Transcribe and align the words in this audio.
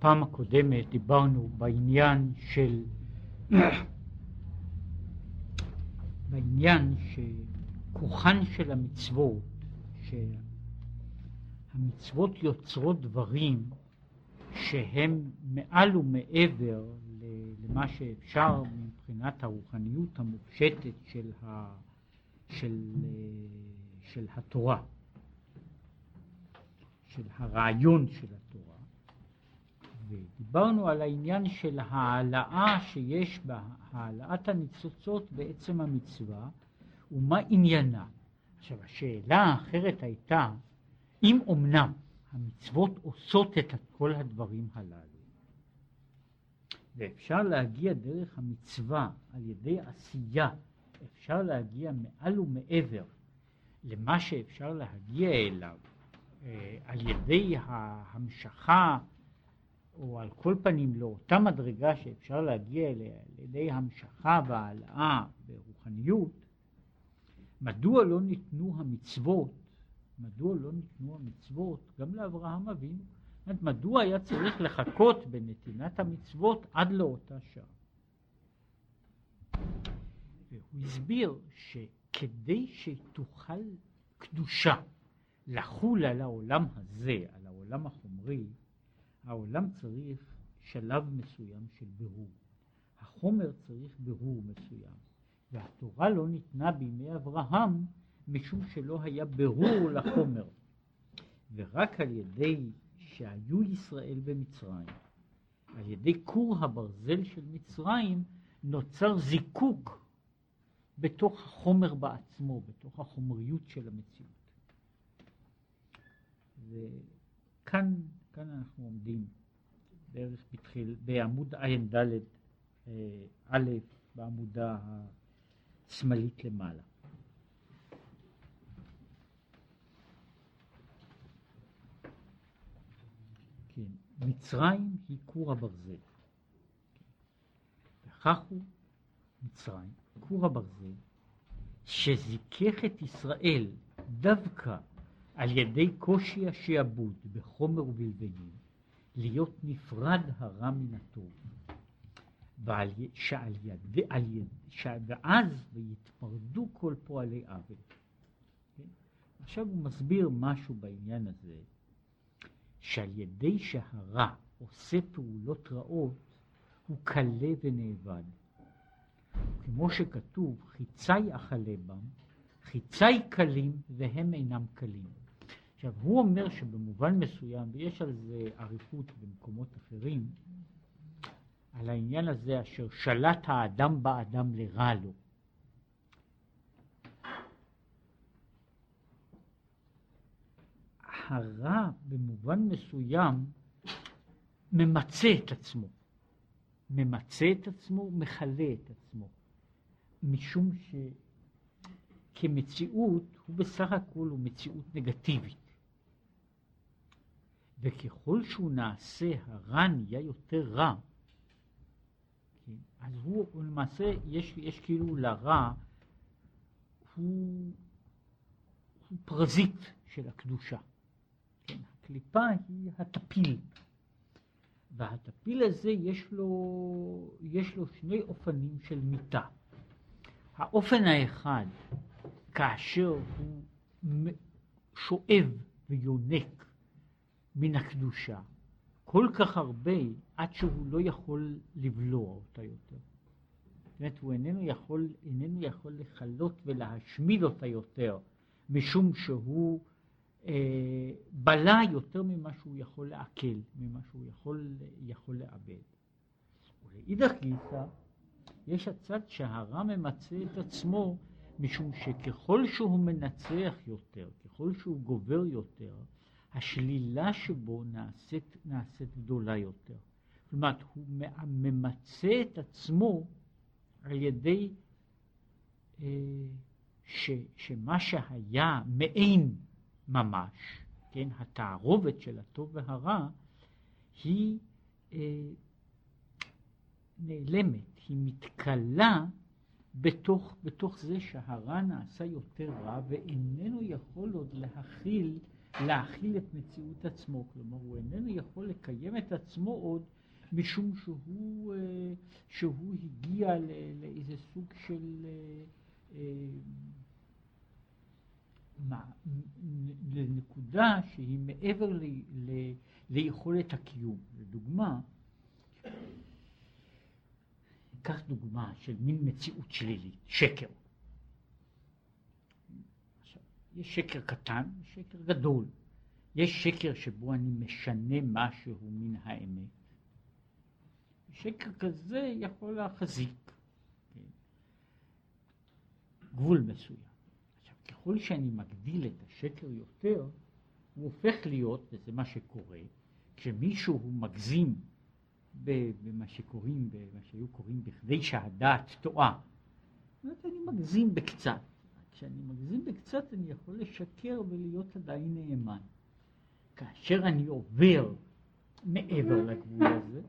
בפעם 0.00 0.22
הקודמת 0.22 0.88
דיברנו 0.88 1.48
בעניין 1.58 2.32
של 2.36 2.82
בעניין 6.30 6.94
שכוחן 6.98 8.44
של 8.44 8.72
המצוות, 8.72 9.42
שהמצוות 11.72 12.42
יוצרות 12.42 13.00
דברים 13.00 13.70
שהם 14.54 15.30
מעל 15.42 15.96
ומעבר 15.96 16.84
למה 17.68 17.88
שאפשר 17.88 18.62
מבחינת 18.62 19.44
הרוחניות 19.44 20.18
המופשטת 20.18 20.94
של, 21.06 21.32
ה, 21.42 21.74
של, 22.48 22.94
של 24.00 24.26
התורה, 24.34 24.82
של 27.06 27.22
הרעיון 27.38 28.06
של 28.06 28.26
התורה. 28.26 28.49
ודיברנו 30.10 30.88
על 30.88 31.02
העניין 31.02 31.48
של 31.48 31.78
העלאה 31.78 32.80
שיש 32.80 33.40
בה, 33.44 33.62
העלאת 33.92 34.48
הניצוצות 34.48 35.32
בעצם 35.32 35.80
המצווה, 35.80 36.48
ומה 37.12 37.38
עניינה. 37.48 38.06
עכשיו 38.58 38.78
השאלה 38.84 39.38
האחרת 39.38 40.02
הייתה, 40.02 40.52
אם 41.22 41.38
אמנם 41.50 41.92
המצוות 42.32 42.98
עושות 43.02 43.58
את 43.58 43.74
כל 43.92 44.14
הדברים 44.14 44.68
הללו, 44.74 45.00
ואפשר 46.96 47.42
להגיע 47.42 47.92
דרך 47.92 48.38
המצווה 48.38 49.10
על 49.32 49.46
ידי 49.46 49.80
עשייה, 49.80 50.48
אפשר 51.04 51.42
להגיע 51.42 51.92
מעל 51.92 52.40
ומעבר 52.40 53.04
למה 53.84 54.20
שאפשר 54.20 54.72
להגיע 54.72 55.30
אליו 55.30 55.78
אה, 56.44 56.78
על 56.86 57.08
ידי 57.08 57.56
ההמשכה 57.58 58.98
או 60.00 60.20
על 60.20 60.30
כל 60.30 60.54
פנים 60.62 60.96
לאותה 60.96 61.38
מדרגה 61.38 61.96
שאפשר 61.96 62.40
להגיע 62.40 62.90
אליה 62.90 63.12
על 63.12 63.44
ידי 63.44 63.70
המשכה 63.70 64.40
והעלאה 64.48 65.26
ברוחניות, 65.46 66.32
מדוע 67.60 68.04
לא 68.04 68.20
ניתנו 68.20 68.74
המצוות, 68.78 69.52
מדוע 70.18 70.56
לא 70.56 70.72
ניתנו 70.72 71.14
המצוות 71.14 71.80
גם 71.98 72.14
לאברהם 72.14 72.68
אבינו? 72.68 73.02
מדוע 73.62 74.02
היה 74.02 74.18
צריך 74.20 74.60
לחכות 74.60 75.26
בנתינת 75.26 76.00
המצוות 76.00 76.66
עד 76.72 76.92
לאותה 76.92 77.40
שעה? 77.40 77.64
והוא 80.50 80.84
הסביר 80.84 81.38
שכדי 81.54 82.66
שתוכל 82.66 83.62
קדושה 84.18 84.74
לחול 85.46 86.04
על 86.04 86.20
העולם 86.20 86.66
הזה, 86.76 87.24
על 87.34 87.46
העולם 87.46 87.86
החומרי, 87.86 88.46
העולם 89.24 89.70
צריך 89.70 90.24
שלב 90.62 91.10
מסוים 91.10 91.66
של 91.78 91.86
בירור. 91.96 92.30
החומר 93.00 93.52
צריך 93.66 93.92
בירור 93.98 94.42
מסוים. 94.42 94.96
והתורה 95.52 96.10
לא 96.10 96.28
ניתנה 96.28 96.72
בימי 96.72 97.14
אברהם 97.14 97.84
משום 98.28 98.66
שלא 98.66 99.02
היה 99.02 99.24
בירור 99.24 99.90
לחומר. 99.90 100.44
ורק 101.54 102.00
על 102.00 102.10
ידי 102.10 102.70
שהיו 102.98 103.62
ישראל 103.62 104.20
במצרים, 104.24 104.86
על 105.76 105.86
ידי 105.86 106.20
כור 106.24 106.56
הברזל 106.64 107.24
של 107.24 107.42
מצרים, 107.50 108.24
נוצר 108.64 109.18
זיקוק 109.18 110.06
בתוך 110.98 111.40
החומר 111.40 111.94
בעצמו, 111.94 112.60
בתוך 112.60 113.00
החומריות 113.00 113.68
של 113.68 113.88
המציאות. 113.88 114.30
וכאן 116.68 117.94
כאן 118.32 118.50
אנחנו 118.50 118.84
עומדים 118.84 119.26
בערך 120.12 120.40
בתחיל, 120.52 120.94
בעמוד 121.04 121.54
ע"ד 121.54 121.94
אה, 121.94 122.92
א', 123.48 123.70
בעמודה 124.14 124.78
השמאלית 125.88 126.44
למעלה. 126.44 126.82
כן, 133.68 133.82
מצרים 134.20 134.96
היא 135.08 135.18
כור 135.26 135.52
הברזל. 135.52 135.96
וכך 138.06 138.38
הוא 138.48 138.62
מצרים, 139.42 139.92
כור 140.20 140.46
הברזל, 140.46 140.92
שזיכך 141.84 142.84
את 142.84 143.02
ישראל 143.02 143.66
דווקא 144.20 144.76
על 145.34 145.58
ידי 145.58 145.90
קושי 145.98 146.48
השעבוד 146.48 147.14
בחומר 147.32 147.82
ובלבנים, 147.84 148.50
להיות 149.16 149.64
נפרד 149.64 150.20
הרע 150.38 150.70
מן 150.70 150.94
הטוב. 150.94 151.30
ועל, 152.64 152.90
שעל 153.14 153.52
יד, 153.64 153.80
ועל 153.90 154.36
יד, 154.36 154.48
ואז 155.06 155.64
ויתפרדו 155.72 156.68
כל 156.72 156.94
פועלי 157.04 157.44
עוול. 157.46 157.76
כן? 158.76 158.82
עכשיו 159.42 159.66
הוא 159.66 159.76
מסביר 159.76 160.28
משהו 160.28 160.74
בעניין 160.74 161.26
הזה, 161.26 161.58
שעל 162.80 163.18
ידי 163.18 163.58
שהרע 163.58 164.34
עושה 164.58 164.98
פעולות 165.12 165.68
רעות, 165.72 166.14
הוא 166.86 166.96
קלה 167.04 167.52
ונאבד. 167.64 168.22
כמו 169.64 169.90
שכתוב, 169.90 170.64
חיצי 170.68 171.34
אכלה 171.34 171.76
בם, 171.86 171.98
חיצי 172.62 173.28
קלים 173.28 173.72
והם 173.90 174.34
אינם 174.34 174.64
קלים. 174.74 175.19
עכשיו, 175.80 175.92
הוא 176.00 176.18
אומר 176.18 176.50
שבמובן 176.50 177.18
מסוים, 177.18 177.68
ויש 177.72 178.02
על 178.02 178.12
זה 178.12 178.48
אריכות 178.58 179.06
במקומות 179.20 179.68
אחרים, 179.76 180.26
על 181.72 181.88
העניין 181.88 182.28
הזה 182.28 182.60
אשר 182.62 182.86
שלט 182.88 183.38
האדם 183.46 184.02
באדם 184.02 184.54
לרע 184.56 184.94
לו. 184.94 185.12
הרע 191.28 191.90
במובן 192.08 192.58
מסוים 192.58 193.44
ממצה 194.72 195.28
את 195.44 195.52
עצמו. 195.52 195.88
ממצה 196.90 197.52
את 197.52 197.68
עצמו, 197.68 198.10
מכלה 198.10 198.72
את 198.72 198.90
עצמו. 198.90 199.28
משום 200.22 200.70
שכמציאות 202.34 203.24
הוא 203.46 203.56
בסך 203.56 203.92
הכל 203.92 204.28
הוא 204.28 204.38
מציאות 204.38 204.94
נגטיבית. 204.94 205.69
וככל 207.80 208.44
שהוא 208.44 208.70
נעשה 208.70 209.30
הרע 209.46 209.88
נהיה 209.88 210.20
יותר 210.20 210.72
רע, 210.72 210.94
כן? 212.66 212.72
אז 213.00 213.12
הוא, 213.22 213.46
הוא 213.52 213.62
למעשה, 213.62 214.12
יש, 214.26 214.54
יש 214.56 214.80
כאילו 214.80 215.16
לרע, 215.16 215.72
הוא, 217.14 217.72
הוא 219.08 219.18
פרזיט 219.24 219.76
של 220.06 220.28
הקדושה. 220.28 220.78
כן? 221.66 221.78
הקליפה 221.94 222.46
היא 222.68 222.90
הטפיל, 222.98 223.58
והטפיל 224.96 225.62
הזה 225.62 225.90
יש 225.90 226.32
לו, 226.32 227.30
יש 227.40 227.76
לו 227.76 227.86
שני 228.00 228.20
אופנים 228.22 228.78
של 228.82 229.00
מיתה. 229.00 229.42
האופן 230.56 231.04
האחד, 231.04 231.66
כאשר 232.54 233.08
הוא 233.38 233.62
שואב 234.96 235.52
ויונק 235.90 236.69
מן 237.56 237.76
הקדושה 237.76 238.40
כל 239.04 239.28
כך 239.34 239.56
הרבה 239.56 239.96
עד 240.36 240.52
שהוא 240.52 240.86
לא 240.86 241.00
יכול 241.00 241.58
לבלוע 241.76 242.28
אותה 242.28 242.64
יותר. 242.64 242.96
זאת 243.84 244.00
אומרת, 244.00 244.18
הוא 244.18 244.32
איננו 244.32 244.62
יכול, 244.62 245.08
איננו 245.26 245.62
יכול 245.62 245.92
לכלות 245.92 246.52
ולהשמיד 246.66 247.42
אותה 247.42 247.66
יותר, 247.66 248.18
משום 248.70 249.14
שהוא 249.14 249.80
אה, 250.46 251.12
בלע 251.32 251.78
יותר 251.92 252.22
ממה 252.22 252.52
שהוא 252.52 252.74
יכול 252.76 253.08
לעכל, 253.08 253.60
ממה 253.78 254.00
שהוא 254.10 254.22
יכול, 254.28 254.76
יכול 255.06 255.36
לאבד. 255.36 255.82
ולאידך 256.92 257.32
גיסא, 257.40 257.84
יש 258.66 258.88
הצד 258.88 259.20
שהרע 259.28 259.82
ממצה 259.82 260.36
את 260.42 260.58
עצמו, 260.58 261.16
משום 261.58 261.90
שככל 261.92 262.66
שהוא 262.66 262.98
מנצח 262.98 263.74
יותר, 263.86 264.28
ככל 264.44 264.74
שהוא 264.74 265.00
גובר 265.00 265.44
יותר, 265.44 265.94
השלילה 266.54 267.32
שבו 267.32 267.84
נעשית, 267.84 268.56
נעשית 268.64 269.16
גדולה 269.16 269.56
יותר. 269.56 269.96
כלומר, 270.50 270.72
הוא 270.94 271.04
ממצה 271.46 272.42
את 272.42 272.58
עצמו 272.58 273.26
על 274.02 274.22
ידי 274.22 274.70
אה, 276.02 276.06
ש, 277.06 277.30
שמה 277.56 278.00
שהיה 278.00 278.82
מעין 278.86 279.54
ממש, 280.08 280.52
כן, 281.12 281.28
התערובת 281.38 282.20
של 282.20 282.38
הטוב 282.38 282.70
והרע, 282.72 283.28
היא 284.24 284.58
אה, 285.12 285.50
נעלמת, 287.18 287.98
היא 288.08 288.16
מתכלה 288.24 289.26
בתוך, 289.94 290.56
בתוך 290.64 290.98
זה 290.98 291.20
שהרע 291.20 291.80
נעשה 291.80 292.24
יותר 292.24 292.70
רע 292.70 293.00
ואיננו 293.08 293.82
יכול 293.82 294.32
עוד 294.32 294.54
להכיל 294.54 295.38
להכיל 295.80 296.36
את 296.36 296.54
מציאות 296.54 297.04
עצמו, 297.04 297.46
כלומר 297.52 297.76
הוא 297.76 297.96
איננו 297.96 298.30
יכול 298.30 298.66
לקיים 298.66 299.16
את 299.16 299.32
עצמו 299.32 299.70
עוד 299.70 300.04
משום 300.52 300.96
שהוא, 300.96 301.74
אה, 301.74 302.12
שהוא 302.48 302.94
הגיע 303.02 303.58
לאיזה 304.00 304.36
סוג 304.36 304.64
של 304.86 305.26
לנקודה 310.12 311.00
שהיא 311.14 311.38
מעבר 311.38 311.92
ל, 311.92 312.04
ל, 312.32 312.50
ליכולת 313.10 313.72
הקיום. 313.72 314.18
לדוגמה, 314.40 315.00
ניקח 317.94 318.20
דוגמה 318.28 318.72
של 318.76 318.96
מין 319.00 319.18
מציאות 319.22 319.70
שלילית, 319.72 320.16
שקר. 320.26 320.66
יש 323.76 323.94
שקר 323.94 324.20
קטן 324.20 324.62
ושקר 324.82 325.18
גדול. 325.24 325.64
יש 326.34 326.62
שקר 326.62 326.94
שבו 326.94 327.34
אני 327.34 327.50
משנה 327.50 328.16
משהו 328.22 328.74
מן 328.82 329.16
האמת. 329.16 329.68
שקר 331.32 331.72
כזה 331.72 332.34
יכול 332.36 332.74
להחזיק 332.74 333.52
כן? 334.14 334.20
גבול 336.34 336.60
מסוים. 336.60 337.00
עכשיו, 337.60 337.74
ככל 337.88 338.18
שאני 338.18 338.50
מגדיל 338.50 339.06
את 339.06 339.22
השקר 339.26 339.66
יותר, 339.66 340.28
הוא 340.94 341.04
הופך 341.04 341.46
להיות, 341.46 341.88
וזה 341.92 342.12
מה 342.12 342.24
שקורה, 342.24 342.80
כשמישהו 343.36 344.12
מגזים 344.12 344.74
במה 345.54 346.28
שקוראים, 346.28 346.90
במה 346.90 347.20
שהיו 347.22 347.48
קוראים 347.48 347.84
בכדי 347.84 348.22
שהדעת 348.22 348.96
טועה. 349.00 349.40
זאת 350.14 350.24
אומרת, 350.24 350.44
אני 350.44 350.58
מגזים 350.66 351.14
בקצת. 351.14 351.69
כשאני 352.20 352.42
מגזים 352.42 352.84
בקצת 352.84 353.34
אני 353.34 353.50
יכול 353.50 353.80
לשקר 353.80 354.42
ולהיות 354.48 354.96
עדיין 354.96 355.34
נאמן. 355.34 355.78
כאשר 356.76 357.20
אני 357.22 357.46
עובר 357.46 358.14
מעבר 358.84 359.42
לגבול 359.44 359.86
הזה, 359.86 360.22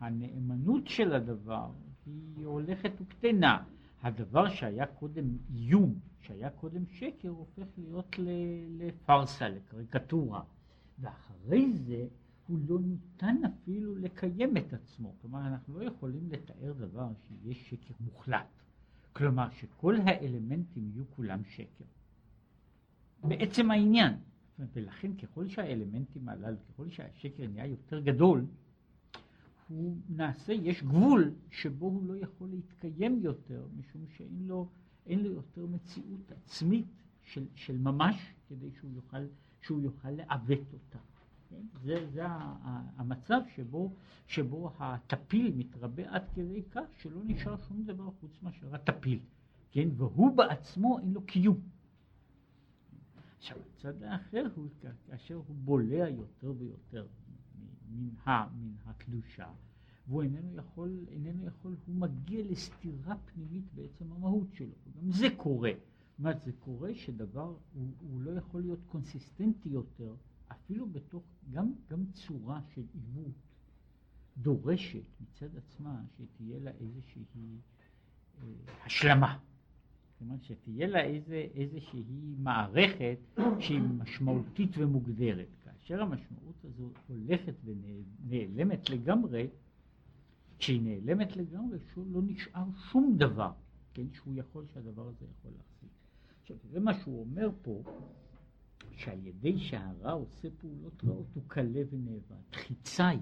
הנאמנות 0.00 0.86
של 0.86 1.12
הדבר 1.12 1.70
היא 2.06 2.46
הולכת 2.46 2.90
וקטנה. 3.00 3.64
הדבר 4.02 4.48
שהיה 4.48 4.86
קודם 4.86 5.24
איום, 5.54 5.94
שהיה 6.20 6.50
קודם 6.50 6.86
שקר, 6.86 7.28
הופך 7.28 7.66
להיות 7.78 8.16
לפארסה, 8.68 9.48
לקריקטורה. 9.48 10.42
ואחרי 10.98 11.72
זה 11.72 12.06
הוא 12.46 12.58
לא 12.68 12.78
ניתן 12.80 13.36
אפילו 13.44 13.94
לקיים 13.96 14.56
את 14.56 14.72
עצמו. 14.72 15.14
כלומר, 15.20 15.46
אנחנו 15.46 15.78
לא 15.78 15.84
יכולים 15.84 16.28
לתאר 16.30 16.72
דבר 16.72 17.08
שיש 17.28 17.70
שקר 17.70 17.94
מוחלט. 18.00 18.60
כלומר, 19.12 19.50
שכל 19.50 19.96
האלמנטים 20.04 20.90
יהיו 20.94 21.04
כולם 21.16 21.44
שקר. 21.44 21.84
בעצם 23.24 23.70
העניין. 23.70 24.14
ולכן 24.72 25.14
ככל 25.16 25.48
שהאלמנטים 25.48 26.28
הללו, 26.28 26.56
ככל 26.68 26.88
שהשקר 26.88 27.46
נהיה 27.46 27.66
יותר 27.66 28.00
גדול, 28.00 28.44
הוא 29.68 29.96
נעשה, 30.08 30.52
יש 30.52 30.82
גבול 30.82 31.34
שבו 31.50 31.86
הוא 31.86 32.06
לא 32.06 32.16
יכול 32.16 32.48
להתקיים 32.48 33.20
יותר, 33.22 33.66
משום 33.76 34.06
שאין 34.16 34.46
לו, 34.46 34.68
לו 35.06 35.30
יותר 35.30 35.66
מציאות 35.66 36.32
עצמית 36.32 36.86
של, 37.22 37.46
של 37.54 37.78
ממש, 37.78 38.34
כדי 38.48 38.70
שהוא 38.80 38.90
יוכל, 38.94 39.26
שהוא 39.60 39.80
יוכל 39.80 40.10
לעוות 40.10 40.72
אותה. 40.72 40.98
זה, 41.82 42.06
זה 42.10 42.22
המצב 42.96 43.40
שבו, 43.54 43.94
שבו 44.26 44.70
הטפיל 44.78 45.52
מתרבה 45.56 46.02
עד 46.10 46.28
כדי 46.34 46.62
כך 46.70 46.84
שלא 46.96 47.20
נשאר 47.24 47.56
שום 47.56 47.82
דבר 47.84 48.10
חוץ 48.20 48.42
מאשר 48.42 48.74
הטפיל, 48.74 49.18
כן? 49.70 49.88
והוא 49.96 50.36
בעצמו 50.36 50.98
אין 50.98 51.12
לו 51.12 51.22
קיום. 51.22 51.60
עכשיו, 53.38 53.56
הצד 53.76 54.02
האחר 54.02 54.46
הוא 54.54 54.68
כאשר 55.06 55.34
הוא 55.34 55.56
בולע 55.56 56.08
יותר 56.08 56.52
ויותר 56.58 57.06
מן, 57.90 58.08
ה, 58.26 58.54
מן 58.54 58.74
הקדושה, 58.86 59.48
והוא 60.08 60.22
איננו 60.22 60.56
יכול, 60.56 61.04
איננו 61.08 61.46
יכול, 61.46 61.76
הוא 61.86 61.94
מגיע 61.94 62.44
לסתירה 62.44 63.16
פנימית 63.16 63.64
בעצם 63.74 64.12
המהות 64.12 64.52
שלו. 64.52 64.74
גם 64.96 65.10
זה 65.10 65.26
קורה. 65.36 65.70
זאת 65.72 66.18
אומרת, 66.18 66.42
זה 66.44 66.52
קורה 66.52 66.94
שדבר, 66.94 67.54
הוא, 67.74 67.88
הוא 68.00 68.20
לא 68.20 68.30
יכול 68.30 68.60
להיות 68.60 68.80
קונסיסטנטי 68.86 69.68
יותר, 69.68 70.14
אפילו 70.52 70.88
בתוך, 70.88 71.24
גם, 71.50 71.72
גם 71.90 72.04
צורה 72.12 72.60
של 72.74 72.82
עיוות 72.94 73.32
דורשת 74.36 75.04
מצד 75.20 75.56
עצמה 75.56 76.02
שתהיה 76.16 76.58
לה 76.60 76.70
איזושהי 76.70 77.22
אה, 78.42 78.48
השלמה. 78.84 79.38
כלומר 80.18 80.34
שתהיה 80.42 80.86
לה 80.86 81.04
איזה, 81.04 81.46
איזושהי 81.54 82.02
מערכת 82.38 83.18
שהיא 83.58 83.80
משמעותית 83.80 84.70
ומוגדרת. 84.78 85.48
כאשר 85.64 86.02
המשמעות 86.02 86.64
הזו 86.64 86.90
הולכת 87.06 87.54
ונעלמת 87.64 88.90
לגמרי, 88.90 89.48
כשהיא 90.58 90.82
נעלמת 90.82 91.36
לגמרי, 91.36 91.78
לא 91.96 92.22
נשאר 92.22 92.64
שום 92.90 93.16
דבר, 93.16 93.52
כן, 93.94 94.06
שהוא 94.12 94.34
יכול, 94.36 94.64
שהדבר 94.74 95.08
הזה 95.08 95.26
יכול 95.38 95.50
להחזיק. 95.56 95.90
עכשיו, 96.42 96.56
זה 96.70 96.80
מה 96.80 96.94
שהוא 96.94 97.20
אומר 97.20 97.50
פה, 97.62 97.82
שעל 98.96 99.26
ידי 99.26 99.58
שהרע 99.58 100.12
עושה 100.12 100.48
פעולות 100.58 101.04
רעות 101.04 101.26
הוא 101.34 101.42
קלה 101.46 101.80
ונאבד. 101.90 102.42
חיצה 102.52 103.08
היא 103.08 103.20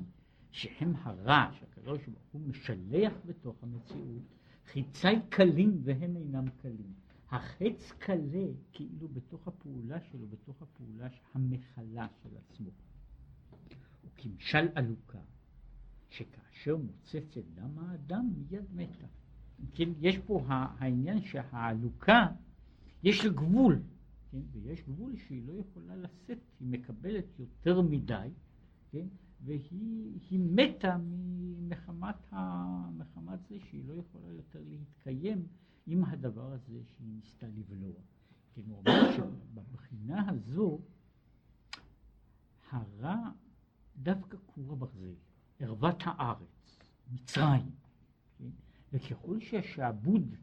שהם 0.50 0.92
הרע, 0.96 1.50
שהקדוש 1.52 2.06
ברוך 2.06 2.32
הוא 2.32 2.40
משלח 2.40 3.12
בתוך 3.26 3.56
המציאות, 3.62 4.22
חיצי 4.66 5.20
קלים 5.28 5.80
והם 5.84 6.16
אינם 6.16 6.50
קלים. 6.50 6.92
החץ 7.30 7.92
קלה 7.98 8.46
כאילו 8.72 9.08
בתוך 9.08 9.48
הפעולה 9.48 10.00
שלו, 10.00 10.26
בתוך 10.26 10.62
הפעולה 10.62 11.08
המכלה 11.34 12.06
של 12.22 12.28
עצמו. 12.36 12.70
וכמשל 14.04 14.68
עלוקה, 14.74 15.18
שכאשר 16.10 16.76
מוצצת 16.76 17.38
דם 17.54 17.78
האדם 17.78 18.30
מיד 18.36 18.64
מתה. 18.74 19.06
כן, 19.72 19.88
יש 20.00 20.18
פה 20.18 20.44
העניין 20.48 21.22
שהעלוקה, 21.22 22.26
יש 23.02 23.24
לה 23.24 23.32
גבול, 23.32 23.82
כן, 24.30 24.40
ויש 24.52 24.82
גבול 24.82 25.16
שהיא 25.16 25.46
לא 25.46 25.52
יכולה 25.52 25.96
לשאת, 25.96 26.38
היא 26.60 26.68
מקבלת 26.68 27.38
יותר 27.38 27.80
מדי, 27.80 28.28
כן, 28.90 29.06
והיא 29.44 30.40
מתה 30.40 30.96
מחמת, 31.68 32.32
ה, 32.32 32.40
מחמת 32.90 33.38
זה 33.48 33.56
שהיא 33.60 33.84
לא 33.86 33.92
יכולה 33.94 34.32
יותר 34.32 34.62
להתקיים 34.68 35.46
עם 35.86 36.04
הדבר 36.04 36.52
הזה 36.52 36.80
שהיא 36.84 37.08
ניסתה 37.14 37.46
לבלוע. 37.46 38.00
כן, 38.54 38.62
הוא 38.68 38.78
אומר 38.78 39.12
שבבחינה 39.16 40.30
הזו 40.30 40.80
הרע 42.70 43.30
דווקא 43.96 44.36
כור 44.46 44.72
הברזל, 44.72 45.14
ערוות 45.58 45.96
הארץ, 46.04 46.78
מצרים, 47.12 47.70
כן? 48.38 48.50
וככל 48.92 49.40
שהשעבוד, 49.40 50.34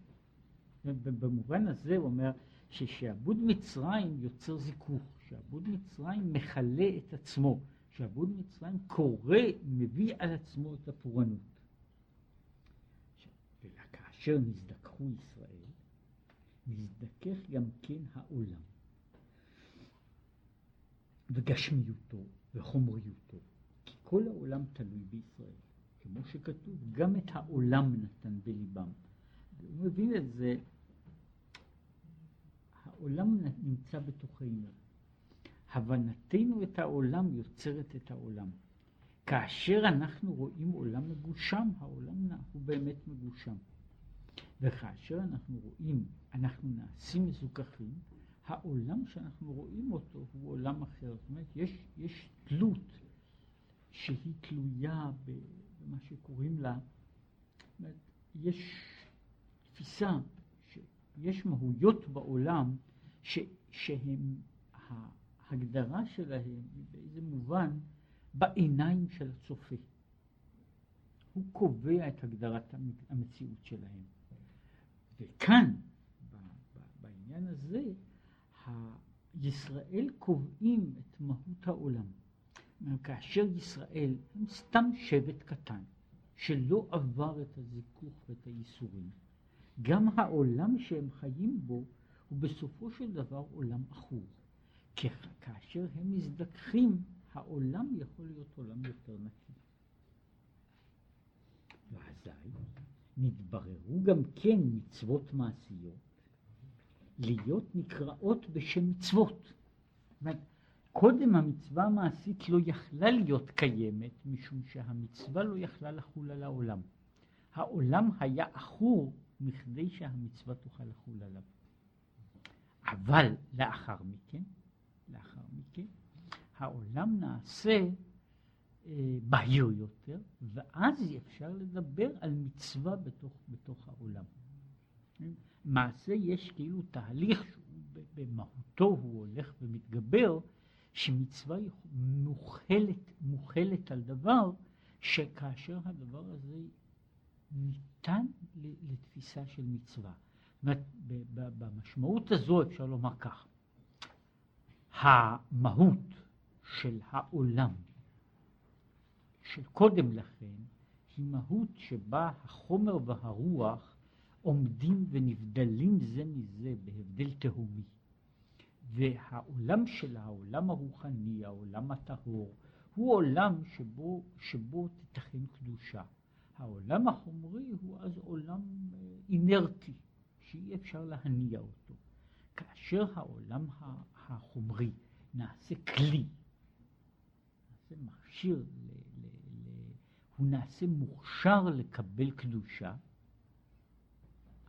במובן 1.04 1.68
הזה 1.68 1.98
הוא 1.98 2.06
אומר 2.06 2.32
ששעבוד 2.70 3.38
מצרים 3.38 4.18
יוצר 4.20 4.58
זיכוך, 4.58 5.04
שעבוד 5.30 5.70
מצרים 5.70 6.34
מכלה 6.34 6.90
את 6.98 7.14
עצמו. 7.14 7.60
שעבוד 7.98 8.30
מצרים 8.30 8.80
קורא, 8.88 9.38
מביא 9.66 10.14
על 10.20 10.34
עצמו 10.34 10.74
את 10.74 10.88
הפורענות. 10.88 11.40
וכאשר 13.64 14.38
נזדככו 14.38 15.06
ישראל, 15.10 15.66
נזדכך 16.68 17.50
גם 17.50 17.64
כן 17.82 18.00
העולם. 18.14 18.62
וגשמיותו 21.30 22.26
וחומריותו, 22.56 23.38
כי 23.86 23.94
כל 24.04 24.28
העולם 24.28 24.64
תלוי 24.74 25.04
בישראל. 25.10 25.50
כמו 26.00 26.26
שכתוב, 26.26 26.76
גם 26.92 27.16
את 27.16 27.30
העולם 27.34 27.94
נתן 28.04 28.40
בליבם. 28.46 28.90
הוא 29.62 29.86
מבין 29.86 30.16
את 30.16 30.34
זה, 30.34 30.56
העולם 33.00 33.38
נמצא 33.64 34.00
בתוכנו. 34.00 34.68
הבנתנו 35.74 36.64
את 36.64 36.80
העולם 36.80 37.34
יוצרת 37.34 37.96
את 37.96 38.12
העולם. 38.12 38.50
כאשר 39.25 39.82
אנחנו 39.86 40.34
רואים 40.34 40.72
עולם 40.72 41.10
מגושם, 41.10 41.70
העולם 41.80 42.30
הוא 42.52 42.62
באמת 42.62 43.08
מגושם. 43.08 43.56
וכאשר 44.62 45.18
אנחנו 45.18 45.60
רואים, 45.60 46.06
אנחנו 46.34 46.70
נעשים 46.70 47.28
מזוכחים, 47.28 47.94
העולם 48.46 49.06
שאנחנו 49.08 49.54
רואים 49.54 49.92
אותו 49.92 50.25
הוא 50.32 50.50
עולם 50.50 50.82
אחר. 50.82 51.16
זאת 51.16 51.30
אומרת, 51.30 51.56
יש, 51.56 51.86
יש 51.98 52.30
תלות 52.44 52.98
שהיא 53.92 54.34
תלויה 54.42 55.12
במה 55.25 55.98
שקוראים 56.00 56.60
לה, 56.60 56.78
זאת 57.58 57.80
אומרת, 57.80 57.96
יש 58.36 58.82
תפיסה 59.72 60.20
שיש 61.16 61.46
מהויות 61.46 62.08
בעולם 62.08 62.76
ש, 63.24 63.40
שהן 63.72 64.36
ההגדרה 64.74 66.06
שלהם 66.06 66.64
היא 66.76 66.84
באיזה 66.92 67.22
מובן 67.22 67.80
בעיניים 68.34 69.10
של 69.10 69.32
הצופה. 69.32 69.76
הוא 71.34 71.44
קובע 71.52 72.08
את 72.08 72.24
הגדרת 72.24 72.74
המציאות 73.10 73.64
שלהם. 73.64 74.02
וכאן, 75.20 75.76
בעניין 77.02 77.48
הזה, 77.48 77.84
ישראל 79.42 80.10
קובעים 80.20 80.94
את 81.00 81.22
מהות 81.22 81.68
העולם. 81.68 82.06
כאשר 83.04 83.48
ישראל 83.56 84.16
הם 84.36 84.48
סתם 84.48 84.86
שבט 84.96 85.44
קטן, 85.44 85.84
שלא 86.36 86.88
עבר 86.92 87.42
את 87.42 87.58
הזיכוך 87.58 88.14
ואת 88.30 88.48
הייסורים, 88.48 89.10
גם 89.82 90.20
העולם 90.20 90.79
שהם 90.79 91.10
חיים 91.12 91.60
בו 91.65 91.84
הוא 92.29 92.39
בסופו 92.39 92.91
של 92.91 93.13
דבר 93.13 93.44
עולם 93.53 93.84
עכור. 93.91 94.24
כאשר 95.41 95.88
הם 95.96 96.15
מזדככים, 96.15 97.01
העולם 97.34 97.88
יכול 97.96 98.25
להיות 98.25 98.58
עולם 98.58 98.86
יותר 98.86 99.13
נקי. 99.24 99.53
ואזי 101.91 102.50
נתבררו 103.17 104.03
גם 104.03 104.24
כן 104.36 104.60
מצוות 104.63 105.34
מעשיות 105.34 106.22
להיות 107.20 107.75
נקראות 107.75 108.50
בשם 108.50 108.89
מצוות. 108.89 109.53
קודם 110.91 111.36
המצווה 111.36 111.84
המעשית 111.84 112.50
לא 112.50 112.60
יכלה 112.65 113.12
להיות 113.12 113.51
קיימת, 113.51 114.12
משום 114.25 114.62
שהמצווה 114.65 115.44
לא 115.44 115.58
יכלה 115.58 115.91
לחול 115.91 116.32
על 116.32 116.44
העולם. 116.44 116.82
העולם 117.53 118.10
היה 118.20 118.46
עכור 118.53 119.13
מכדי 119.39 119.89
שהמצווה 119.89 120.56
תוכל 120.56 120.84
לחול 120.84 121.24
עליו. 121.24 121.44
אבל 122.86 123.36
לאחר 123.54 124.04
מכן, 124.04 124.44
לאחר 125.10 125.42
מכן, 125.51 125.86
העולם 126.58 127.20
נעשה 127.20 127.88
אה, 128.86 129.18
בהיר 129.30 129.72
יותר, 129.72 130.20
ואז 130.42 131.15
אפשר 131.18 131.50
לדבר 131.54 132.10
על 132.22 132.32
מצווה 132.34 132.96
בתוך, 132.96 133.34
בתוך 133.50 133.88
העולם. 133.88 134.25
מעשה 135.65 136.13
יש 136.13 136.51
כאילו 136.51 136.82
תהליך 136.82 137.44
שהוא 137.44 138.04
במהותו 138.15 138.86
הוא 138.86 139.20
הולך 139.20 139.54
ומתגבר, 139.62 140.39
שמצווה 140.94 141.58
מוכלת, 141.94 143.12
מוכלת 143.22 143.92
על 143.92 144.01
דבר 144.01 144.51
שכאשר 145.00 145.80
הדבר 145.86 146.24
הזה 146.25 146.62
ניתן 147.52 148.25
לתפיסה 148.90 149.46
של 149.48 149.64
מצווה. 149.66 150.12
זאת 150.12 150.64
אומרת, 150.64 150.84
במשמעות 151.34 152.32
הזו 152.32 152.62
אפשר 152.62 152.86
לומר 152.86 153.16
כך, 153.20 153.48
המהות 154.92 156.16
של 156.80 157.00
העולם 157.10 157.74
של 159.42 159.64
קודם 159.64 160.16
לכן 160.16 160.56
היא 161.18 161.25
מהות 161.25 161.70
שבה 161.75 162.32
החומר 162.44 162.98
והרוח 163.06 163.96
עומדים 164.42 165.06
ונבדלים 165.10 166.00
זה 166.00 166.25
מזה 166.25 166.75
בהבדל 166.84 167.34
תהומי. 167.40 167.84
והעולם 168.94 169.88
של 169.88 170.18
העולם 170.18 170.70
הרוחני, 170.70 171.46
העולם 171.46 171.92
הטהור, 171.92 172.56
הוא 172.96 173.14
עולם 173.14 173.64
שבו, 173.66 174.24
שבו 174.40 174.88
תיתכן 174.88 175.46
קדושה. 175.46 176.04
העולם 176.58 177.08
החומרי 177.08 177.66
הוא 177.82 178.00
אז 178.00 178.18
עולם 178.18 178.62
אה, 178.94 179.18
אינרטי, 179.30 179.94
שאי 180.40 180.76
אפשר 180.76 181.06
להניע 181.06 181.60
אותו. 181.60 181.94
כאשר 182.58 183.06
העולם 183.16 183.66
החומרי 184.28 184.92
נעשה 185.34 185.76
כלי, 185.76 186.26
נעשה 187.72 187.96
מכשיר, 188.02 188.58
ל, 188.58 188.90
ל, 189.22 189.26
ל, 189.26 189.92
הוא 190.38 190.48
נעשה 190.48 190.88
מוכשר 190.88 191.64
לקבל 191.64 192.32
קדושה, 192.32 192.96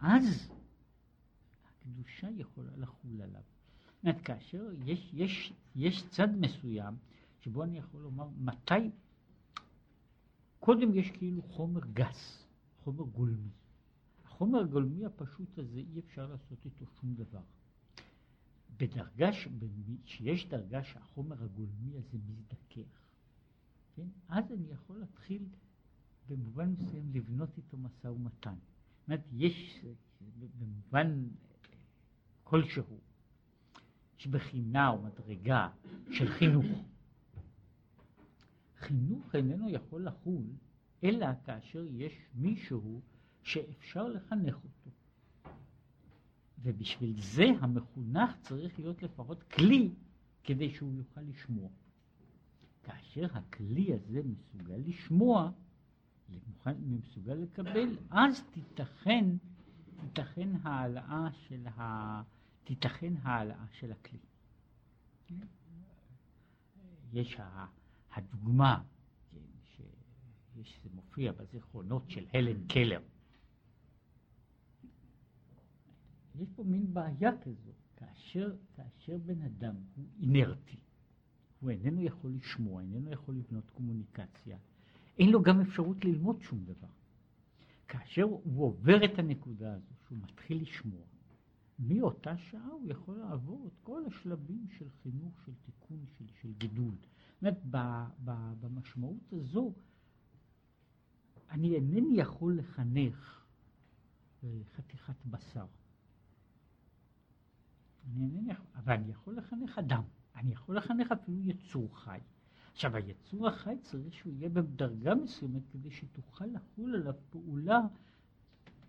אז 0.01 0.51
הקדושה 1.67 2.31
יכולה 2.31 2.77
לחול 2.77 3.23
עליו. 3.23 3.43
זאת 3.87 4.03
אומרת, 4.03 4.21
כאשר 4.21 4.71
יש, 4.85 5.11
יש, 5.15 5.53
יש 5.77 6.05
צד 6.09 6.29
מסוים 6.41 6.95
שבו 7.41 7.65
אני 7.65 7.79
יכול 7.79 8.01
לומר 8.01 8.29
מתי, 8.39 8.91
קודם 10.67 10.95
יש 10.95 11.11
כאילו 11.11 11.43
חומר 11.43 11.81
גס, 11.93 12.47
חומר 12.85 13.05
גולמי. 13.05 13.51
החומר 14.25 14.61
הגולמי 14.61 15.05
הפשוט 15.05 15.59
הזה 15.59 15.79
אי 15.79 15.99
אפשר 15.99 16.27
לעשות 16.27 16.65
איתו 16.65 16.87
שום 17.01 17.15
דבר. 17.15 17.43
בדרגה, 18.77 19.31
שיש 20.05 20.49
דרגה 20.49 20.85
שהחומר 20.85 21.45
הגולמי 21.45 21.97
הזה 21.97 22.19
מזדכך, 22.29 23.01
כן? 23.95 24.07
אז 24.29 24.53
אני 24.53 24.71
יכול 24.71 24.99
להתחיל 24.99 25.43
במובן 26.29 26.71
מסוים 26.71 27.11
לבנות 27.15 27.57
איתו 27.57 27.77
משא 27.77 28.07
ומתן. 28.07 28.55
זאת 28.55 29.09
אומרת, 29.09 29.25
יש 29.33 29.85
במובן 30.59 31.29
כלשהו, 32.45 32.99
יש 34.19 34.27
בחינה 34.27 34.89
או 34.89 35.03
מדרגה 35.03 35.69
של 36.11 36.29
חינוך. 36.29 36.67
חינוך 38.87 39.35
איננו 39.35 39.71
יכול 39.71 40.05
לחול 40.07 40.43
אלא 41.05 41.27
כאשר 41.45 41.85
יש 41.91 42.13
מישהו 42.35 43.01
שאפשר 43.43 44.09
לחנך 44.09 44.55
אותו. 44.55 44.91
ובשביל 46.63 47.21
זה 47.21 47.45
המחונך 47.61 48.31
צריך 48.41 48.79
להיות 48.79 49.03
לפחות 49.03 49.43
כלי 49.43 49.95
כדי 50.45 50.75
שהוא 50.75 50.95
יוכל 50.95 51.21
לשמוע. 51.21 51.69
כאשר 52.83 53.27
הכלי 53.33 53.95
הזה 53.95 54.21
מסוגל 54.25 54.77
לשמוע, 54.77 55.51
מסוגל 56.79 57.35
לקבל, 57.35 57.99
אז 58.11 58.45
תיתכן, 58.51 59.25
תיתכן 60.01 60.49
העלאה 60.63 61.29
של, 61.33 61.67
ה, 61.67 62.23
תיתכן 62.65 63.13
העלאה 63.23 63.65
של 63.73 63.93
הכלי. 63.93 64.19
יש 67.13 67.41
הדוגמה, 68.17 68.83
כן, 69.31 69.39
שיש, 69.63 70.81
זה 70.83 70.91
מופיע 70.95 71.33
בזיכרונות 71.33 72.11
של 72.11 72.27
הלן 72.33 72.67
קלר. 72.67 73.01
יש 76.35 76.49
פה 76.57 76.65
מין 76.65 76.95
בעיה 76.95 77.31
כזו, 77.43 77.73
כאשר, 77.97 78.57
כאשר 78.75 79.19
בן 79.19 79.43
אדם 79.43 79.75
הוא 79.97 80.05
אינרטי, 80.21 80.77
הוא 81.61 81.71
איננו 81.71 82.03
יכול 82.03 82.31
לשמוע, 82.31 82.83
איננו 82.83 83.11
יכול 83.11 83.37
לבנות 83.37 83.71
קומוניקציה, 83.71 84.59
אין 85.19 85.31
לו 85.31 85.43
גם 85.43 85.61
אפשרות 85.61 86.05
ללמוד 86.05 86.43
שום 86.43 86.65
דבר. 86.65 86.89
כאשר 87.89 88.23
הוא 88.23 88.65
עובר 88.65 89.05
את 89.05 89.19
הנקודה 89.19 89.75
הזו, 89.75 89.95
שהוא 90.07 90.19
מתחיל 90.19 90.63
לשמוע, 90.63 91.07
מאותה 91.79 92.37
שעה 92.37 92.69
הוא 92.69 92.91
יכול 92.91 93.17
לעבור 93.19 93.67
את 93.67 93.73
כל 93.83 94.03
השלבים 94.07 94.67
של 94.79 94.89
חינוך, 95.03 95.41
של 95.47 95.53
תיקון, 95.65 96.05
של, 96.19 96.25
של 96.43 96.53
גידול. 96.59 96.95
זאת 97.37 97.43
אומרת, 97.43 97.59
במשמעות 98.61 99.33
הזו, 99.33 99.73
אני 101.51 101.75
אינני 101.75 102.21
יכול 102.21 102.59
לחנך 102.59 103.45
אה, 104.45 104.49
חתיכת 104.77 105.27
בשר. 105.27 105.67
אני 108.07 108.25
אינני 108.25 108.53
יכול, 108.53 108.67
אבל 108.75 108.93
אני 108.93 109.11
יכול 109.11 109.37
לחנך 109.37 109.79
אדם. 109.79 110.03
אני 110.37 110.53
יכול 110.53 110.77
לחנך 110.77 111.13
אפילו 111.13 111.39
יצור 111.45 111.99
חי. 111.99 112.19
עכשיו, 112.73 112.97
היצור 112.97 113.49
החי 113.49 113.77
צריך 113.83 114.15
שהוא 114.15 114.33
יהיה 114.33 114.49
בדרגה 114.49 115.15
מסוימת 115.15 115.63
כדי 115.73 115.91
שתוכל 115.91 116.45
לחול 116.47 116.95
עליו 116.95 117.15
פעולה 117.31 117.81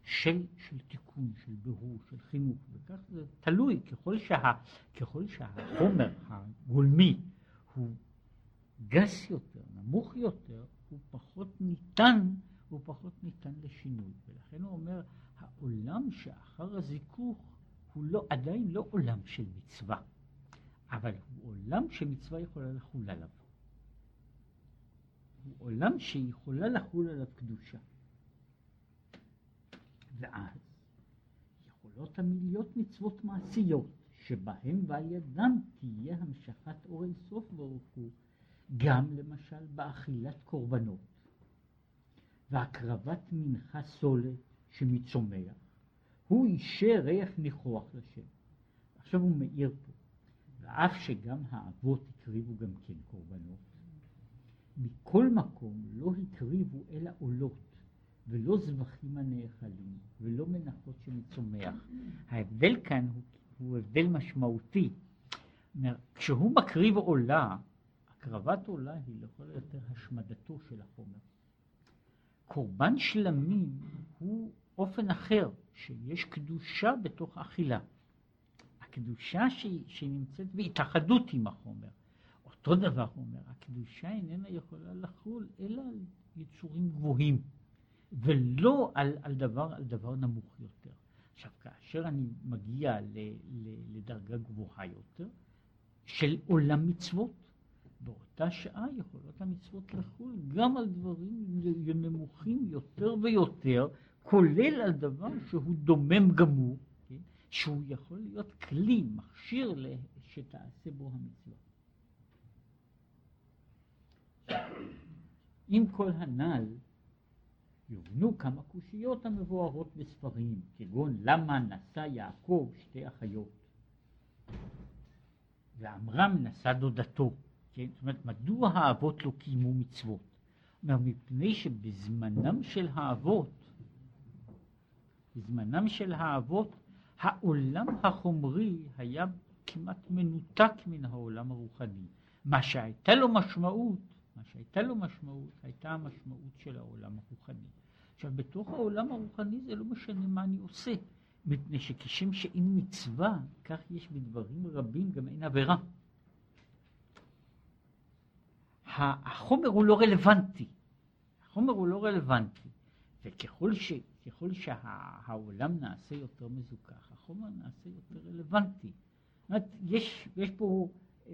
של, 0.04 0.46
של 0.58 0.80
תיקון, 0.80 1.34
של 1.46 1.51
בירור, 1.63 1.98
של 2.10 2.20
חינוך, 2.20 2.58
וכך 2.74 3.00
זה 3.10 3.25
תלוי, 3.39 3.82
ככל, 3.92 4.18
שה, 4.20 4.54
ככל 4.96 5.27
שהחומר 5.27 6.10
הגולמי 6.27 7.20
הוא 7.74 7.96
גס 8.88 9.29
יותר, 9.29 9.62
נמוך 9.74 10.15
יותר, 10.15 10.65
הוא 10.89 11.00
פחות 11.12 11.62
ניתן, 11.62 12.34
הוא 12.69 12.81
פחות 12.86 13.24
ניתן 13.24 13.53
לשינוי. 13.63 14.12
ולכן 14.27 14.63
הוא 14.63 14.72
אומר, 14.72 15.01
העולם 15.38 16.12
שאחר 16.12 16.77
הזיכוך 16.77 17.38
הוא 17.93 18.03
לא, 18.03 18.25
עדיין 18.29 18.72
לא 18.72 18.88
עולם 18.91 19.19
של 19.25 19.46
מצווה, 19.57 20.01
אבל 20.91 21.15
הוא 21.36 21.51
עולם 21.51 21.89
שמצווה 21.89 22.39
יכולה 22.39 22.72
לחול 22.72 23.10
עליו. 23.10 23.29
הוא 25.43 25.53
עולם 25.60 26.00
שיכולה 26.00 26.67
לחול 26.67 27.10
עליו 27.10 27.27
קדושה. 27.36 27.77
ואז 30.19 30.60
יכולות 31.67 32.19
המיליות 32.19 32.77
מצוות 32.77 33.24
מעשיות, 33.24 33.88
שבהם 34.13 34.84
ועל 34.88 35.12
ידם 35.12 35.62
תהיה 35.79 36.17
המשכת 36.17 36.86
אור 36.86 37.03
אינסוף 37.03 37.51
ברוך 37.51 37.84
הוא, 37.96 38.12
גם 38.77 39.13
למשל 39.17 39.65
באכילת 39.75 40.36
קורבנות, 40.43 41.00
והקרבת 42.51 43.19
מנחה 43.31 43.81
סולת 43.81 44.39
שמצומח, 44.69 45.53
הוא 46.27 46.47
אישר 46.47 47.01
ריח 47.03 47.29
ניחוח 47.38 47.83
לשם. 47.93 48.27
עכשיו 48.95 49.21
הוא 49.21 49.38
מאיר 49.38 49.69
פה, 49.86 49.91
ואף 50.62 50.91
שגם 50.95 51.38
האבות 51.50 52.03
הקריבו 52.09 52.55
גם 52.57 52.74
כן 52.88 52.93
קורבנות, 53.12 53.59
מכל 54.77 55.29
מקום 55.29 55.83
לא 55.93 56.12
הקריבו 56.21 56.83
אלא 56.91 57.12
עולות, 57.19 57.75
ולא 58.27 58.57
זבחים 58.57 59.17
הנאכלים, 59.17 59.97
ולא 60.21 60.45
מנחות 60.45 60.95
שמצומח. 61.05 61.75
ההבדל 62.29 62.75
כאן 62.83 63.07
הוא, 63.13 63.21
הוא 63.57 63.77
הבדל 63.77 64.07
משמעותי. 64.07 64.89
כשהוא 66.15 66.55
מקריב 66.55 66.97
עולה, 66.97 67.57
הקרבת 68.17 68.67
עולה 68.67 68.93
היא 68.93 69.15
לכל 69.21 69.50
היותר 69.50 69.79
השמדתו 69.91 70.59
של 70.69 70.81
החומר. 70.81 71.17
קורבן 72.47 72.97
שלמים 72.97 73.69
הוא 74.19 74.51
אופן 74.77 75.09
אחר, 75.09 75.50
שיש 75.74 76.24
קדושה 76.24 76.91
בתוך 77.03 77.38
אכילה. 77.38 77.79
הקדושה 78.81 79.50
שהיא, 79.50 79.83
שנמצאת 79.88 80.55
בהתאחדות 80.55 81.33
עם 81.33 81.47
החומר. 81.47 81.88
אותו 82.45 82.75
דבר 82.75 83.07
אומר, 83.17 83.39
הקדושה 83.47 84.12
איננה 84.12 84.50
יכולה 84.50 84.93
לחול 84.93 85.47
אלא 85.59 85.81
על 85.81 86.00
יצורים 86.38 86.89
גבוהים, 86.89 87.41
ולא 88.12 88.91
על, 88.95 89.17
על, 89.21 89.36
דבר, 89.36 89.74
על 89.74 89.83
דבר 89.83 90.15
נמוך 90.15 90.59
יותר. 90.59 90.89
עכשיו, 91.33 91.51
כאשר 91.62 92.07
אני 92.07 92.27
מגיע 92.45 93.01
ל, 93.01 93.17
ל, 93.51 93.75
לדרגה 93.97 94.38
גבוהה 94.38 94.86
יותר, 94.86 95.27
של 96.05 96.38
עולם 96.47 96.89
מצוות, 96.89 97.31
באותה 98.01 98.51
שעה 98.51 98.86
יכולות 98.98 99.42
המצוות 99.42 99.94
לחול 99.94 100.36
גם 100.48 100.77
על 100.77 100.88
דברים 100.88 101.62
נמוכים 101.96 102.66
יותר 102.70 103.16
ויותר, 103.22 103.88
כולל 104.24 104.82
על 104.82 104.92
דבר 104.92 105.30
שהוא 105.50 105.75
דומם 105.75 106.32
גמור, 106.36 106.77
כן? 107.10 107.16
שהוא 107.50 107.84
יכול 107.88 108.20
להיות 108.20 108.54
כלי, 108.54 109.04
מכשיר 109.16 109.75
שתעשה 110.24 110.92
בו 110.98 111.12
המצווה. 111.13 111.58
עם 115.68 115.88
כל 115.88 116.12
הנ"ל, 116.12 116.66
יובנו 117.89 118.38
כמה 118.38 118.62
קושיות 118.62 119.25
המבוארות 119.25 119.96
בספרים, 119.96 120.62
כגון 120.77 121.18
למה 121.22 121.60
נשא 121.60 122.00
יעקב 122.00 122.72
שתי 122.80 123.08
אחיות, 123.08 123.50
ועמרם 125.77 126.38
נשא 126.44 126.74
דודתו, 126.74 127.34
כן? 127.77 127.88
זאת 127.93 128.01
אומרת, 128.01 128.25
מדוע 128.25 128.69
האבות 128.69 129.25
לא 129.25 129.31
קיימו 129.38 129.74
מצוות? 129.74 130.19
אומר, 130.84 130.98
מפני 130.98 131.55
שבזמנם 131.55 132.63
של 132.63 132.88
האבות, 132.93 133.50
בזמנם 135.36 135.88
של 135.88 136.13
האבות, 136.13 136.75
העולם 137.19 137.86
החומרי 138.03 138.77
היה 138.98 139.25
כמעט 139.67 140.10
מנותק 140.10 140.72
מן 140.88 141.05
העולם 141.05 141.51
הרוחני. 141.51 142.05
מה 142.46 142.63
שהייתה 142.63 143.15
לו 143.15 143.27
משמעות 143.27 144.00
מה 144.38 144.43
שהייתה 144.43 144.81
לו 144.81 144.96
משמעות, 144.96 145.50
הייתה 145.63 145.91
המשמעות 145.91 146.51
של 146.57 146.77
העולם 146.77 147.17
הרוחני. 147.17 147.67
עכשיו, 148.15 148.31
בתוך 148.36 148.69
העולם 148.69 149.12
הרוחני 149.12 149.62
זה 149.62 149.75
לא 149.75 149.86
משנה 149.86 150.27
מה 150.27 150.43
אני 150.43 150.57
עושה, 150.57 150.91
מפני 151.46 151.79
שכשם 151.79 152.34
שאין 152.34 152.77
מצווה, 152.77 153.39
כך 153.63 153.91
יש 153.91 154.07
בדברים 154.12 154.67
רבים 154.67 155.12
גם 155.12 155.27
אין 155.27 155.43
עבירה. 155.43 155.75
החומר 158.98 159.68
הוא 159.68 159.86
לא 159.86 160.00
רלוונטי, 160.00 160.68
החומר 161.46 161.74
הוא 161.74 161.88
לא 161.88 162.06
רלוונטי, 162.06 162.70
וככל 163.25 163.75
ש, 163.75 163.94
ככל 164.25 164.54
שהעולם 164.54 165.80
נעשה 165.80 166.16
יותר 166.16 166.48
מזוכח, 166.48 167.12
החומר 167.12 167.48
נעשה 167.50 167.89
יותר 167.89 168.30
רלוונטי. 168.30 168.92
אומרת, 169.50 169.63
יש, 169.86 170.30
יש 170.38 170.50
פה 170.51 170.89
אה, 171.27 171.34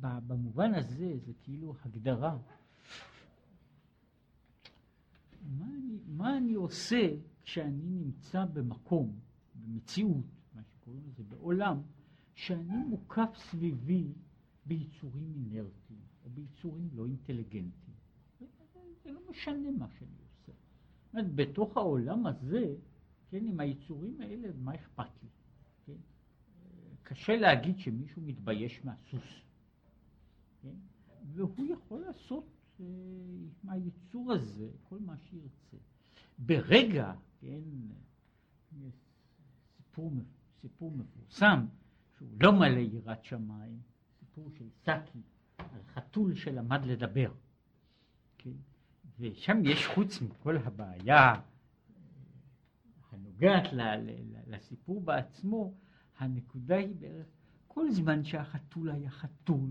במובן 0.00 0.74
הזה 0.74 1.18
זה 1.26 1.32
כאילו 1.42 1.74
הגדרה. 1.84 2.38
מה 5.58 5.66
אני, 5.66 5.98
מה 6.06 6.36
אני 6.36 6.54
עושה 6.54 7.08
כשאני 7.42 7.90
נמצא 7.90 8.44
במקום, 8.44 9.18
במציאות, 9.54 10.24
מה 10.54 10.62
שקוראים 10.62 11.02
לזה 11.06 11.22
בעולם, 11.22 11.82
שאני 12.34 12.84
מוקף 12.84 13.30
סביבי 13.36 14.12
ביצורים 14.66 15.32
אינרטיים 15.36 16.05
ביצורים 16.36 16.88
לא 16.94 17.06
אינטליגנטיים. 17.06 17.96
זה 19.04 19.12
לא 19.12 19.20
משנה 19.30 19.70
מה 19.78 19.86
שאני 19.98 20.10
עושה. 20.10 20.52
אומרת, 21.12 21.34
בתוך 21.34 21.76
העולם 21.76 22.26
הזה, 22.26 22.74
כן, 23.30 23.46
עם 23.46 23.60
היצורים 23.60 24.20
האלה, 24.20 24.48
מה 24.58 24.74
אכפת 24.74 25.22
לי? 25.22 25.28
כן? 25.86 25.96
קשה 27.02 27.36
להגיד 27.36 27.78
שמישהו 27.78 28.22
מתבייש 28.22 28.84
מהסוס. 28.84 29.42
כן? 30.62 30.74
והוא 31.34 31.66
יכול 31.66 32.00
לעשות 32.00 32.44
אה, 32.80 32.84
מהיצור 33.64 34.32
הזה 34.32 34.70
כל 34.88 34.98
מה 34.98 35.16
שירצה. 35.16 35.76
ברגע, 36.38 37.14
כן, 37.40 37.60
סיפור, 39.76 40.12
סיפור 40.60 40.90
מפורסם, 40.90 41.66
שהוא 42.18 42.28
לא 42.40 42.52
מלא 42.52 42.78
יראת 42.78 43.24
שמיים, 43.24 43.80
סיפור 44.18 44.50
של 44.50 44.68
סאקי, 44.84 45.18
חתול 45.94 46.34
שלמד 46.34 46.84
לדבר. 46.84 47.30
כן? 48.38 48.50
ושם 49.18 49.60
יש 49.64 49.86
חוץ 49.86 50.22
מכל 50.22 50.56
הבעיה 50.56 51.34
אה, 51.34 51.40
הנוגעת 53.12 53.72
ל, 53.72 53.80
ל, 53.80 54.10
ל, 54.10 54.54
לסיפור 54.54 55.00
בעצמו, 55.00 55.74
הנקודה 56.18 56.76
היא 56.76 56.94
בערך 56.98 57.26
כל 57.66 57.90
זמן 57.90 58.24
שהחתול 58.24 58.90
היה 58.90 59.10
חתול, 59.10 59.70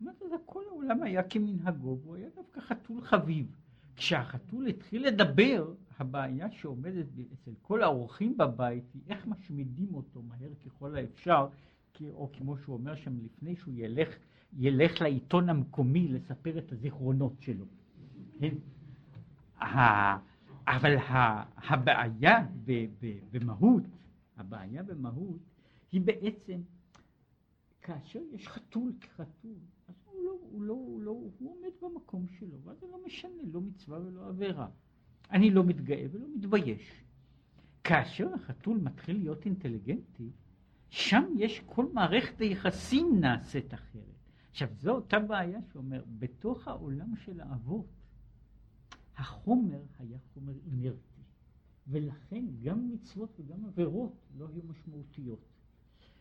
אומרת 0.00 0.20
לזה, 0.26 0.36
כל 0.46 0.62
העולם 0.68 1.02
היה 1.02 1.22
כמנהגו, 1.22 1.98
והוא 2.02 2.16
היה 2.16 2.28
דווקא 2.36 2.60
חתול 2.60 3.00
חביב. 3.00 3.56
כשהחתול 3.96 4.66
התחיל 4.66 5.06
לדבר, 5.06 5.74
הבעיה 5.98 6.50
שעומדת 6.50 7.06
אצל 7.32 7.50
כל 7.62 7.82
האורחים 7.82 8.36
בבית 8.36 8.84
היא 8.94 9.02
איך 9.08 9.26
משמידים 9.26 9.94
אותו 9.94 10.22
מהר 10.22 10.54
ככל 10.66 10.96
האפשר, 10.96 11.46
או 12.02 12.30
כמו 12.32 12.58
שהוא 12.58 12.76
אומר 12.76 12.94
שם 12.94 13.18
לפני 13.24 13.56
שהוא 13.56 13.74
ילך, 13.76 14.08
ילך 14.52 15.00
לעיתון 15.00 15.48
המקומי 15.48 16.08
לספר 16.08 16.58
את 16.58 16.72
הזיכרונות 16.72 17.32
שלו. 17.40 17.64
כן? 18.40 18.54
אבל 20.68 20.96
הבעיה 21.56 22.46
במהות, 23.32 23.82
הבעיה 24.36 24.82
במהות 24.82 25.40
היא 25.92 26.00
בעצם 26.00 26.60
כאשר 27.82 28.20
יש 28.32 28.48
חתול 28.48 28.92
כחתול, 29.00 29.56
אז 29.88 29.94
הוא 30.04 30.24
לא, 30.24 30.30
הוא 30.50 30.62
לא, 30.62 30.72
הוא 30.72 31.02
לא, 31.02 31.10
הוא 31.10 31.56
עומד 31.58 31.70
במקום 31.82 32.26
שלו, 32.38 32.60
ואז 32.64 32.78
זה 32.80 32.86
לא 32.86 32.98
משנה, 33.06 33.42
לא 33.52 33.60
מצווה 33.60 34.00
ולא 34.00 34.28
עבירה. 34.28 34.68
אני 35.30 35.50
לא 35.50 35.64
מתגאה 35.64 36.06
ולא 36.12 36.26
מתבייש. 36.36 37.04
כאשר 37.84 38.34
החתול 38.34 38.78
מתחיל 38.78 39.18
להיות 39.18 39.44
אינטליגנטי, 39.44 40.30
שם 40.90 41.24
יש 41.36 41.62
כל 41.66 41.86
מערכת 41.92 42.40
היחסים 42.40 43.20
נעשית 43.20 43.74
אחרת. 43.74 44.15
עכשיו, 44.56 44.68
זו 44.80 44.90
אותה 44.90 45.18
בעיה 45.18 45.58
שאומר, 45.72 46.04
בתוך 46.18 46.68
העולם 46.68 47.16
של 47.16 47.40
האבות, 47.40 47.86
החומר 49.16 49.82
היה 49.98 50.18
חומר 50.34 50.52
אינרטי, 50.66 51.22
ולכן 51.86 52.44
גם 52.62 52.90
מצוות 52.90 53.40
וגם 53.40 53.64
עבירות 53.64 54.12
לא 54.36 54.48
היו 54.48 54.62
משמעותיות. 54.68 55.40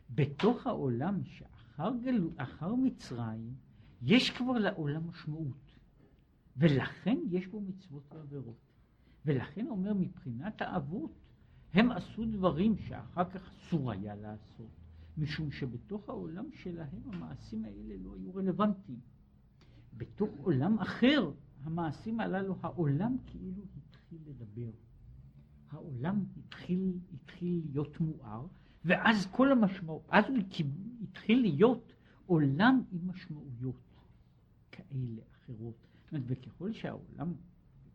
בתוך 0.10 0.68
העולם 0.68 1.24
שאחר 1.24 1.92
גלו, 2.04 2.30
מצרים, 2.78 3.56
יש 4.02 4.30
כבר 4.30 4.58
לעולם 4.58 5.10
משמעות, 5.10 5.76
ולכן 6.58 7.18
יש 7.30 7.48
בו 7.48 7.62
מצוות 7.62 8.04
ועבירות. 8.12 8.74
ולכן 9.26 9.68
אומר 9.68 9.94
מבחינת 9.94 10.62
האבות, 10.62 11.12
הם 11.74 11.92
עשו 11.92 12.26
דברים 12.26 12.78
שאחר 12.78 13.30
כך 13.30 13.50
אסור 13.50 13.92
היה 13.92 14.16
לעשות, 14.16 14.85
משום 15.18 15.52
שבתוך 15.52 16.10
העולם 16.10 16.46
שלהם 16.52 17.02
המעשים 17.06 17.66
האלה 17.66 17.96
לא 18.04 18.16
היו 18.16 18.36
רלוונטיים. 18.36 19.00
בתוך 19.98 20.30
עולם 20.38 20.80
אחר, 20.80 21.32
המעשים 21.64 22.20
הללו, 22.20 22.56
העולם 22.62 23.18
כאילו 23.26 23.64
התחיל 23.78 24.20
לדבר. 24.26 24.72
העולם 25.70 26.24
התחיל, 26.38 27.00
התחיל 27.14 27.62
להיות 27.66 28.00
מואר, 28.00 28.48
ואז 28.86 29.28
כל 29.32 29.52
המשמעות, 29.52 30.04
אז 30.10 30.26
הוא 30.28 30.38
התחיל 31.04 31.42
להיות 31.42 31.94
עולם 32.26 32.84
עם 32.92 33.10
משמעויות 33.10 34.00
כאלה, 34.72 35.22
אחרות. 35.32 35.88
וככל 36.28 36.74
שהעולם 36.74 37.34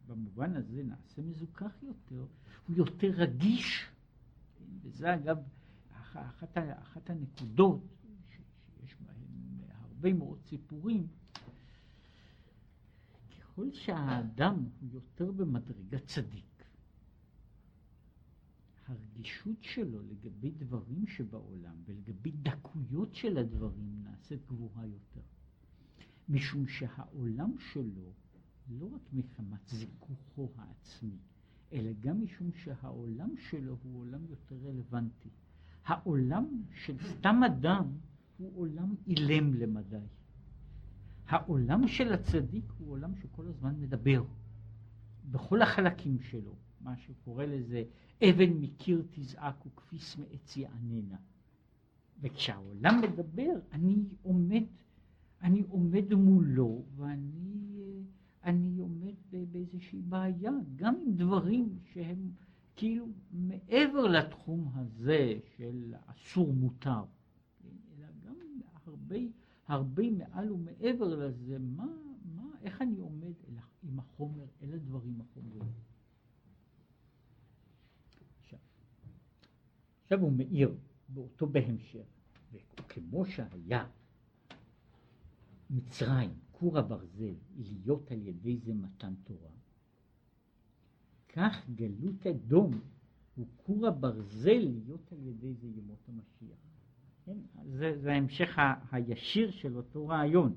במובן 0.06 0.56
הזה 0.56 0.83
נעשה 0.83 1.22
מזוכח 1.22 1.83
יותר, 1.83 2.26
הוא 2.66 2.76
יותר 2.76 3.09
רגיש. 3.09 3.87
כן? 4.59 4.64
וזה 4.83 5.14
אגב 5.14 5.37
אחת, 6.16 6.59
אחת 6.59 7.11
הנקודות 7.11 7.85
שיש 8.31 8.96
בהן 9.01 9.70
הרבה 9.70 10.12
מאוד 10.12 10.38
סיפורים. 10.49 11.07
ככל 13.40 13.73
שהאדם 13.73 14.55
הוא 14.81 14.88
יותר 14.92 15.33
במדרגת 15.33 16.07
צדיק, 16.07 16.64
הרגישות 18.87 19.62
שלו 19.62 20.03
לגבי 20.03 20.51
דברים 20.51 21.07
שבעולם 21.07 21.75
ולגבי 21.85 22.31
דקויות 22.31 23.14
של 23.14 23.38
הדברים 23.38 24.03
נעשית 24.03 24.46
גבוהה 24.46 24.87
יותר. 24.87 25.20
משום 26.29 26.66
שהעולם 26.66 27.53
שלו, 27.59 28.12
לא 28.68 28.87
רק 28.94 29.12
מחמת 29.12 29.68
זיכוכו 29.68 30.49
העצמי, 30.57 31.18
אלא 31.73 31.90
גם 32.01 32.23
משום 32.25 32.51
שהעולם 32.53 33.31
שלו 33.37 33.77
הוא 33.83 34.01
עולם 34.01 34.27
יותר 34.27 34.57
רלוונטי. 34.57 35.31
העולם 35.84 36.62
של 36.84 36.96
סתם 36.98 37.40
אדם 37.46 37.84
הוא 38.38 38.52
עולם 38.54 38.94
אילם 39.06 39.54
למדי. 39.54 40.06
העולם 41.28 41.88
של 41.88 42.12
הצדיק 42.12 42.64
הוא 42.78 42.92
עולם 42.92 43.14
שכל 43.16 43.46
הזמן 43.46 43.80
מדבר, 43.80 44.24
בכל 45.30 45.62
החלקים 45.62 46.20
שלו, 46.20 46.54
מה 46.80 46.96
שקורא 46.96 47.44
לזה 47.44 47.82
אבן 48.22 48.50
מקיר 48.50 49.02
תזעק 49.10 49.66
וכפיס 49.66 50.16
מעץ 50.16 50.56
יעננה. 50.56 51.16
וכשהעולם 52.20 53.00
מדבר, 53.02 53.52
אני 53.72 54.04
עומד, 54.22 54.62
אני 55.42 55.62
עומד 55.68 56.14
מולו, 56.14 56.84
ואני 56.96 57.60
אני 58.44 58.78
עומד 58.78 59.14
באיזושהי 59.50 60.02
בעיה, 60.02 60.50
גם 60.76 60.94
עם 61.06 61.12
דברים 61.14 61.78
שהם 61.92 62.30
כאילו 62.80 63.08
מעבר 63.32 64.06
לתחום 64.06 64.72
הזה 64.74 65.38
של 65.56 65.94
אסור 66.06 66.52
מותר, 66.52 67.04
אלא 67.64 68.06
גם 68.24 68.36
הרבה, 68.84 69.16
הרבה 69.66 70.10
מעל 70.10 70.52
ומעבר 70.52 71.14
לזה, 71.14 71.58
מה, 71.58 71.86
מה, 72.34 72.50
איך 72.62 72.82
אני 72.82 72.98
עומד 72.98 73.32
אל, 73.48 73.56
עם 73.82 73.98
החומר, 73.98 74.44
אל 74.62 74.74
הדברים 74.74 75.20
החומריים. 75.20 75.72
עכשיו, 78.40 78.58
עכשיו 80.02 80.20
הוא 80.20 80.32
מאיר 80.32 80.74
באותו 81.08 81.46
בהמשך, 81.46 82.06
וכמו 82.52 83.24
שהיה 83.26 83.86
מצרים, 85.70 86.30
כור 86.52 86.78
הברזל, 86.78 87.34
להיות 87.56 88.10
על 88.10 88.26
ידי 88.26 88.58
זה 88.58 88.74
מתן 88.74 89.14
תורה, 89.24 89.60
כך 91.32 91.70
גלות 91.74 92.26
אדום 92.26 92.80
הוא 93.34 93.46
כור 93.56 93.86
הברזל 93.86 94.58
להיות 94.58 95.12
על 95.12 95.26
ידי 95.26 95.54
זה 95.54 95.68
ימות 95.68 96.08
המשיח. 96.08 96.58
כן? 97.24 97.36
זה, 97.64 97.98
זה 97.98 98.12
ההמשך 98.12 98.58
ה, 98.58 98.74
הישיר 98.92 99.50
של 99.50 99.76
אותו 99.76 100.08
רעיון. 100.08 100.54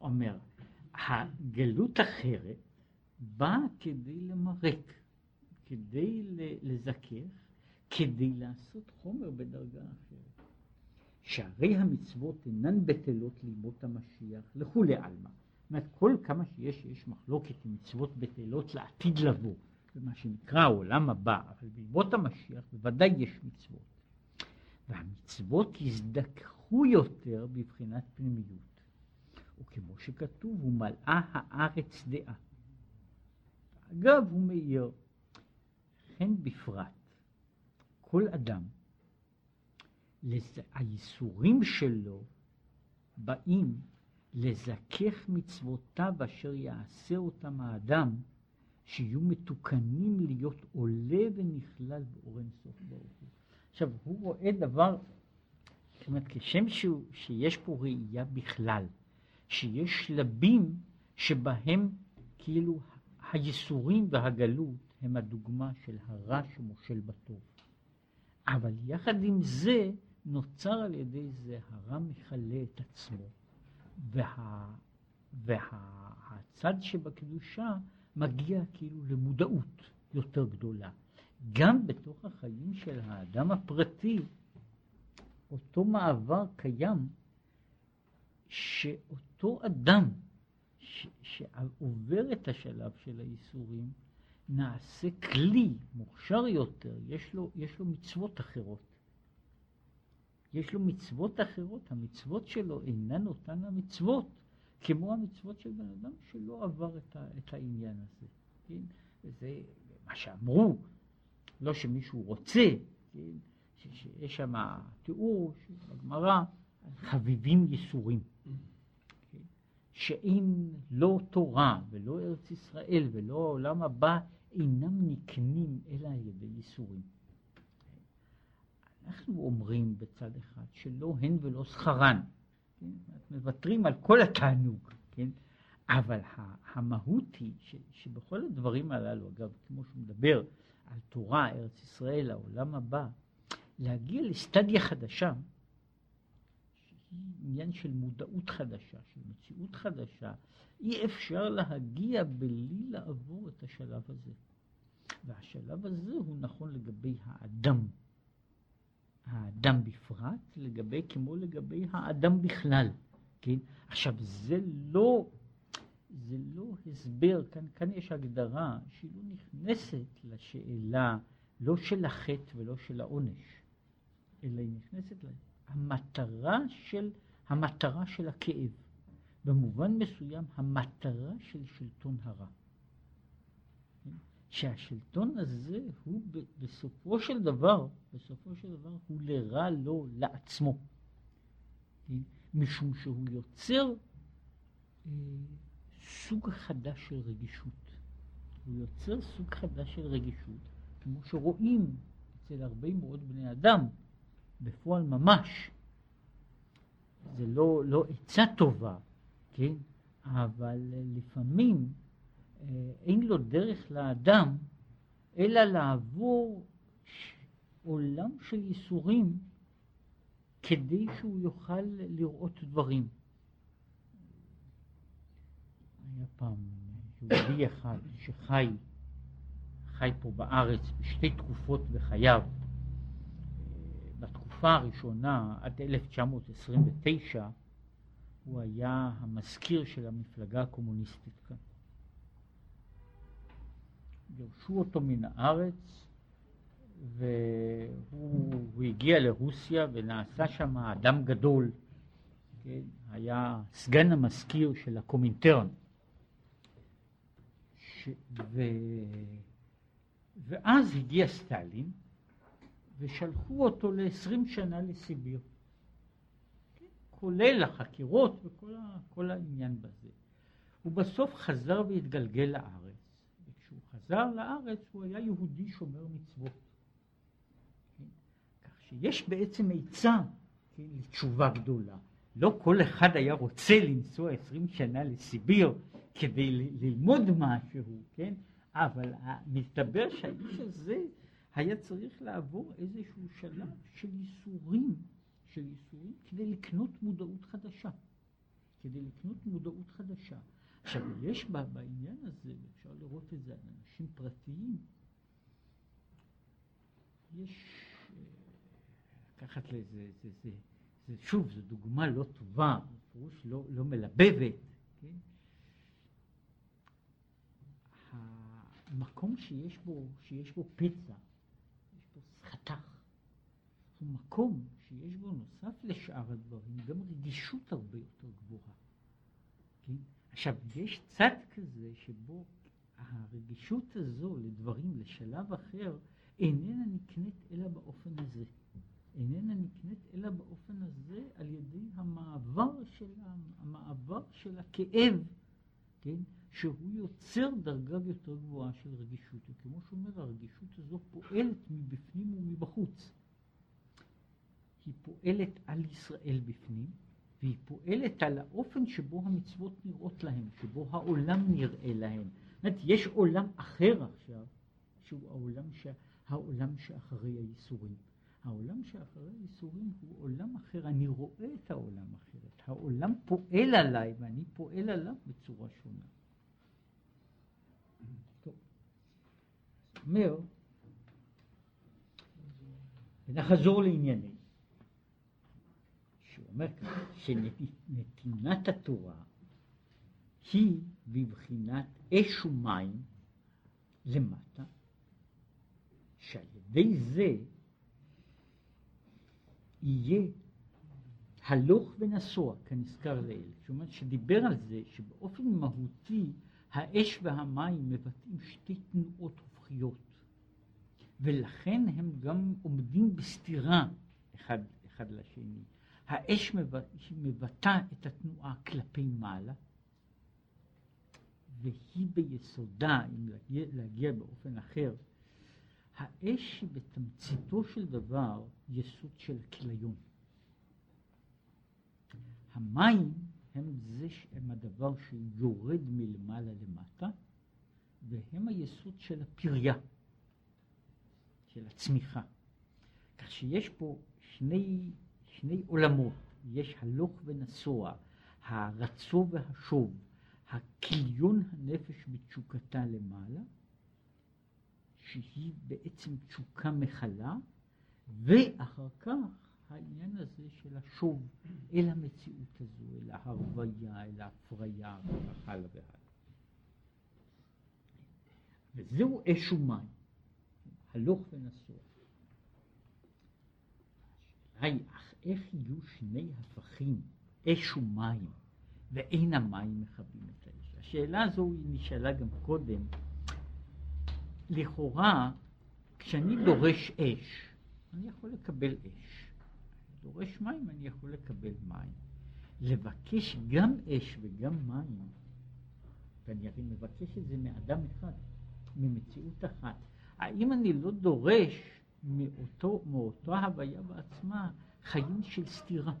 אומר, 0.00 0.36
הגלות 0.94 2.00
אחרת 2.00 2.56
באה 3.36 3.58
כדי 3.80 4.20
למרק, 4.20 4.92
כדי 5.66 6.22
לזכך, 6.62 7.30
כדי 7.90 8.30
לעשות 8.30 8.90
חומר 9.02 9.30
בדרגה 9.30 9.80
אחרת. 9.80 10.46
שהרי 11.22 11.76
המצוות 11.76 12.46
אינן 12.46 12.86
בטלות 12.86 13.44
לימות 13.44 13.84
המשיח 13.84 14.44
לכולי 14.54 14.96
עלמא. 14.96 15.30
זאת 15.30 15.70
אומרת, 15.70 15.86
כל 15.98 16.16
כמה 16.24 16.44
שיש, 16.44 16.84
יש 16.84 17.08
מחלוקת 17.08 17.64
עם 17.64 17.74
מצוות 17.74 18.16
בטלות 18.16 18.74
לעתיד 18.74 19.18
לבוא. 19.18 19.54
מה 19.94 20.14
שנקרא 20.14 20.60
העולם 20.60 21.10
הבא, 21.10 21.40
אבל 21.50 21.68
בימות 21.68 22.14
המשיח 22.14 22.64
בוודאי 22.72 23.08
יש 23.18 23.30
מצוות. 23.42 23.90
והמצוות 24.88 25.80
יזדככו 25.80 26.86
יותר 26.86 27.46
בבחינת 27.52 28.04
פנימיות. 28.16 28.82
וכמו 29.58 29.98
שכתוב, 29.98 30.60
הוא 30.60 30.72
מלאה 30.72 31.20
הארץ 31.32 32.04
דעה. 32.08 32.34
אגב, 33.92 34.26
הוא 34.30 34.42
מאיר, 34.42 34.90
כן 36.06 36.30
בפרט, 36.42 36.86
כל 38.00 38.28
אדם, 38.28 38.62
הייסורים 40.74 41.64
שלו 41.64 42.24
באים 43.16 43.80
לזכך 44.34 45.28
מצוותיו 45.28 46.14
אשר 46.24 46.54
יעשה 46.54 47.16
אותם 47.16 47.60
האדם 47.60 48.16
שיהיו 48.90 49.20
מתוקנים 49.20 50.20
להיות 50.20 50.64
עולה 50.72 51.24
ונכלל 51.36 52.02
באור 52.02 52.38
אינסוף 52.38 52.80
ברוך 52.88 53.12
הוא. 53.20 53.28
עכשיו, 53.70 53.90
הוא 54.04 54.20
רואה 54.20 54.52
דבר, 54.52 54.96
זאת 55.98 56.06
אומרת, 56.06 56.22
כשם 56.28 56.68
שהוא, 56.68 57.02
שיש 57.12 57.56
פה 57.56 57.76
ראייה 57.80 58.24
בכלל, 58.24 58.86
שיש 59.48 59.90
שלבים 60.06 60.74
שבהם 61.16 61.90
כאילו 62.38 62.80
הייסורים 63.32 64.06
והגלות 64.10 64.76
הם 65.00 65.16
הדוגמה 65.16 65.70
של 65.84 65.96
הרע 66.06 66.40
שמושל 66.56 67.00
בטוב. 67.00 67.40
אבל 68.48 68.72
יחד 68.84 69.24
עם 69.24 69.42
זה, 69.42 69.90
נוצר 70.26 70.72
על 70.72 70.94
ידי 70.94 71.30
זה 71.32 71.58
הרע 71.70 71.98
מכלה 71.98 72.62
את 72.62 72.80
עצמו, 72.80 73.30
וה, 74.10 74.74
והצד 75.32 76.74
שבקדושה 76.80 77.76
מגיע 78.20 78.62
כאילו 78.72 79.02
למודעות 79.08 79.82
יותר 80.14 80.46
גדולה. 80.46 80.90
גם 81.52 81.86
בתוך 81.86 82.24
החיים 82.24 82.74
של 82.74 83.00
האדם 83.00 83.50
הפרטי, 83.50 84.18
אותו 85.50 85.84
מעבר 85.84 86.44
קיים, 86.56 87.08
שאותו 88.48 89.60
אדם 89.66 90.08
ש, 90.78 91.06
שעובר 91.22 92.32
את 92.32 92.48
השלב 92.48 92.90
של 92.96 93.20
הייסורים, 93.20 93.92
נעשה 94.48 95.08
כלי 95.10 95.72
מוכשר 95.94 96.46
יותר, 96.48 96.94
יש 97.08 97.34
לו, 97.34 97.50
יש 97.56 97.78
לו 97.78 97.84
מצוות 97.84 98.40
אחרות. 98.40 98.82
יש 100.54 100.72
לו 100.72 100.80
מצוות 100.80 101.40
אחרות, 101.40 101.92
המצוות 101.92 102.46
שלו 102.46 102.82
אינן 102.82 103.26
אותן 103.26 103.64
המצוות 103.64 104.39
כמו 104.80 105.12
המצוות 105.12 105.60
של 105.60 105.70
בן 105.70 105.90
אדם 105.90 106.12
שלא 106.30 106.64
עבר 106.64 106.96
את, 106.96 107.16
ה, 107.16 107.24
את 107.38 107.54
העניין 107.54 107.96
הזה. 107.96 108.26
כן? 108.68 108.80
וזה 109.24 109.60
מה 110.06 110.16
שאמרו, 110.16 110.76
לא 111.60 111.74
שמישהו 111.74 112.22
רוצה, 112.22 112.64
כן? 113.12 113.38
שיש 113.76 114.36
שם 114.36 114.54
תיאור 115.02 115.54
בגמרא 115.88 116.42
על 116.84 116.92
חביבים 116.94 117.66
ייסורים. 117.72 118.20
כן? 118.44 118.50
שאין 119.92 120.72
לא 120.90 121.20
תורה 121.30 121.82
ולא 121.90 122.20
ארץ 122.20 122.50
ישראל 122.50 123.08
ולא 123.12 123.34
העולם 123.34 123.82
הבא 123.82 124.18
אינם 124.52 125.10
נקנים 125.10 125.80
אלא 125.90 126.08
על 126.08 126.26
ידי 126.26 126.46
ייסורים. 126.46 127.02
אנחנו 129.06 129.40
אומרים 129.42 129.98
בצד 129.98 130.36
אחד 130.36 130.64
שלא 130.72 131.14
הן 131.20 131.38
ולא 131.40 131.64
שכרן. 131.64 132.20
כן? 132.80 132.90
מוותרים 133.30 133.86
על 133.86 133.94
כל 134.00 134.22
התענוג, 134.22 134.90
כן? 135.10 135.28
אבל 135.88 136.20
המהות 136.74 137.34
היא 137.40 137.52
ש, 137.60 137.76
שבכל 137.92 138.44
הדברים 138.44 138.92
הללו, 138.92 139.28
אגב, 139.28 139.52
כמו 139.66 139.84
שהוא 139.84 140.02
מדבר 140.02 140.42
על 140.86 140.98
תורה, 141.08 141.48
ארץ 141.48 141.82
ישראל, 141.82 142.30
העולם 142.30 142.74
הבא, 142.74 143.08
להגיע 143.78 144.22
לסטדיה 144.22 144.80
חדשה, 144.80 145.32
שהיא 146.86 147.20
עניין 147.42 147.72
של 147.72 147.90
מודעות 147.90 148.50
חדשה, 148.50 148.98
של 149.14 149.20
מציאות 149.26 149.76
חדשה, 149.76 150.32
אי 150.80 151.04
אפשר 151.04 151.48
להגיע 151.48 152.24
בלי 152.24 152.86
לעבור 152.88 153.48
את 153.48 153.62
השלב 153.62 154.02
הזה. 154.08 154.32
והשלב 155.24 155.86
הזה 155.86 156.12
הוא 156.12 156.36
נכון 156.40 156.72
לגבי 156.72 157.16
האדם 157.24 157.86
האדם 159.26 159.84
בפרט, 159.84 160.40
לגבי, 160.56 161.02
כמו 161.08 161.36
לגבי 161.36 161.86
האדם 161.92 162.42
בכלל, 162.42 162.88
כן? 163.40 163.56
עכשיו, 163.88 164.14
זה 164.18 164.58
לא, 164.92 165.30
זה 166.10 166.36
לא 166.54 166.64
הסבר, 166.86 167.42
כאן, 167.50 167.66
כאן 167.74 167.92
יש 167.92 168.12
הגדרה 168.12 168.78
שהיא 168.90 169.10
לא 169.14 169.22
נכנסת 169.22 170.24
לשאלה 170.24 171.18
לא 171.60 171.76
של 171.76 172.04
החטא 172.04 172.52
ולא 172.56 172.76
של 172.76 173.00
העונש, 173.00 173.42
אלא 174.44 174.60
היא 174.60 174.70
נכנסת 174.72 175.16
למטרה 175.74 176.58
של, 176.68 177.10
המטרה 177.48 178.06
של 178.06 178.28
הכאב. 178.28 178.70
במובן 179.44 179.92
מסוים, 179.92 180.44
המטרה 180.54 181.32
של 181.40 181.66
שלטון 181.66 182.16
הרע. 182.22 182.46
שהשלטון 184.50 185.38
הזה 185.38 185.80
הוא 186.04 186.22
בסופו 186.58 187.20
של 187.20 187.42
דבר, 187.42 187.86
בסופו 188.14 188.56
של 188.56 188.76
דבר 188.76 188.90
הוא 189.08 189.18
לרע 189.20 189.70
לו 189.70 190.06
לעצמו. 190.12 190.78
משום 192.54 192.94
שהוא 192.94 193.28
יוצר 193.30 193.92
אה, 195.06 195.12
סוג 196.02 196.50
חדש 196.50 197.08
של 197.08 197.20
רגישות. 197.26 197.96
הוא 198.66 198.74
יוצר 198.74 199.20
סוג 199.20 199.54
חדש 199.54 199.94
של 199.94 200.06
רגישות, 200.06 200.60
כמו 201.00 201.22
שרואים 201.22 201.96
אצל 202.36 202.62
הרבה 202.62 202.94
מאוד 202.94 203.28
בני 203.28 203.50
אדם, 203.50 203.86
בפועל 204.60 205.02
ממש. 205.02 205.70
זה 207.36 207.46
לא, 207.46 207.82
לא 207.84 208.04
עצה 208.10 208.42
טובה, 208.56 208.96
כן? 209.52 209.72
אבל 210.24 210.80
לפעמים 211.14 211.92
אין 213.02 213.22
לו 213.22 213.38
דרך 213.38 213.90
לאדם 213.90 214.56
אלא 215.38 215.64
לעבור 215.64 216.66
עולם 217.82 218.30
של 218.48 218.64
ייסורים 218.64 219.38
כדי 220.62 221.06
שהוא 221.18 221.38
יוכל 221.38 221.82
לראות 222.08 222.64
דברים. 222.64 223.08
היה 226.16 226.26
פעם 226.36 226.56
יהודי 227.22 227.66
אחד 227.66 227.98
שחי, 228.18 228.70
חי 229.86 230.10
פה 230.20 230.30
בארץ 230.30 230.80
בשתי 231.00 231.30
תקופות 231.30 231.90
בחייו. 231.90 232.42
בתקופה 234.18 234.74
הראשונה, 234.74 235.58
עד 235.60 235.80
1929, 235.80 237.48
הוא 238.44 238.60
היה 238.60 239.12
המזכיר 239.20 239.84
של 239.84 240.06
המפלגה 240.06 240.62
הקומוניסטית 240.62 241.40
כאן. 241.48 241.56
גירשו 244.36 244.78
אותו 244.78 245.00
מן 245.00 245.24
הארץ, 245.24 246.06
והוא 247.16 248.82
הגיע 248.82 249.18
לרוסיה 249.18 249.86
ונעשה 249.92 250.48
שם 250.48 250.78
אדם 250.78 251.24
גדול, 251.24 251.70
כן? 252.62 252.80
היה 253.10 253.62
סגן 253.72 254.12
המזכיר 254.12 254.72
של 254.84 254.98
הקומינטרן. 254.98 255.68
ש... 257.76 258.08
ו... 258.52 258.62
ואז 260.46 260.96
הגיע 260.96 261.28
סטלין 261.28 261.90
ושלחו 262.98 263.64
אותו 263.64 263.92
לעשרים 263.92 264.46
שנה 264.46 264.82
לסיביר. 264.82 265.38
כן? 266.76 266.84
כולל 267.10 267.62
החקירות 267.62 268.44
וכל 268.44 269.30
העניין 269.30 269.80
בזה. 269.80 270.08
הוא 270.82 270.92
בסוף 270.92 271.34
חזר 271.34 271.82
והתגלגל 271.88 272.42
לארץ, 272.42 272.99
חזר 274.10 274.30
לארץ 274.34 274.78
הוא 274.92 275.04
היה 275.04 275.18
יהודי 275.20 275.68
שומר 275.68 276.06
מצוות. 276.08 276.52
כן? 277.98 278.04
כך 278.64 278.82
שיש 278.82 279.28
בעצם 279.28 279.68
עצה 279.70 280.18
כן, 280.76 280.82
לתשובה 280.98 281.48
גדולה. 281.48 281.96
לא 282.36 282.58
כל 282.62 282.82
אחד 282.82 283.08
היה 283.14 283.34
רוצה 283.34 283.74
לנסוע 283.84 284.32
עשרים 284.32 284.68
שנה 284.68 285.04
לסיביר 285.04 285.74
כדי 286.14 286.50
ללמוד 286.80 287.22
משהו, 287.38 288.02
כן? 288.14 288.34
אבל 288.74 289.12
מסתבר 289.46 290.10
שהאיש 290.10 290.60
הזה 290.60 290.98
היה 291.54 291.76
צריך 291.76 292.22
לעבור 292.22 292.72
איזשהו 292.78 293.22
שלב 293.40 293.68
של 293.94 294.08
ייסורים, 294.14 294.94
של 295.54 295.64
ייסורים 295.66 296.12
כדי 296.26 296.46
לקנות 296.46 296.90
מודעות 297.02 297.44
חדשה. 297.44 297.90
כדי 298.82 299.00
לקנות 299.02 299.46
מודעות 299.46 299.88
חדשה. 299.96 300.38
עכשיו, 300.84 301.24
יש 301.24 301.44
בה, 301.44 301.62
בעניין 301.62 302.16
הזה, 302.22 302.54
אפשר 302.70 302.90
לראות 303.00 303.32
את 303.34 303.42
זה 303.42 303.52
על 303.52 303.58
אנשים 303.78 304.06
פרטיים, 304.14 304.78
יש, 307.34 307.64
אה, 308.16 308.22
לקחת 309.36 309.72
לזה, 309.72 310.10
זה, 310.22 310.30
זה, 310.42 310.50
זה, 311.08 311.14
שוב, 311.20 311.50
זו 311.50 311.60
דוגמה 311.60 312.06
לא 312.06 312.24
טובה, 312.38 312.78
פירוש 313.12 313.46
לא, 313.46 313.64
לא 313.70 313.84
מלבבת, 313.84 314.54
כן? 315.00 315.14
המקום 318.86 319.36
שיש 319.36 319.78
בו, 319.78 320.08
שיש 320.22 320.52
בו 320.52 320.64
פצע, 320.76 321.14
יש 321.96 322.04
בו 322.14 322.20
חתך, 322.42 322.98
הוא 324.00 324.08
מקום 324.08 324.68
שיש 324.88 325.16
בו, 325.16 325.32
נוסף 325.32 325.84
לשאר 325.84 326.32
הדברים, 326.32 326.80
גם 326.86 327.02
רגישות 327.02 327.72
הרבה 327.72 327.98
יותר 327.98 328.28
גבוהה. 328.38 328.74
כן? 329.86 329.96
עכשיו, 330.32 330.54
יש 330.74 331.00
צד 331.08 331.36
כזה 331.54 331.90
שבו 331.94 332.44
הרגישות 332.96 333.96
הזו 333.96 334.36
לדברים, 334.36 335.00
לשלב 335.00 335.52
אחר, 335.52 335.98
איננה 336.38 336.84
נקנית 336.86 337.34
אלא 337.50 337.68
באופן 337.68 338.18
הזה. 338.18 338.44
איננה 339.14 339.54
נקנית 339.54 339.98
אלא 340.14 340.30
באופן 340.30 340.82
הזה 340.82 341.28
על 341.34 341.50
ידי 341.50 341.88
המעבר 341.94 342.84
של, 342.84 343.12
המעבר 343.58 344.22
של 344.30 344.58
הכאב, 344.58 345.14
כן? 346.00 346.16
שהוא 346.52 346.90
יוצר 346.92 347.50
דרגה 347.62 347.98
יותר 348.06 348.36
גבוהה 348.36 348.72
של 348.72 348.94
רגישות. 348.94 349.40
וכמו 349.50 349.80
שאומר, 349.80 350.20
הרגישות 350.20 350.78
הזו 350.78 351.00
פועלת 351.10 351.70
מבפנים 351.70 352.34
ומבחוץ. 352.34 353.12
היא 354.86 354.94
פועלת 355.02 355.60
על 355.66 355.84
ישראל 355.84 356.40
בפנים, 356.46 356.90
והיא 357.42 357.56
פועלת 357.64 358.22
על 358.22 358.38
האופן 358.38 358.86
שבו 358.86 359.22
המצוות 359.26 359.86
נראות 359.86 360.24
להם, 360.24 360.48
שבו 360.60 360.86
העולם 360.90 361.52
נראה 361.52 361.92
להם. 361.94 362.28
זאת 362.56 362.64
אומרת, 362.64 362.78
יש 362.84 363.06
עולם 363.06 363.46
אחר 363.56 364.04
עכשיו, 364.04 364.46
שהוא 365.02 365.28
העולם, 365.28 365.72
ש... 365.72 365.86
העולם 366.28 366.78
שאחרי 366.78 367.38
הייסורים. 367.38 367.94
העולם 368.44 368.84
שאחרי 368.84 369.30
הייסורים 369.40 369.92
הוא 370.00 370.16
עולם 370.18 370.56
אחר, 370.56 370.88
אני 370.88 371.08
רואה 371.08 371.54
את 371.54 371.70
העולם 371.70 372.14
אחרת. 372.14 372.62
העולם 372.66 373.14
פועל 373.24 373.74
עליי 373.74 374.14
ואני 374.18 374.44
פועל 374.44 374.90
עליו 374.90 375.14
בצורה 375.26 375.68
שונה. 375.82 376.00
אומר, 380.06 380.36
ונחזור 383.28 383.82
לענייני, 383.82 384.28
שהוא 384.28 384.39
אומר 386.50 386.76
ככה, 386.76 387.00
שנתינת 387.16 388.68
התורה 388.68 389.22
היא 390.52 390.80
בבחינת 391.06 391.86
אש 392.14 392.44
ומים 392.44 393.02
למטה, 394.06 394.64
שעל 396.18 396.46
ידי 396.54 396.96
זה 396.96 397.36
יהיה 399.82 400.26
הלוך 401.46 401.94
ונסוע, 401.98 402.56
כנזכר 402.66 403.20
לעיל. 403.20 403.52
זאת 403.60 403.68
אומרת 403.68 403.90
שדיבר 403.92 404.44
על 404.44 404.56
זה 404.56 404.82
שבאופן 404.86 405.44
מהותי 405.46 406.32
האש 406.72 407.18
והמים 407.22 407.90
מבטאים 407.90 408.40
שתי 408.40 408.74
תנועות 408.74 409.40
הופכיות, 409.40 410.06
ולכן 411.20 411.84
הם 411.96 412.12
גם 412.18 412.54
עומדים 412.62 413.16
בסתירה 413.16 413.88
אחד, 414.34 414.58
אחד 414.86 415.10
לשני. 415.10 415.64
האש 416.10 416.54
מבטא 417.10 417.78
את 417.92 418.06
התנועה 418.06 418.54
כלפי 418.66 419.04
מעלה, 419.04 419.52
והיא 421.60 422.08
ביסודה, 422.14 423.06
אם 423.14 423.28
להגיע, 423.28 423.66
להגיע 423.72 424.12
באופן 424.12 424.58
אחר, 424.58 424.94
האש 425.96 426.60
היא 426.60 426.68
בתמציתו 426.72 427.64
של 427.64 427.86
דבר 427.86 428.44
יסוד 428.68 429.10
של 429.16 429.38
כליון. 429.52 429.94
המים 432.52 433.14
הם, 433.54 433.74
זה, 433.80 434.08
הם 434.32 434.50
הדבר 434.50 434.94
שיורד 434.98 435.80
מלמעלה 435.86 436.52
למטה, 436.52 437.08
והם 438.08 438.48
היסוד 438.48 438.94
של 438.98 439.22
הפריה, 439.22 439.74
של 441.46 441.66
הצמיחה. 441.66 442.22
כך 443.18 443.32
שיש 443.32 443.68
פה 443.68 443.98
שני, 444.20 444.90
שני 445.40 445.62
עולמות, 445.66 446.12
יש 446.44 446.76
הלוך 446.80 447.12
ונסוע, 447.24 447.94
הרצו 448.44 449.26
והשוב, 449.30 449.96
הכיליון 450.50 451.42
הנפש 451.52 452.04
בתשוקתה 452.08 452.86
למעלה, 452.86 453.40
שהיא 455.00 455.52
בעצם 455.68 456.16
תשוקה 456.26 456.70
מכלה, 456.70 457.34
ואחר 458.22 458.88
כך 459.00 459.14
העניין 459.68 460.16
הזה 460.16 460.48
של 460.50 460.76
השוב 460.76 461.28
אל 461.74 461.88
המציאות 461.88 462.60
הזו, 462.60 462.84
אל 462.96 463.10
ההרוויה, 463.10 464.04
אל 464.04 464.20
ההפריה 464.20 464.98
וכך 465.04 465.48
הלאה 465.48 465.68
והלאה. 465.74 466.00
וזהו 468.74 469.22
אש 469.26 469.52
ומים, 469.52 469.86
הלוך 470.94 471.32
ונסוע. 471.32 471.76
השאלה 474.60 474.74
היא, 474.74 474.84
איך 475.24 475.54
יהיו 475.54 475.86
שני 475.98 476.28
הפכים, 476.40 477.00
אש 477.48 477.76
ומים, 477.76 478.26
ואין 478.92 479.34
המים 479.34 479.80
מכבים 479.80 480.22
את 480.28 480.46
האש? 480.46 480.74
השאלה 480.78 481.22
הזו 481.22 481.52
היא 481.52 481.74
נשאלה 481.74 482.12
גם 482.12 482.28
קודם. 482.42 482.80
לכאורה, 484.50 485.32
כשאני 485.98 486.44
דורש 486.44 486.90
אש, 486.90 487.50
אני 487.94 488.08
יכול 488.08 488.30
לקבל 488.30 488.74
אש. 488.74 489.26
דורש 490.02 490.40
מים, 490.40 490.70
אני 490.70 490.86
יכול 490.86 491.12
לקבל 491.12 491.52
מים. 491.68 491.92
לבקש 492.60 493.36
גם 493.48 493.74
אש 493.88 494.18
וגם 494.20 494.66
מים, 494.66 495.08
ואני 496.28 496.48
הרי 496.48 496.62
מבקש 496.62 497.18
את 497.18 497.26
זה 497.26 497.36
מאדם 497.36 497.80
אחד, 497.86 498.12
ממציאות 498.76 499.44
אחת. 499.44 499.76
האם 500.18 500.52
אני 500.52 500.72
לא 500.72 500.90
דורש 500.90 501.54
מאותו, 502.04 502.82
מאותה 502.86 503.38
הוויה 503.38 503.82
בעצמה 503.82 504.50
חיים 504.84 505.22
של 505.22 505.46
סתירה? 505.46 505.94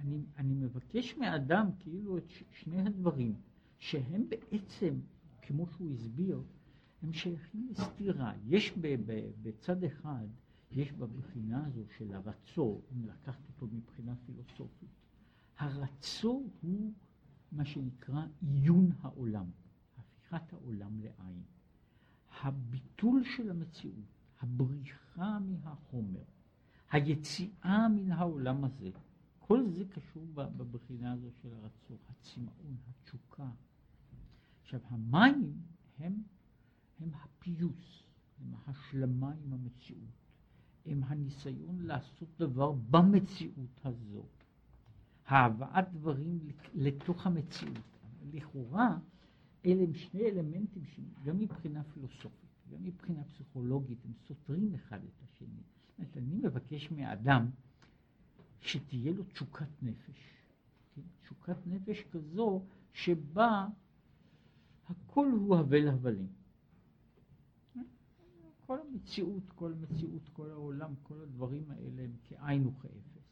אני, 0.00 0.24
אני 0.38 0.54
מבקש 0.54 1.16
מאדם 1.16 1.70
כאילו 1.78 2.18
את 2.18 2.30
שני 2.50 2.86
הדברים, 2.86 3.34
שהם 3.78 4.28
בעצם, 4.28 4.94
כמו 5.42 5.66
שהוא 5.66 5.92
הסביר, 5.92 6.42
הם 7.02 7.12
שייכים 7.12 7.68
לסתירה. 7.70 8.32
יש 8.46 8.72
ב, 8.80 8.96
ב, 9.06 9.30
בצד 9.42 9.84
אחד, 9.84 10.26
יש 10.72 10.92
בבחינה 10.92 11.66
הזו 11.66 11.82
של 11.98 12.14
הרצו, 12.14 12.80
אם 12.92 13.06
לקחת 13.06 13.48
אותו 13.48 13.66
מבחינה 13.72 14.14
פילוסופית, 14.26 14.88
הרצו 15.58 16.42
הוא 16.62 16.92
מה 17.52 17.64
שנקרא 17.64 18.22
עיון 18.40 18.90
העולם. 19.00 19.46
הפיכת 19.98 20.52
העולם 20.52 21.00
לעין. 21.00 21.42
הביטול 22.42 23.24
של 23.36 23.50
המציאות, 23.50 24.13
הבריחה 24.44 25.38
מהחומר, 25.38 26.24
היציאה 26.90 27.88
מן 27.88 28.10
העולם 28.10 28.64
הזה, 28.64 28.90
כל 29.38 29.68
זה 29.70 29.84
קשור 29.84 30.26
בבחינה 30.34 31.12
הזו 31.12 31.30
של 31.42 31.48
הרצון, 31.52 31.96
הצמאון, 32.08 32.76
התשוקה. 32.88 33.50
עכשיו, 34.62 34.80
המים 34.88 35.60
הם, 35.98 36.22
הם 37.00 37.10
הפיוס, 37.14 38.02
הם 38.40 38.54
ההשלמה 38.64 39.32
עם 39.44 39.52
המציאות, 39.52 40.24
הם 40.86 41.04
הניסיון 41.04 41.80
לעשות 41.80 42.28
דבר 42.38 42.72
במציאות 42.72 43.80
הזו, 43.84 44.26
הבאת 45.26 45.92
דברים 45.92 46.38
לתוך 46.74 47.26
המציאות. 47.26 47.98
לכאורה, 48.32 48.98
אלה 49.66 49.82
הם 49.82 49.94
שני 49.94 50.22
אלמנטים 50.22 50.84
שגם 50.84 51.38
מבחינה 51.38 51.84
פילוסופית, 51.84 52.43
גם 52.74 52.84
מבחינה 52.84 53.24
פסיכולוגית, 53.24 54.04
הם 54.04 54.12
סותרים 54.26 54.74
אחד 54.74 55.04
את 55.04 55.22
השני. 55.22 55.62
זאת 55.98 56.16
אני 56.16 56.34
מבקש 56.34 56.90
מהאדם 56.90 57.50
שתהיה 58.60 59.12
לו 59.12 59.24
תשוקת 59.24 59.82
נפש, 59.82 60.44
כן? 60.94 61.02
תשוקת 61.22 61.66
נפש 61.66 62.04
כזו 62.12 62.62
שבה 62.92 63.68
הכל 64.88 65.30
הוא 65.30 65.56
הבל 65.56 65.88
הבלים. 65.88 66.28
כל 68.66 68.78
המציאות, 68.80 69.50
כל 69.54 69.72
המציאות, 69.72 70.28
כל 70.32 70.50
העולם, 70.50 70.94
כל 71.02 71.20
הדברים 71.20 71.70
האלה 71.70 72.02
הם 72.02 72.16
כאין 72.24 72.66
וכאפס. 72.66 73.28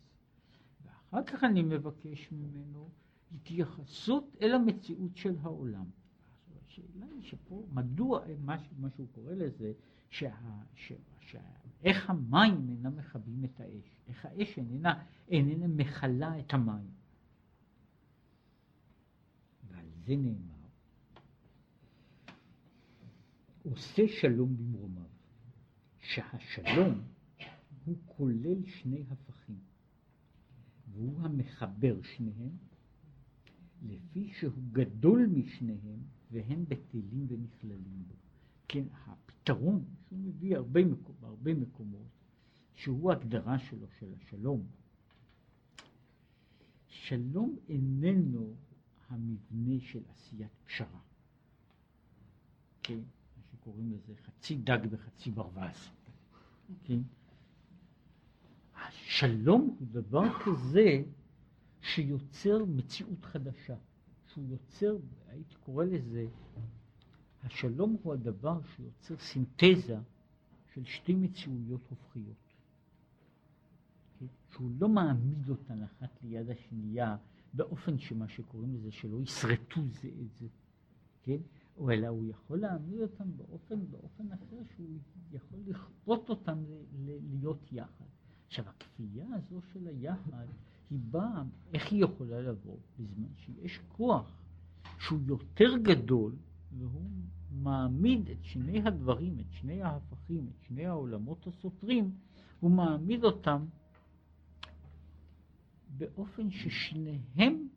ואחר 0.84 1.24
כך 1.24 1.44
אני 1.44 1.62
מבקש 1.62 2.32
ממנו 2.32 2.90
התייחסות 3.34 4.36
אל 4.42 4.54
המציאות 4.54 5.16
של 5.16 5.36
העולם. 5.42 5.84
השאלה 6.72 7.06
היא 7.14 7.22
שפה, 7.22 7.62
מדוע, 7.72 8.20
מה, 8.44 8.90
שהוא 8.90 9.06
קורא 9.14 9.32
לזה, 9.32 9.72
שה, 10.10 10.34
שה, 10.74 10.94
שה, 11.20 11.40
איך 11.84 12.10
המים 12.10 12.68
אינם 12.68 12.96
מכבים 12.96 13.44
את 13.44 13.60
האש, 13.60 13.96
איך 14.08 14.24
האש 14.24 14.58
איננה, 14.58 15.04
איננה 15.28 15.66
מכלה 15.66 16.38
את 16.40 16.54
המים. 16.54 16.90
ועל 19.68 19.86
זה 20.04 20.16
נאמר, 20.16 20.66
עושה 23.62 24.02
שלום 24.20 24.56
במרומיו, 24.56 25.06
שהשלום 26.00 27.02
הוא 27.84 27.96
כולל 28.06 28.66
שני 28.66 29.04
הפכים, 29.10 29.58
והוא 30.92 31.20
המחבר 31.20 32.02
שניהם, 32.02 32.56
לפי 33.82 34.32
שהוא 34.32 34.62
גדול 34.72 35.26
משניהם 35.26 36.02
והם 36.32 36.64
בטלים 36.68 37.26
ונכללים 37.28 38.04
בו. 38.08 38.14
כן, 38.68 38.84
הפתרון 38.92 39.84
שהוא 40.08 40.18
מביא 40.18 40.56
הרבה 40.56 40.84
מקומות, 40.84 41.20
בהרבה 41.20 41.54
מקומות, 41.54 42.06
שהוא 42.74 43.12
הגדרה 43.12 43.58
שלו 43.58 43.86
של 43.98 44.14
השלום. 44.14 44.66
שלום 46.88 47.56
איננו 47.68 48.54
המבנה 49.08 49.80
של 49.80 50.02
עשיית 50.08 50.50
פשרה. 50.64 51.00
כן, 52.82 52.98
מה 53.36 53.42
שקוראים 53.52 53.92
לזה 53.92 54.14
חצי 54.16 54.56
דג 54.56 54.78
וחצי 54.90 55.30
ברווז. 55.30 55.90
כן? 56.84 56.98
השלום 58.74 59.76
הוא 59.78 59.88
דבר 59.90 60.28
כזה 60.44 61.02
שיוצר 61.80 62.64
מציאות 62.64 63.24
חדשה, 63.24 63.76
שהוא 64.32 64.44
יוצר, 64.48 64.96
הייתי 65.28 65.54
קורא 65.54 65.84
לזה, 65.84 66.26
השלום 67.42 67.96
הוא 68.02 68.12
הדבר 68.12 68.60
שיוצר 68.62 69.16
סינתזה 69.18 69.98
של 70.74 70.84
שתי 70.84 71.14
מציאויות 71.14 71.80
הופכיות. 71.90 72.52
שהוא 74.50 74.70
לא 74.78 74.88
מעמיד 74.88 75.48
אותן 75.48 75.82
אחת 75.82 76.22
ליד 76.22 76.50
השנייה 76.50 77.16
באופן 77.54 77.98
שמה 77.98 78.28
שקוראים 78.28 78.74
לזה 78.74 78.92
שלא 78.92 79.20
ישרטו 79.20 79.80
זה 79.88 80.08
את 80.08 80.40
זה, 80.40 80.46
כן? 81.22 81.38
אלא 81.90 82.06
הוא 82.06 82.26
יכול 82.26 82.60
להעמיד 82.60 83.00
אותם 83.00 83.36
באופן, 83.36 83.90
באופן 83.90 84.32
אחר 84.32 84.56
שהוא 84.76 84.98
יכול 85.32 85.58
לכפות 85.66 86.30
אותם 86.30 86.58
להיות 87.30 87.72
יחד. 87.72 88.04
עכשיו 88.46 88.64
הכפייה 88.68 89.26
הזו 89.34 89.60
של 89.72 89.86
היחד 89.86 90.46
היא 90.92 91.00
באה, 91.10 91.42
איך 91.72 91.92
היא 91.92 92.04
יכולה 92.04 92.40
לבוא? 92.40 92.76
בזמן 92.98 93.28
שיש 93.36 93.80
כוח 93.88 94.42
שהוא 94.98 95.20
יותר 95.26 95.76
גדול 95.82 96.36
והוא 96.78 97.10
מעמיד 97.50 98.30
את 98.30 98.44
שני 98.44 98.82
הדברים, 98.82 99.38
את 99.40 99.52
שני 99.52 99.82
ההפכים, 99.82 100.48
את 100.48 100.62
שני 100.62 100.86
העולמות 100.86 101.46
הסותרים, 101.46 102.10
הוא 102.60 102.70
מעמיד 102.70 103.24
אותם 103.24 103.64
באופן 105.96 106.50
ששניהם 106.50 107.68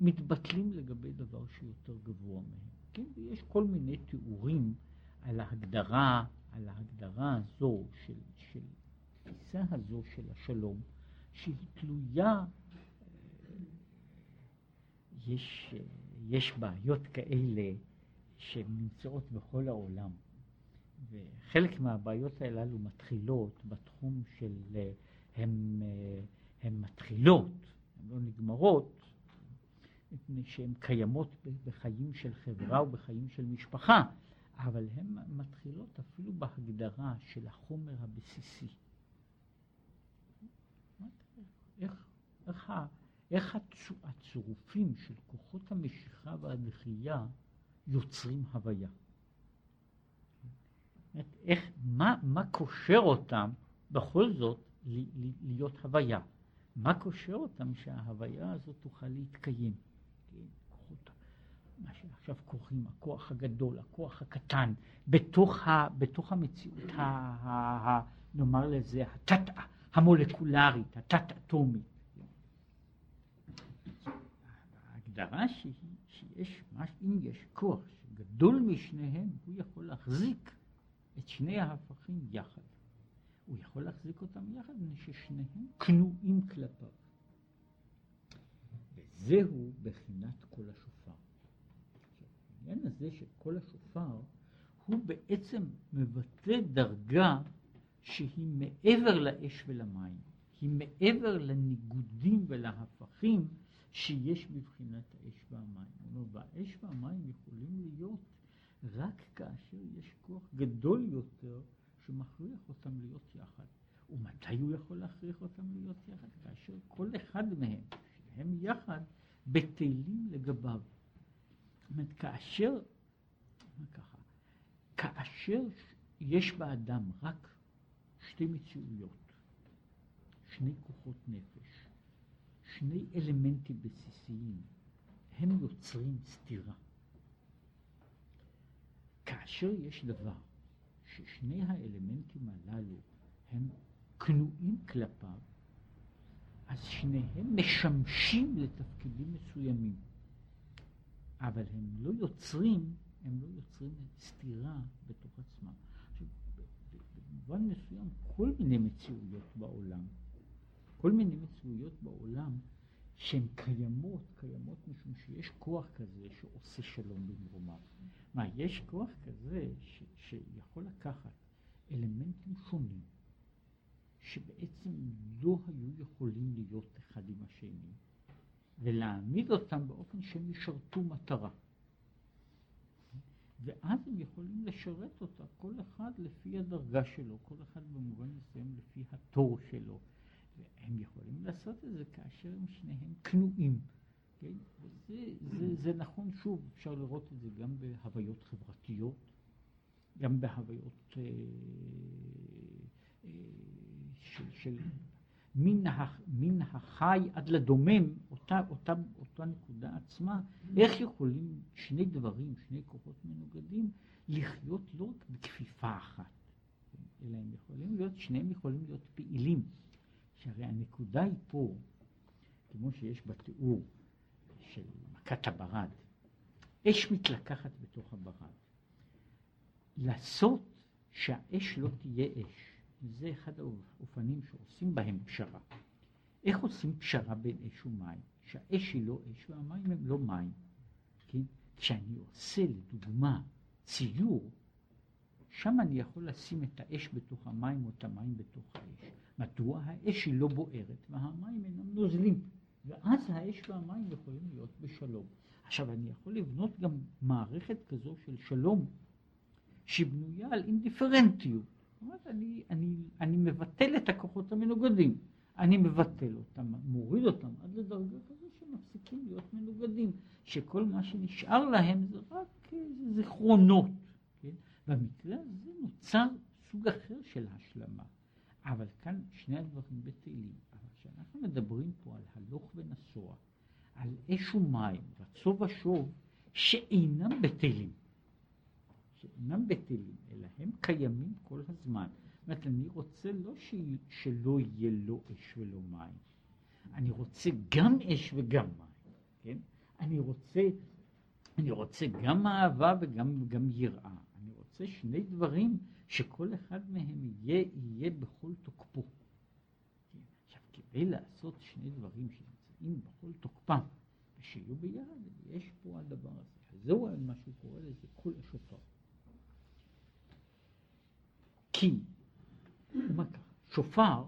מתבטלים 0.00 0.76
לגבי 0.76 1.12
דבר 1.12 1.44
שיותר 1.58 1.96
גבוה 2.02 2.40
מהם. 2.40 2.68
כן? 2.94 3.04
ויש 3.14 3.42
כל 3.42 3.64
מיני 3.64 3.96
תיאורים 3.96 4.74
על 5.22 5.40
ההגדרה, 5.40 6.24
על 6.52 6.68
ההגדרה 6.68 7.36
הזו 7.36 7.84
של, 8.06 8.14
של 8.36 8.60
התפיסה 9.26 9.62
הזו 9.70 10.02
של 10.14 10.22
השלום, 10.30 10.80
שהיא 11.32 11.54
תלויה, 11.74 12.44
יש, 15.26 15.74
יש 16.28 16.52
בעיות 16.58 17.06
כאלה 17.06 17.72
שהן 18.38 18.66
נמצאות 18.68 19.32
בכל 19.32 19.68
העולם. 19.68 20.10
וחלק 21.10 21.80
מהבעיות 21.80 22.42
הללו 22.42 22.78
מתחילות 22.78 23.60
בתחום 23.64 24.22
של, 24.38 24.52
הן, 25.36 25.82
הן 26.62 26.80
מתחילות, 26.80 27.52
הן 27.96 28.08
לא 28.08 28.20
נגמרות, 28.20 29.04
מפני 30.12 30.44
שהן 30.44 30.74
קיימות 30.78 31.46
בחיים 31.64 32.14
של 32.14 32.34
חברה 32.34 32.82
ובחיים 32.82 33.28
של 33.28 33.44
משפחה, 33.44 34.02
אבל 34.58 34.88
הן 34.94 35.16
מתחילות 35.36 35.98
אפילו 36.00 36.32
בהגדרה 36.32 37.14
של 37.18 37.46
החומר 37.46 37.94
הבסיסי. 38.00 38.68
איך, 41.80 42.06
איך, 42.46 42.72
איך 43.34 43.56
הצירופים 44.04 44.94
של 44.96 45.14
כוחות 45.26 45.72
המשיכה 45.72 46.36
והדחייה 46.40 47.26
יוצרים 47.86 48.44
הוויה. 48.52 48.88
איך, 51.44 51.70
מה, 51.84 52.16
מה 52.22 52.46
קושר 52.50 52.98
אותם 52.98 53.50
בכל 53.90 54.32
זאת 54.32 54.60
להיות 55.42 55.84
הוויה? 55.84 56.20
מה 56.76 56.94
קושר 56.94 57.34
אותם 57.34 57.74
שההוויה 57.74 58.52
הזאת 58.52 58.74
תוכל 58.82 59.08
להתקיים? 59.08 59.74
כוחות, 60.68 61.10
מה 61.78 61.94
שעכשיו 61.94 62.34
קוראים 62.44 62.86
הכוח 62.86 63.30
הגדול, 63.30 63.78
הכוח 63.78 64.22
הקטן, 64.22 64.72
בתוך, 65.08 65.68
ה, 65.68 65.88
בתוך 65.98 66.32
המציאות, 66.32 66.90
ה, 66.96 67.02
ה, 67.02 67.50
ה, 67.88 68.02
נאמר 68.34 68.68
לזה, 68.68 69.04
התת 69.14 69.52
המולקולרית, 69.94 70.96
התת-אטומית. 70.96 71.93
ההגדרה 75.18 75.48
שהיא, 75.48 75.72
שיש, 76.08 76.64
אם 77.02 77.18
יש 77.22 77.44
כוח 77.52 77.80
שגדול 77.88 78.60
משניהם, 78.60 79.28
הוא 79.46 79.54
יכול 79.58 79.86
להחזיק 79.86 80.52
את 81.18 81.28
שני 81.28 81.60
ההפכים 81.60 82.20
יחד. 82.32 82.62
הוא 83.46 83.56
יכול 83.60 83.84
להחזיק 83.84 84.22
אותם 84.22 84.52
יחד, 84.52 84.72
מפני 84.80 84.96
ששניהם 84.96 85.66
כנועים 85.80 86.46
כלפיו. 86.46 86.88
וזהו 88.94 89.72
בחינת 89.82 90.44
קול 90.50 90.70
השופר. 90.70 91.12
העניין 92.58 92.86
הזה 92.86 93.10
של 93.10 93.26
קול 93.38 93.56
השופר 93.56 94.20
הוא 94.86 95.04
בעצם 95.04 95.62
מבטא 95.92 96.60
דרגה 96.72 97.42
שהיא 98.02 98.46
מעבר 98.46 99.18
לאש 99.18 99.64
ולמים, 99.66 100.16
היא 100.60 100.70
מעבר 100.70 101.38
לניגודים 101.38 102.44
ולהפכים 102.48 103.48
שיש 103.94 104.46
בבחינת 104.46 105.04
האש 105.14 105.46
והמים. 105.50 106.26
והאש 106.32 106.76
והמים 106.82 107.30
יכולים 107.30 107.80
להיות 107.80 108.20
רק 108.94 109.22
כאשר 109.36 109.76
יש 109.98 110.14
כוח 110.22 110.42
גדול 110.54 111.04
יותר 111.08 111.60
שמכריח 112.06 112.58
אותם 112.68 112.98
להיות 113.00 113.34
יחד. 113.34 113.64
ומתי 114.10 114.56
הוא 114.56 114.74
יכול 114.74 114.96
להכריח 114.96 115.42
אותם 115.42 115.72
להיות 115.72 115.96
יחד? 116.08 116.28
כאשר 116.42 116.72
כל 116.88 117.10
אחד 117.16 117.58
מהם, 117.58 117.80
שהם 118.34 118.54
יחד, 118.60 119.00
בטלים 119.46 120.28
לגביו. 120.30 120.80
זאת 121.80 121.90
אומרת, 121.90 122.12
כאשר, 122.12 122.72
ככה, 123.92 124.18
כאשר 124.96 125.60
יש 126.20 126.52
באדם 126.52 127.10
רק 127.22 127.54
שתי 128.20 128.46
מציאויות, 128.46 129.32
שני 130.48 130.72
כוחות 130.82 131.16
נפש, 131.28 131.83
שני 132.78 133.06
אלמנטים 133.14 133.80
בסיסיים, 133.82 134.62
הם 135.38 135.58
יוצרים 135.60 136.18
סתירה. 136.24 136.74
כאשר 139.26 139.70
יש 139.70 140.04
דבר 140.04 140.36
ששני 141.04 141.62
האלמנטים 141.62 142.48
הללו 142.48 142.96
הם 143.50 143.68
כנועים 144.20 144.78
כלפיו, 144.88 145.38
אז 146.68 146.82
שניהם 146.82 147.56
משמשים 147.56 148.58
לתפקידים 148.58 149.32
מסוימים. 149.32 149.96
אבל 151.40 151.64
הם 151.72 151.96
לא 151.98 152.10
יוצרים, 152.10 152.94
הם 153.24 153.40
לא 153.40 153.46
יוצרים 153.46 154.06
סתירה 154.18 154.80
בתוך 155.06 155.32
עצמם. 155.38 155.72
עכשיו, 156.10 156.26
במובן 157.30 157.68
מסוים, 157.68 158.08
כל 158.36 158.52
מיני 158.58 158.78
מציאויות 158.78 159.56
בעולם, 159.56 160.06
כל 160.96 161.12
מיני 161.12 161.36
מציאויות 161.36 162.02
בעולם, 162.02 162.58
שהן 163.16 163.46
קיימות, 163.54 164.22
קיימות 164.36 164.88
משום 164.88 165.14
שיש 165.26 165.50
כוח 165.58 165.86
כזה 165.94 166.28
שעושה 166.40 166.82
שלום 166.82 167.26
במרומיו. 167.26 167.78
מה, 168.34 168.46
יש 168.54 168.82
כוח 168.86 169.10
כזה 169.24 169.72
ש, 169.80 170.02
שיכול 170.16 170.84
לקחת 170.84 171.32
אלמנטים 171.92 172.54
שונים, 172.70 173.00
שבעצם 174.20 174.90
לא 175.42 175.58
היו 175.66 175.90
יכולים 175.98 176.52
להיות 176.54 176.98
אחד 176.98 177.28
עם 177.28 177.42
השני, 177.44 177.92
ולהעמיד 178.78 179.50
אותם 179.50 179.88
באופן 179.88 180.22
שהם 180.22 180.50
ישרתו 180.50 181.02
מטרה. 181.02 181.50
ואז 183.64 184.00
הם 184.06 184.20
יכולים 184.20 184.64
לשרת 184.64 185.20
אותה, 185.20 185.44
כל 185.56 185.72
אחד 185.80 186.12
לפי 186.18 186.58
הדרגה 186.58 187.04
שלו, 187.04 187.38
כל 187.44 187.54
אחד 187.62 187.80
במובן 187.92 188.28
מסוים 188.28 188.74
לפי 188.76 189.04
התור 189.12 189.58
שלו. 189.70 190.00
והם 190.58 191.00
יכולים 191.00 191.44
לעשות 191.44 191.84
את 191.84 191.92
זה 191.92 192.04
כאשר 192.04 192.48
הם 192.48 192.66
שניהם 192.68 193.14
כנועים. 193.24 193.80
כן? 194.40 194.52
וזה 194.80 195.24
זה, 195.58 195.74
זה 195.82 195.92
נכון, 195.92 196.30
שוב, 196.32 196.68
אפשר 196.74 196.94
לראות 196.94 197.32
את 197.32 197.40
זה 197.40 197.48
גם 197.50 197.78
בהוויות 197.78 198.42
חברתיות, 198.42 199.26
גם 200.18 200.40
בהוויות 200.40 201.16
אה, 201.16 201.22
אה, 203.24 203.30
של, 204.20 204.44
של 204.52 204.76
מן, 205.54 205.86
ה, 205.86 206.16
מן 206.28 206.62
החי 206.62 207.20
עד 207.34 207.48
לדומם, 207.48 208.04
אותה, 208.30 208.60
אותה, 208.70 208.94
אותה 209.18 209.44
נקודה 209.44 209.96
עצמה, 209.96 210.40
איך 210.76 211.00
יכולים 211.00 211.60
שני 211.74 212.04
דברים, 212.04 212.54
שני 212.68 212.82
כוחות 212.86 213.14
מנוגדים, 213.24 213.90
לחיות 214.28 214.82
לא 214.98 215.04
רק 215.04 215.24
בכפיפה 215.30 215.96
אחת, 215.96 216.24
אלא 217.22 217.38
הם 217.38 217.50
יכולים 217.52 217.96
להיות, 217.96 218.18
שניהם 218.18 218.50
יכולים 218.50 218.84
להיות 218.86 219.04
פעילים. 219.14 219.62
שהרי 220.44 220.64
הנקודה 220.64 221.22
היא 221.22 221.34
פה, 221.48 221.74
כמו 222.68 222.92
שיש 222.92 223.22
בתיאור 223.26 223.82
של 224.60 224.84
מכת 225.12 225.46
הברד, 225.46 225.88
אש 226.88 227.12
מתלקחת 227.12 227.70
בתוך 227.80 228.12
הברד. 228.12 228.52
לעשות 229.96 230.60
שהאש 231.10 231.78
לא 231.78 231.88
תהיה 232.02 232.26
אש, 232.26 232.82
זה 233.02 233.30
אחד 233.30 233.60
האופנים 233.60 234.42
שעושים 234.42 234.94
בהם 234.94 235.18
פשרה. 235.24 235.60
איך 236.44 236.58
עושים 236.58 236.98
פשרה 236.98 237.34
בין 237.34 237.56
אש 237.66 237.86
ומים? 237.86 238.20
שהאש 238.44 238.92
היא 238.92 239.06
לא 239.06 239.20
אש 239.32 239.50
והמים 239.50 239.90
הם 239.90 240.06
לא 240.06 240.18
מים. 240.18 240.52
כן? 241.28 241.42
כשאני 241.76 242.18
עושה 242.18 242.62
לדוגמה 242.62 243.42
ציור, 243.84 244.50
שם 245.54 245.80
אני 245.80 246.00
יכול 246.00 246.28
לשים 246.28 246.62
את 246.62 246.80
האש 246.80 247.08
בתוך 247.14 247.46
המים 247.46 247.84
או 247.84 247.90
את 247.98 248.04
המים 248.04 248.36
בתוך 248.36 248.64
האש. 248.74 249.12
מדוע? 249.38 249.80
האש 249.84 250.24
היא 250.24 250.34
לא 250.34 250.48
בוערת 250.48 250.96
והמים 251.10 251.64
אינם 251.64 251.94
נוזלים. 251.94 252.40
ואז 252.86 253.20
האש 253.28 253.62
והמים 253.68 254.10
יכולים 254.10 254.42
להיות 254.52 254.70
בשלום. 254.80 255.26
עכשיו, 255.64 255.92
אני 255.92 256.08
יכול 256.10 256.34
לבנות 256.34 256.80
גם 256.80 256.90
מערכת 257.22 257.76
כזו 257.88 258.16
של 258.24 258.36
שלום, 258.38 258.86
שבנויה 259.86 260.48
על 260.50 260.62
אינדיפרנטיות. 260.64 261.62
זאת 261.62 262.02
אומרת, 262.02 262.26
אני, 262.26 262.62
אני, 262.70 262.94
אני 263.20 263.36
מבטל 263.36 263.96
את 263.96 264.08
הכוחות 264.08 264.52
המנוגדים. 264.52 265.16
אני 265.58 265.76
מבטל 265.76 266.36
אותם, 266.36 266.72
מוריד 266.84 267.26
אותם 267.26 267.50
עד 267.62 267.74
לדרגה 267.74 268.16
כזו 268.28 268.46
שמפסיקים 268.60 269.24
להיות 269.28 269.54
מנוגדים, 269.54 270.12
שכל 270.44 270.84
מה 270.84 271.02
שנשאר 271.02 271.64
להם 271.64 272.06
זה 272.06 272.18
רק 272.30 272.72
זיכרונות. 273.14 273.86
במקרה 274.88 275.36
הזה 275.40 275.70
נוצר 275.82 276.26
סוג 276.70 276.88
אחר 276.88 277.14
של 277.22 277.46
השלמה. 277.48 278.04
אבל 278.64 278.86
כאן 279.02 279.20
שני 279.32 279.58
הדברים 279.58 280.02
בטלים. 280.04 280.52
אבל 280.72 280.88
כשאנחנו 280.94 281.40
מדברים 281.40 281.92
פה 282.04 282.16
על 282.16 282.22
הלוך 282.34 282.70
ונסוע, 282.74 283.36
על 283.94 284.08
אש 284.30 284.54
ומים, 284.54 285.02
רצו 285.20 285.58
ושוב, 285.60 286.12
שאינם 286.52 287.42
בטלים, 287.42 287.92
שאינם 289.14 289.68
בטלים, 289.68 290.16
אלא 290.32 290.46
הם 290.58 290.70
קיימים 290.80 291.34
כל 291.44 291.62
הזמן. 291.68 292.08
זאת 292.12 292.48
אומרת, 292.48 292.66
אני 292.66 292.86
רוצה 292.88 293.32
לא 293.32 293.52
ש... 293.58 293.74
שלא 294.08 294.60
יהיה 294.60 294.90
לא 295.06 295.20
אש 295.32 295.54
ולא 295.56 295.80
מים, 295.90 296.14
אני 296.94 297.10
רוצה 297.10 297.50
גם 297.74 297.98
אש 298.14 298.32
וגם 298.36 298.66
מים, 298.78 299.14
כן? 299.42 299.58
אני 300.00 300.18
רוצה, 300.18 300.60
אני 301.58 301.70
רוצה 301.70 302.06
גם 302.22 302.46
אהבה 302.46 302.94
וגם 303.00 303.48
גם 303.48 303.68
יראה. 303.72 304.23
רוצה 304.74 304.86
שני 304.86 305.22
דברים 305.22 305.78
שכל 306.08 306.54
אחד 306.54 306.90
מהם 306.90 307.22
יהיה, 307.24 307.64
יהיה 307.74 308.10
בכל 308.10 308.52
תוקפו. 308.62 309.02
עכשיו, 310.46 310.62
כדי 310.72 311.04
לעשות 311.04 311.54
שני 311.60 311.90
דברים 311.90 312.28
שנמצאים 312.30 313.00
בכל 313.00 313.32
תוקפם, 313.40 313.80
ושיהיו 314.40 314.76
ביחד, 314.76 315.20
יש 315.50 315.70
פה 315.82 315.98
הדבר 315.98 316.30
הזה. 316.30 316.78
זהו 316.84 317.08
מה 317.18 317.34
שהוא 317.34 317.54
קורא 317.60 317.80
לזה 317.80 318.06
כל 318.16 318.32
השופר. 318.38 318.76
כי, 321.72 321.94
הוא 322.94 323.02
אומר 323.08 323.24
שופר 323.70 324.24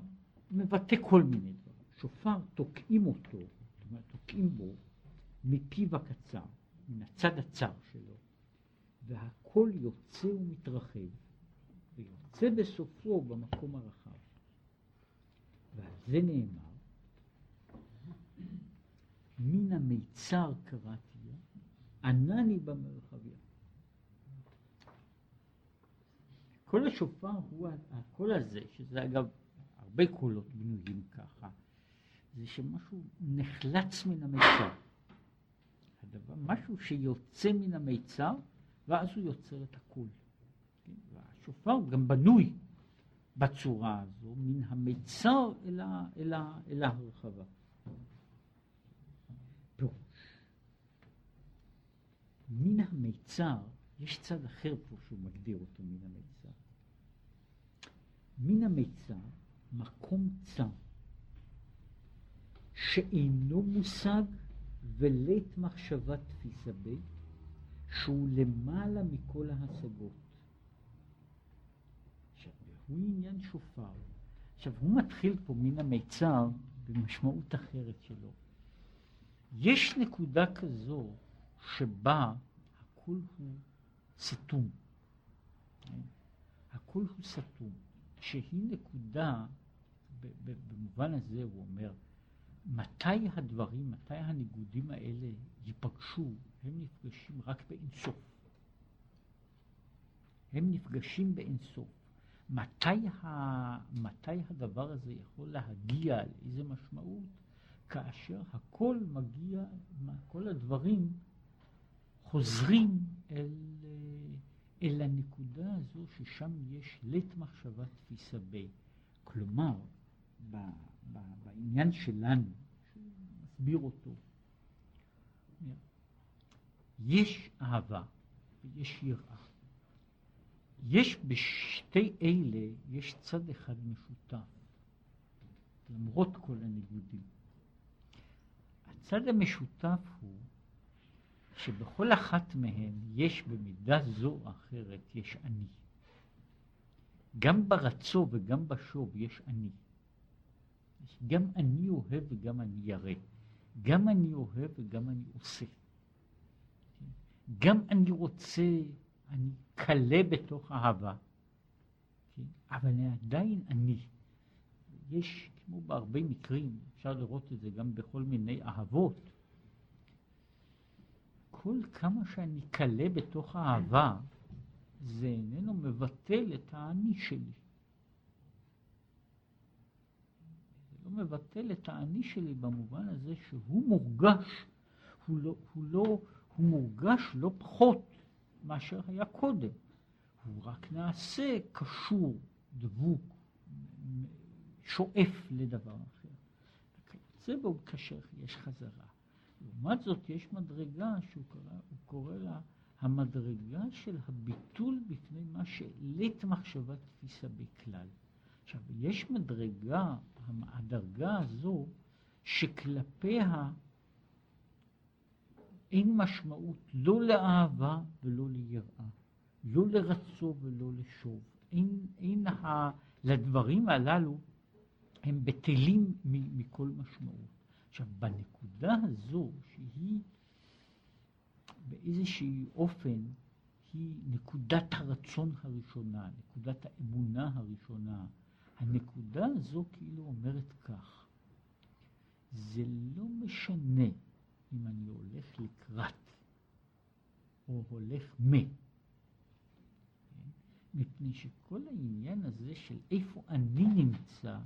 מבטא 0.51 0.97
כל 1.11 1.23
מיני 1.23 1.53
דברים. 1.53 1.85
שופר 1.97 2.39
תוקעים 2.55 3.07
אותו, 3.07 3.39
זאת 3.39 3.91
אומרת, 3.91 4.05
תוקעים 4.09 4.57
בו 4.57 4.75
מפיו 5.45 5.97
הקצר, 5.97 6.45
מן 6.89 7.03
הצד 7.03 7.39
הצר 7.39 7.73
שלו, 7.93 8.17
והקול 9.07 9.73
יוצא 9.75 10.27
ומתרחב. 10.27 11.09
ויוצא 11.97 12.51
בסופו 12.51 13.21
במקום 13.21 13.75
הרחב. 13.75 14.11
ועל 15.77 15.93
זה 16.07 16.21
נאמר, 16.23 16.67
מן 19.39 19.73
המיצר 19.73 20.53
קראתי, 20.65 21.19
ענני 22.05 22.59
במרחביה. 22.59 23.37
כל 26.65 26.87
השופר 26.87 27.31
הוא 27.51 27.69
הקול 27.91 28.33
הזה, 28.33 28.61
שזה 28.73 29.05
אגב 29.05 29.29
הרבה 29.79 30.07
קולות 30.07 30.51
בנויים 30.55 31.03
ככה, 31.11 31.49
זה 32.35 32.47
שמשהו 32.47 33.01
נחלץ 33.21 34.07
מן 34.07 34.23
המיצר. 34.23 34.71
הדבר, 36.03 36.35
משהו 36.37 36.79
שיוצא 36.79 37.53
מן 37.53 37.75
המיצר, 37.75 38.35
ואז 38.89 39.09
הוא 39.17 39.25
יוצר 39.25 39.63
את 39.63 39.77
הקול. 39.77 40.09
השופר 41.17 41.79
גם 41.91 42.09
בנוי 42.09 42.53
בצורה 43.37 44.01
הזו, 44.01 44.35
מן 44.37 44.65
המיצר 44.65 45.53
אל, 45.65 45.81
ה, 45.81 46.05
אל, 46.17 46.33
ה, 46.33 46.59
אל 46.71 46.83
ההרחבה. 46.83 47.45
מן 52.49 52.81
המיצר, 52.81 53.59
יש 54.01 54.19
צד 54.19 54.45
אחר 54.45 54.75
פה 54.89 54.97
שהוא 55.07 55.19
מגדיר 55.19 55.59
אותו 55.59 55.83
מן 55.83 55.99
המיצר. 56.05 56.49
מן 58.39 58.63
המיצר, 58.63 59.21
מקום 59.73 60.31
צר, 60.43 60.69
שאינו 62.75 63.63
מושג 63.63 64.23
ולית 64.97 65.59
מחשבה 65.59 66.17
תפיסה 66.17 66.73
ב, 66.83 66.89
שהוא 68.05 68.29
למעלה 68.29 69.03
מכל 69.03 69.51
ההשגות. 69.51 70.13
הוא 72.89 72.97
עניין 72.97 73.43
שופר. 73.43 73.93
עכשיו, 74.57 74.73
הוא 74.81 74.97
מתחיל 74.97 75.37
פה 75.47 75.55
מן 75.55 75.79
המיצר 75.79 76.49
במשמעות 76.87 77.55
אחרת 77.55 77.95
שלו. 78.03 78.33
יש 79.53 79.97
נקודה 79.97 80.55
כזו 80.55 81.11
שבה 81.77 82.35
הכול 82.81 83.23
הוא 83.39 83.53
סתום. 84.19 84.69
הכול 86.73 87.07
הוא 87.17 87.25
סתום. 87.25 87.73
שהיא 88.21 88.71
נקודה, 88.71 89.47
במובן 90.45 91.15
הזה 91.15 91.45
הוא 91.45 91.67
אומר, 91.71 91.93
מתי 92.67 93.29
הדברים, 93.37 93.91
מתי 93.91 94.15
הניגודים 94.15 94.91
האלה 94.91 95.27
ייפגשו, 95.65 96.33
הם 96.67 96.83
נפגשים 96.83 97.41
רק 97.47 97.63
באינסוף. 97.71 98.17
הם 100.53 100.73
נפגשים 100.73 101.35
באינסוף. 101.35 101.89
מתי, 102.51 103.09
ה, 103.23 103.79
מתי 103.93 104.41
הדבר 104.51 104.91
הזה 104.91 105.13
יכול 105.13 105.49
להגיע 105.49 106.23
לאיזה 106.25 106.65
משמעות? 106.65 107.23
כאשר 107.89 108.43
הכל 108.53 108.99
מגיע, 109.13 109.65
כל 110.27 110.49
הדברים 110.49 111.13
חוזרים 112.23 112.99
אל, 113.31 113.49
אל 114.83 115.03
הנקודה 115.03 115.75
הזו 115.75 116.01
ששם 116.17 116.51
יש 116.69 116.99
לית 117.03 117.37
מחשבה 117.37 117.85
תפיסה 117.87 118.39
ב. 118.51 118.67
כלומר, 119.25 119.77
ב, 120.51 120.57
ב, 121.13 121.19
בעניין 121.45 121.93
שלנו, 121.93 122.51
מסביר 123.43 123.79
אותו, 123.79 124.11
יש 126.99 127.51
אהבה 127.63 128.03
ויש 128.65 129.03
יראה. 129.03 129.37
יש 130.89 131.17
בשתי 131.25 132.13
אלה, 132.23 132.67
יש 132.91 133.15
צד 133.21 133.51
אחד 133.51 133.75
משותף, 133.87 134.47
למרות 135.91 136.37
כל 136.41 136.57
הניגודים. 136.63 137.23
הצד 138.87 139.29
המשותף 139.29 140.01
הוא 140.21 140.37
שבכל 141.57 142.13
אחת 142.13 142.55
מהן 142.55 142.95
יש 143.15 143.43
במידה 143.43 144.03
זו 144.03 144.29
או 144.29 144.51
אחרת, 144.51 145.01
יש 145.15 145.37
אני. 145.45 145.67
גם 147.39 147.69
ברצו 147.69 148.29
וגם 148.31 148.69
בשוב 148.69 149.17
יש 149.17 149.43
אני. 149.47 149.71
גם 151.27 151.43
אני 151.57 151.89
אוהב 151.89 152.25
וגם 152.29 152.61
אני 152.61 152.79
ירא. 152.85 153.13
גם 153.83 154.09
אני 154.09 154.35
אוהב 154.35 154.71
וגם 154.79 155.09
אני 155.09 155.25
עושה. 155.35 155.67
גם 157.59 157.81
אני 157.91 158.11
רוצה, 158.11 158.81
אני 159.31 159.51
קלה 159.75 160.23
בתוך 160.29 160.73
אהבה, 160.73 161.15
אבל 162.71 162.89
אני 162.89 163.09
עדיין 163.09 163.63
אני. 163.69 163.99
יש, 165.11 165.51
כמו 165.67 165.81
בהרבה 165.81 166.23
מקרים, 166.23 166.79
אפשר 166.97 167.13
לראות 167.13 167.53
את 167.53 167.61
זה 167.61 167.71
גם 167.71 167.95
בכל 167.95 168.23
מיני 168.23 168.63
אהבות, 168.63 169.31
כל 171.51 171.81
כמה 171.93 172.21
שאני 172.35 172.61
קלה 172.71 173.09
בתוך 173.09 173.57
האהבה, 173.57 174.17
זה 175.07 175.27
איננו 175.27 175.75
מבטל 175.75 176.55
את 176.55 176.75
האני 176.75 177.15
שלי. 177.15 177.53
זה 180.91 180.99
לא 181.05 181.11
מבטל 181.11 181.73
את 181.73 181.89
האני 181.89 182.23
שלי 182.23 182.55
במובן 182.55 183.09
הזה 183.09 183.35
שהוא 183.49 183.89
מורגש, 183.89 184.67
הוא 185.27 185.39
לא, 185.39 185.55
הוא 185.75 185.85
לא, 185.85 186.21
הוא 186.57 186.67
מורגש 186.67 187.21
לא 187.35 187.51
פחות 187.59 188.19
מאשר 188.65 189.01
היה 189.07 189.25
קודם. 189.25 189.69
הוא 190.45 190.63
רק 190.65 190.93
נעשה 190.93 191.59
קשור, 191.73 192.39
דבוק, 192.79 193.23
שואף 194.83 195.51
לדבר 195.51 195.97
אחר. 195.97 196.29
וכיוצא 197.01 197.63
בו 197.63 197.79
כאשר 197.87 198.19
יש 198.43 198.57
חזרה. 198.57 199.07
לעומת 199.61 200.03
זאת 200.03 200.31
יש 200.31 200.53
מדרגה 200.53 201.17
שהוא 201.21 201.45
קורא, 201.49 201.73
קורא 202.07 202.37
לה 202.37 202.61
המדרגה 203.01 203.83
של 203.91 204.19
הביטול 204.29 205.01
בפני 205.09 205.41
מה 205.53 205.67
שלית 205.67 206.45
מחשבה 206.45 206.95
תפיסה 206.97 207.49
בכלל. 207.49 208.07
עכשיו, 208.65 208.81
יש 208.91 209.31
מדרגה, 209.31 210.17
הדרגה 210.49 211.39
הזו, 211.39 211.87
שכלפיה 212.45 213.71
אין 215.97 216.17
משמעות 216.17 216.91
לא 216.95 217.23
לאהבה 217.23 218.03
ולא 218.25 218.49
ליראה, 218.51 219.09
לא 219.65 219.89
לרצו 219.89 220.55
ולא 220.61 220.91
לשוב. 220.93 221.41
אין, 221.73 222.07
אין 222.19 222.47
ה... 222.47 222.91
לדברים 223.25 223.89
הללו 223.89 224.39
הם 225.23 225.45
בטלים 225.45 226.15
מכל 226.25 226.89
משמעות. 226.89 227.51
עכשיו, 227.89 228.07
בנקודה 228.19 228.95
הזו, 229.03 229.53
שהיא 229.75 230.21
באיזשהי 231.89 232.67
אופן, 232.75 233.21
היא 233.93 234.15
נקודת 234.27 234.87
הרצון 234.91 235.53
הראשונה, 235.63 236.31
נקודת 236.39 236.87
האמונה 236.87 237.51
הראשונה, 237.55 238.27
הנקודה 238.79 239.47
הזו 239.47 239.85
כאילו 239.93 240.23
אומרת 240.23 240.73
כך, 240.85 241.27
זה 242.53 242.85
לא 243.17 243.25
משנה 243.29 244.09
אם 244.73 244.87
אני 244.87 245.11
הולך 245.11 245.61
לקראת 245.61 246.15
או 247.69 247.85
הולך 247.89 248.41
מ. 248.41 248.53
מפני 250.95 251.35
שכל 251.35 251.89
העניין 251.89 252.43
הזה 252.43 252.75
של 252.75 252.99
איפה 253.11 253.43
אני 253.49 253.87
נמצא, 253.87 254.59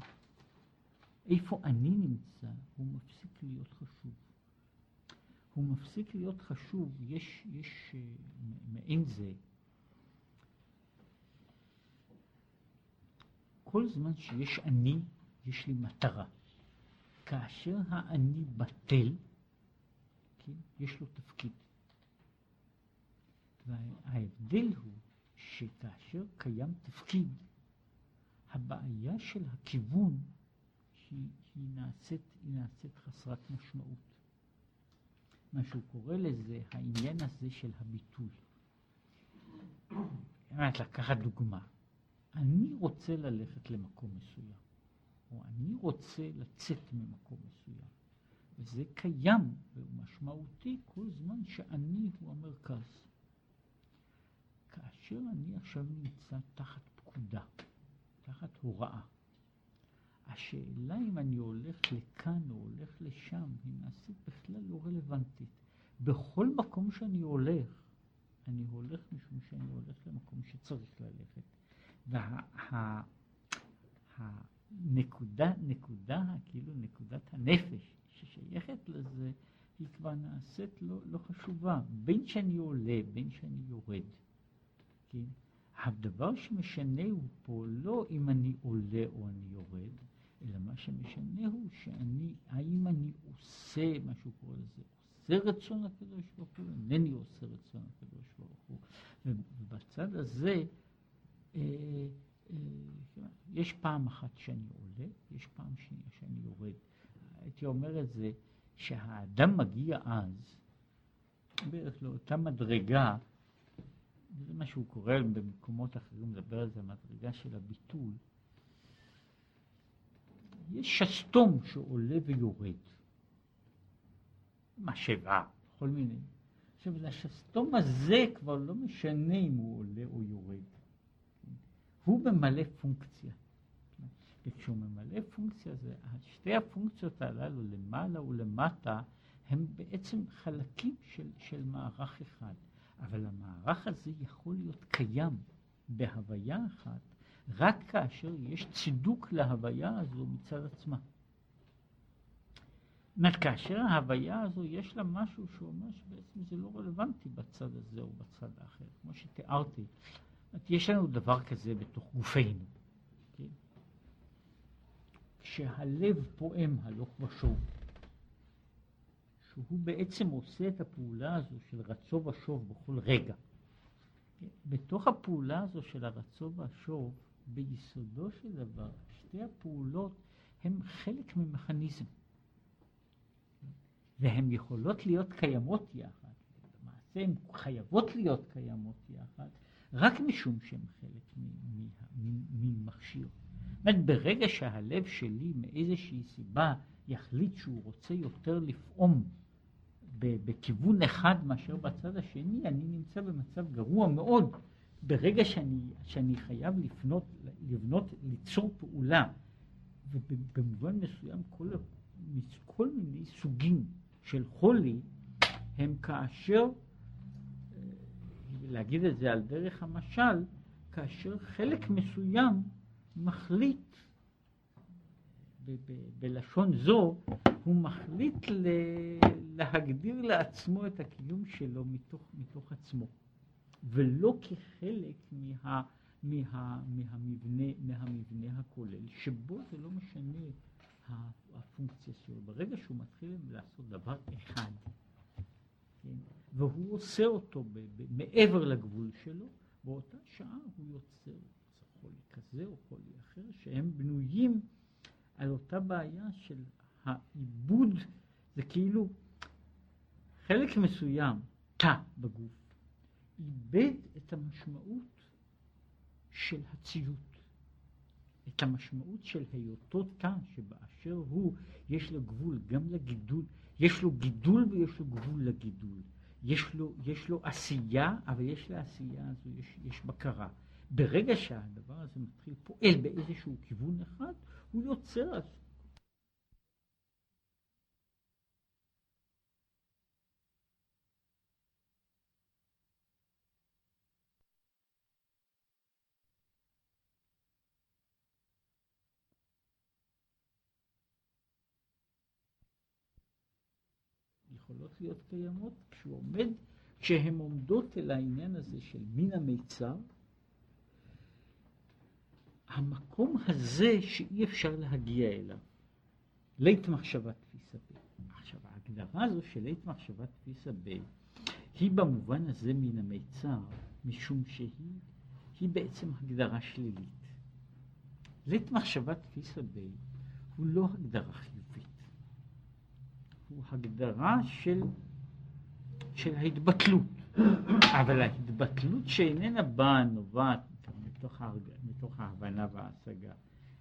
איפה 1.27 1.61
אני 1.65 1.91
נמצא, 1.91 2.51
הוא 2.77 2.87
מפסיק 2.87 3.31
להיות 3.43 3.69
חשוב. 3.73 4.13
הוא 5.55 5.65
מפסיק 5.65 6.15
להיות 6.15 6.41
חשוב, 6.41 6.97
יש, 7.09 7.47
יש 7.53 7.95
אה, 7.95 8.01
מעין 8.73 9.05
זה. 9.05 9.33
כל 13.65 13.89
זמן 13.89 14.17
שיש 14.17 14.59
אני, 14.65 14.99
יש 15.47 15.67
לי 15.67 15.75
מטרה. 15.75 16.27
כאשר 17.27 17.77
האני 17.89 18.45
בטל, 18.57 19.15
כן, 20.45 20.53
יש 20.79 21.01
לו 21.01 21.07
תפקיד. 21.07 21.53
וההבדל 23.67 24.69
הוא 24.77 24.93
שכאשר 25.37 26.25
קיים 26.39 26.75
תפקיד, 26.83 27.29
הבעיה 28.51 29.19
של 29.19 29.45
הכיוון 29.53 30.21
היא, 31.11 31.29
היא, 31.55 31.69
נעשית, 31.75 32.23
היא 32.43 32.53
נעשית 32.53 32.99
חסרת 32.99 33.51
משמעות. 33.51 33.99
מה 35.53 35.65
שהוא 35.65 35.83
קורא 35.93 36.17
לזה, 36.17 36.63
העניין 36.73 37.17
הזה 37.21 37.51
של 37.51 37.71
הביטוי. 37.81 38.29
באמת, 40.51 40.81
לקחת 40.81 41.17
דוגמה. 41.17 41.61
אני 42.35 42.69
רוצה 42.79 43.17
ללכת 43.17 43.71
למקום 43.71 44.11
מסוים, 44.17 44.53
או 45.31 45.43
אני 45.45 45.75
רוצה 45.75 46.31
לצאת 46.35 46.79
ממקום 46.93 47.39
מסוים, 47.47 47.89
וזה 48.61 48.85
קיים 48.95 49.55
ומשמעותי 49.77 50.81
כל 50.85 51.11
זמן 51.11 51.47
שאני 51.47 52.11
הוא 52.21 52.31
המרכז. 52.31 53.03
כאשר 54.71 55.19
אני 55.33 55.57
עכשיו 55.57 55.83
נמצא 55.83 56.39
תחת 56.55 56.83
פקודה, 56.97 57.45
תחת 58.25 58.57
הוראה, 58.61 59.01
השאלה 60.27 60.99
אם 60.99 61.19
אני 61.19 61.37
הולך 61.37 61.77
לכאן 61.93 62.51
או 62.51 62.57
הולך 62.57 63.03
לשם 63.03 63.51
היא 63.65 63.73
נעשית 63.81 64.17
בכלל 64.29 64.63
לא 64.69 64.81
רלוונטית. 64.85 65.49
בכל 66.01 66.49
מקום 66.57 66.91
שאני 66.91 67.21
הולך, 67.21 67.83
אני 68.49 68.67
הולך 68.71 69.01
משום 69.13 69.41
שאני 69.51 69.71
הולך 69.71 70.07
למקום 70.07 70.43
שצריך 70.45 71.01
ללכת. 71.01 71.43
והנקודה, 74.19 75.45
וה, 75.49 75.53
נקודה, 75.61 76.25
כאילו 76.45 76.73
נקודת 76.77 77.35
הנפש 77.35 78.00
ששייכת 78.21 78.89
לזה, 78.89 79.33
היא 79.79 79.89
כבר 79.97 80.15
נעשית 80.15 80.83
לא, 80.83 81.01
לא 81.11 81.19
חשובה. 81.19 81.81
בין 82.05 82.27
שאני 82.27 82.57
עולה, 82.57 83.01
בין 83.13 83.31
שאני 83.31 83.63
יורד. 83.69 84.03
כן? 85.09 85.25
הדבר 85.85 86.35
שמשנה 86.35 87.11
הוא 87.11 87.29
פה 87.43 87.65
לא 87.69 88.07
אם 88.11 88.31
אני 88.31 88.57
עולה 88.63 89.05
או 89.13 89.29
אני 89.29 89.45
יורד, 89.51 89.93
אלא 90.43 90.59
מה 90.59 90.77
שמשנה 90.77 91.47
הוא 91.47 91.69
שאני, 91.73 92.35
האם 92.47 92.87
אני 92.87 93.13
עושה, 93.25 93.99
מה 93.99 94.15
שהוא 94.15 94.33
קורא 94.41 94.57
לזה, 94.57 94.83
עושה 95.29 95.49
רצון 95.51 95.85
הקדוש 95.85 96.25
ברוך 96.37 96.51
הוא, 96.57 96.71
אינני 96.71 97.11
עושה 97.11 97.47
רצון 97.47 97.83
הקדוש 97.89 98.25
ברוך 98.39 98.59
הוא. 98.69 98.79
ובצד 99.27 100.15
הזה, 100.15 100.65
אה, 101.55 101.61
אה, 102.51 102.57
יש 103.53 103.73
פעם 103.73 104.07
אחת 104.07 104.37
שאני 104.37 104.69
עולה, 104.79 105.09
יש 105.31 105.47
פעם 105.47 105.77
שנייה 105.79 106.05
שאני 106.19 106.41
יורד. 106.45 106.73
הייתי 107.61 107.67
אומר 107.67 108.01
את 108.01 108.13
זה, 108.13 108.33
שהאדם 108.77 109.57
מגיע 109.57 109.99
אז, 110.05 110.57
בערך 111.71 112.03
לאותה 112.03 112.37
מדרגה, 112.37 113.17
זה 114.47 114.55
מה 114.55 114.67
שהוא 114.67 114.87
קורא 114.87 115.19
במקומות 115.19 115.97
אחרים, 115.97 116.31
מדבר 116.31 116.59
על 116.59 116.71
זה, 116.71 116.81
המדרגה 116.81 117.33
של 117.33 117.57
הביטול, 117.57 118.11
יש 120.71 120.99
שסתום 120.99 121.65
שעולה 121.65 122.17
ויורד. 122.25 122.77
משאבה, 124.79 125.45
כל 125.79 125.89
מיני. 125.89 126.19
עכשיו, 126.77 126.93
לשסתום 127.01 127.75
הזה 127.75 128.25
כבר 128.35 128.57
לא 128.57 128.75
משנה 128.75 129.35
אם 129.35 129.57
הוא 129.57 129.79
עולה 129.79 130.05
או 130.07 130.23
יורד. 130.23 130.65
הוא 132.05 132.25
ממלא 132.25 132.63
פונקציה. 132.81 133.33
וכשהוא 134.47 134.77
ממלא 134.77 135.21
פונקציה, 135.35 135.75
זה, 135.75 135.95
שתי 136.27 136.55
הפונקציות 136.55 137.23
הללו, 137.23 137.63
למעלה 137.63 138.23
ולמטה, 138.23 139.03
הם 139.49 139.67
בעצם 139.77 140.27
חלקים 140.29 140.97
של, 141.15 141.31
של 141.37 141.63
מערך 141.65 142.21
אחד. 142.21 142.55
אבל 143.01 143.27
המערך 143.27 143.87
הזה 143.87 144.11
יכול 144.21 144.55
להיות 144.55 144.85
קיים 144.85 145.37
בהוויה 145.89 146.59
אחת 146.67 147.01
רק 147.59 147.77
כאשר 147.89 148.35
יש 148.49 148.67
צידוק 148.73 149.33
להוויה 149.33 149.99
הזו 149.99 150.27
מצד 150.27 150.65
עצמה. 150.65 150.97
אומרת, 153.21 153.37
כאשר 153.37 153.79
ההוויה 153.79 154.41
הזו 154.41 154.65
יש 154.65 154.97
לה 154.97 155.03
משהו 155.03 155.47
שאומר 155.59 155.87
שבעצם 155.95 156.45
זה 156.45 156.57
לא 156.57 156.71
רלוונטי 156.75 157.29
בצד 157.29 157.77
הזה 157.77 158.01
או 158.01 158.11
בצד 158.19 158.49
האחר, 158.61 158.85
כמו 159.03 159.15
שתיארתי. 159.15 159.83
זאת 159.83 160.53
אומרת, 160.53 160.71
יש 160.71 160.91
לנו 160.91 161.07
דבר 161.07 161.41
כזה 161.41 161.75
בתוך 161.75 162.05
גופנו. 162.15 162.65
כשהלב 165.43 166.25
פועם 166.39 166.79
הלוך 166.83 167.21
ושוב, 167.21 167.59
שהוא 169.43 169.79
בעצם 169.79 170.29
עושה 170.29 170.69
את 170.69 170.81
הפעולה 170.81 171.35
הזו 171.37 171.57
של 171.71 171.81
רצו 171.81 172.25
ושוב 172.25 172.69
בכל 172.69 172.99
רגע. 172.99 173.35
בתוך 174.67 175.09
הפעולה 175.09 175.61
הזו 175.61 175.83
של 175.83 176.05
הרצו 176.05 176.53
והשוב, 176.57 177.15
ביסודו 177.47 178.31
של 178.31 178.53
דבר, 178.53 178.91
שתי 179.15 179.43
הפעולות 179.43 180.13
הן 180.65 180.83
חלק 180.83 181.37
ממכניזם. 181.37 182.05
והן 184.21 184.51
יכולות 184.51 185.07
להיות 185.07 185.33
קיימות 185.33 185.95
יחד, 185.95 186.29
למעשה 186.83 187.21
הן 187.21 187.35
חייבות 187.53 188.17
להיות 188.17 188.41
קיימות 188.53 189.11
יחד, 189.11 189.49
רק 189.93 190.21
משום 190.21 190.59
שהן 190.61 190.81
חלק 191.01 191.37
ממכשיר. 192.53 193.29
אומרת, 193.81 194.05
ברגע 194.05 194.49
שהלב 194.49 195.05
שלי 195.05 195.53
מאיזושהי 195.57 196.23
סיבה 196.23 196.75
יחליט 197.09 197.57
שהוא 197.57 197.85
רוצה 197.85 198.15
יותר 198.15 198.59
לפעום 198.59 199.25
בכיוון 200.19 201.03
אחד 201.03 201.47
מאשר 201.47 201.77
בצד 201.77 202.17
השני, 202.17 202.63
אני 202.65 202.87
נמצא 202.87 203.21
במצב 203.21 203.73
גרוע 203.73 204.09
מאוד. 204.09 204.57
ברגע 205.03 205.45
שאני, 205.45 205.81
שאני 206.05 206.37
חייב 206.37 206.79
לפנות, 206.79 207.25
לבנות, 207.69 208.15
ליצור 208.23 208.75
פעולה, 208.81 209.33
ובמובן 210.13 210.97
מסוים 210.97 211.43
כל, 211.51 211.71
כל 212.65 212.91
מיני 212.91 213.25
סוגים 213.25 213.85
של 214.23 214.45
חולי, 214.45 215.01
הם 215.79 215.97
כאשר, 216.03 216.63
אה, 216.63 216.69
להגיד 218.69 219.05
את 219.05 219.19
זה 219.19 219.33
על 219.33 219.41
דרך 219.43 219.83
המשל, 219.83 220.45
כאשר 220.93 221.39
חלק 221.39 221.91
מסוים 221.91 222.63
מחליט 223.17 223.97
ב- 225.65 225.71
ב- 225.71 226.11
בלשון 226.19 226.77
זו, 226.77 227.17
הוא 227.65 227.77
מחליט 227.77 228.49
ל- 228.49 229.19
להגדיר 229.57 230.23
לעצמו 230.23 230.87
את 230.87 231.01
הקיום 231.01 231.47
שלו 231.47 231.85
מתוך, 231.85 232.23
מתוך 232.35 232.73
עצמו, 232.73 233.07
ולא 233.85 234.39
כחלק 234.43 235.15
מה, 235.33 235.83
מה, 236.23 236.83
מהמבנה, 236.89 237.65
מהמבנה 237.81 238.59
הכולל, 238.59 239.07
שבו 239.07 239.59
זה 239.71 239.79
לא 239.79 239.91
משנה 239.91 240.39
הפונקציה 241.55 242.15
שלו. 242.27 242.41
ברגע 242.45 242.77
שהוא 242.77 242.97
מתחיל 242.97 243.37
לעשות 243.51 243.89
דבר 243.89 244.17
אחד, 244.37 244.71
כן, 246.03 246.17
והוא 246.53 246.93
עושה 246.95 247.27
אותו 247.27 247.63
ב- 247.65 247.79
ב- 247.97 248.07
מעבר 248.11 248.65
לגבול 248.65 249.11
שלו, 249.25 249.47
באותה 249.85 250.17
שעה 250.25 250.59
הוא 250.77 250.87
יוצר 250.89 251.39
חולי 252.01 252.15
כזה 252.33 252.67
או 252.67 252.77
חולי 252.89 253.13
אחר, 253.25 253.43
שהם 253.53 253.93
בנויים 253.97 254.61
על 255.37 255.51
אותה 255.51 255.81
בעיה 255.81 256.33
של 256.33 256.59
העיבוד, 257.05 257.95
זה 258.57 258.63
כאילו 258.63 259.09
חלק 260.47 260.77
מסוים, 260.77 261.37
תא 261.77 261.95
בגוף, 262.19 262.75
איבד 263.39 263.93
את 264.17 264.33
המשמעות 264.33 265.27
של 266.31 266.61
הציות, 266.73 267.17
את 268.49 268.63
המשמעות 268.63 269.25
של 269.25 269.45
היותו 269.53 270.09
תא, 270.19 270.33
שבאשר 270.55 271.15
הוא, 271.15 271.55
יש 271.91 272.13
לו 272.13 272.23
גבול 272.23 272.61
גם 272.67 272.91
לגידול, 272.91 273.45
יש 273.81 274.03
לו 274.03 274.11
גידול 274.11 274.65
ויש 274.71 274.99
לו 274.99 275.05
גבול 275.05 275.45
לגידול. 275.45 276.01
יש 276.43 276.75
לו, 276.75 276.93
יש 277.05 277.29
לו 277.29 277.41
עשייה, 277.43 278.17
אבל 278.27 278.49
יש 278.49 278.71
לעשייה 278.71 279.29
הזו, 279.29 279.51
יש, 279.59 279.77
יש 279.85 280.01
בקרה. 280.07 280.49
ברגע 280.91 281.37
שהדבר 281.37 281.95
הזה 281.95 282.21
מתחיל 282.21 282.55
פועל 282.65 283.01
באיזשהו 283.03 283.57
כיוון 283.63 284.01
אחד, 284.01 284.33
הוא 284.73 284.83
יוצר 284.83 285.37
אז 285.37 285.61
יכולות 304.55 305.01
להיות 305.01 305.23
קיימות 305.29 305.73
כשהוא 305.91 306.17
עומד, 306.17 306.49
כשהן 307.01 307.39
עומדות 307.39 307.99
אל 307.99 308.11
העניין 308.11 308.57
הזה 308.57 308.81
של 308.81 308.99
מין 309.15 309.33
המיצר, 309.33 309.97
המקום 312.71 313.37
הזה 313.49 314.03
שאי 314.03 314.45
אפשר 314.45 314.77
להגיע 314.77 315.31
אליו, 315.31 315.59
לית 316.59 316.89
מחשבה 316.89 317.33
תפיסה 317.33 317.79
ב. 317.79 317.97
עכשיו 318.33 318.61
ההגדרה 318.65 319.25
הזו 319.25 319.43
של 319.43 319.61
לית 319.61 319.87
מחשבה 319.87 320.27
תפיסה 320.27 320.71
ב, 320.83 320.89
היא 321.75 321.91
במובן 321.91 322.47
הזה 322.47 322.73
מן 322.75 322.99
המיצר, 322.99 323.59
משום 324.05 324.43
שהיא 324.47 324.71
היא 325.61 325.69
בעצם 325.69 326.11
הגדרה 326.23 326.61
שלילית. 326.61 327.21
לית 328.47 328.73
מחשבה 328.73 329.15
תפיסה 329.15 329.63
ב 329.63 329.79
הוא 330.57 330.67
לא 330.67 330.89
הגדרה 330.95 331.33
חיובית, 331.33 331.87
הוא 333.49 333.63
הגדרה 333.73 334.45
של, 334.45 334.81
של 336.15 336.35
ההתבטלות, 336.35 337.03
אבל 338.01 338.23
ההתבטלות 338.23 339.09
שאיננה 339.09 339.63
באה 339.63 340.05
נובעת 340.05 340.70
מתוך, 341.21 341.43
ההרג... 341.43 341.63
מתוך 341.83 342.21
ההבנה 342.21 342.67
וההשגה, 342.73 343.33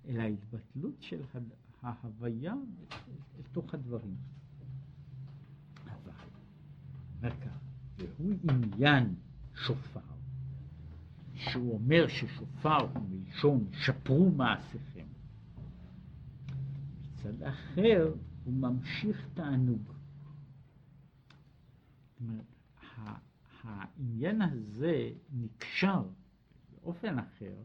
אלא 0.07 0.21
ההתבטלות 0.21 0.95
של 0.99 1.21
ההוויה 1.81 2.53
אל 3.37 3.43
תוך 3.51 3.73
הדברים. 3.73 4.17
אבל, 5.85 6.11
אומר 7.17 7.41
כך, 7.41 7.59
והוא 7.97 8.33
עניין 8.49 9.15
שופר, 9.55 9.99
שהוא 11.35 11.73
אומר 11.73 12.07
ששופר 12.07 12.77
הוא 12.77 13.09
מלשון 13.09 13.69
שפרו 13.73 14.31
מעשיכם. 14.31 15.07
מצד 17.13 17.43
אחר 17.43 18.13
הוא 18.43 18.53
ממשיך 18.53 19.27
תענוג. 19.33 19.81
זאת 19.83 19.93
אומרת, 22.21 22.45
העניין 23.63 24.41
הזה 24.41 25.09
נקשר 25.31 26.03
באופן 26.89 27.19
אחר 27.19 27.55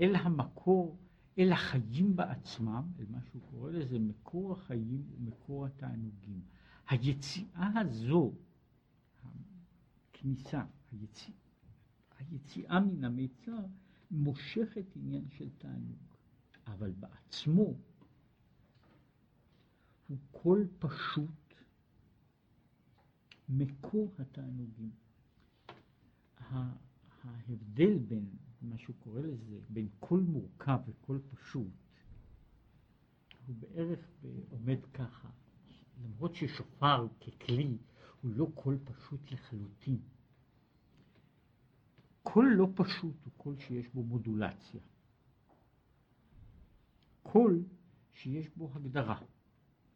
אל 0.00 0.16
המקור, 0.16 0.98
אל 1.38 1.52
החיים 1.52 2.16
בעצמם, 2.16 2.82
אל 2.98 3.04
מה 3.10 3.18
שהוא 3.22 3.42
קורא 3.50 3.70
לזה 3.70 3.98
מקור 3.98 4.52
החיים 4.52 5.02
ומקור 5.10 5.66
התענוגים. 5.66 6.40
היציאה 6.88 7.80
הזו, 7.80 8.32
הכניסה, 10.12 10.64
היציאה, 10.92 11.36
היציאה 12.18 12.80
מן 12.80 13.04
המיצר, 13.04 13.64
מושכת 14.10 14.96
עניין 14.96 15.24
של 15.30 15.48
תענוג, 15.58 16.14
אבל 16.66 16.90
בעצמו 16.90 17.74
הוא 20.08 20.18
קול 20.30 20.68
פשוט 20.78 21.54
מקור 23.48 24.12
התענוגים. 24.18 24.90
ההבדל 27.24 27.98
בין 27.98 28.26
מה 28.62 28.78
שהוא 28.78 28.96
קורא 28.98 29.20
לזה, 29.20 29.58
בין 29.68 29.88
קול 30.00 30.20
מורכב 30.20 30.78
וקול 30.86 31.20
פשוט, 31.30 31.72
הוא 33.46 33.56
בערך 33.56 34.00
עומד 34.50 34.78
ככה, 34.94 35.28
למרות 36.04 36.34
ששופר 36.34 37.06
ככלי 37.20 37.76
הוא 38.20 38.30
לא 38.34 38.48
קול 38.54 38.78
פשוט 38.84 39.32
לחלוטין. 39.32 39.98
קול 42.22 42.54
לא 42.56 42.68
פשוט 42.74 43.24
הוא 43.24 43.32
קול 43.36 43.56
שיש 43.58 43.88
בו 43.88 44.02
מודולציה. 44.02 44.80
קול 47.22 47.64
שיש 48.12 48.48
בו 48.56 48.70
הגדרה, 48.74 49.20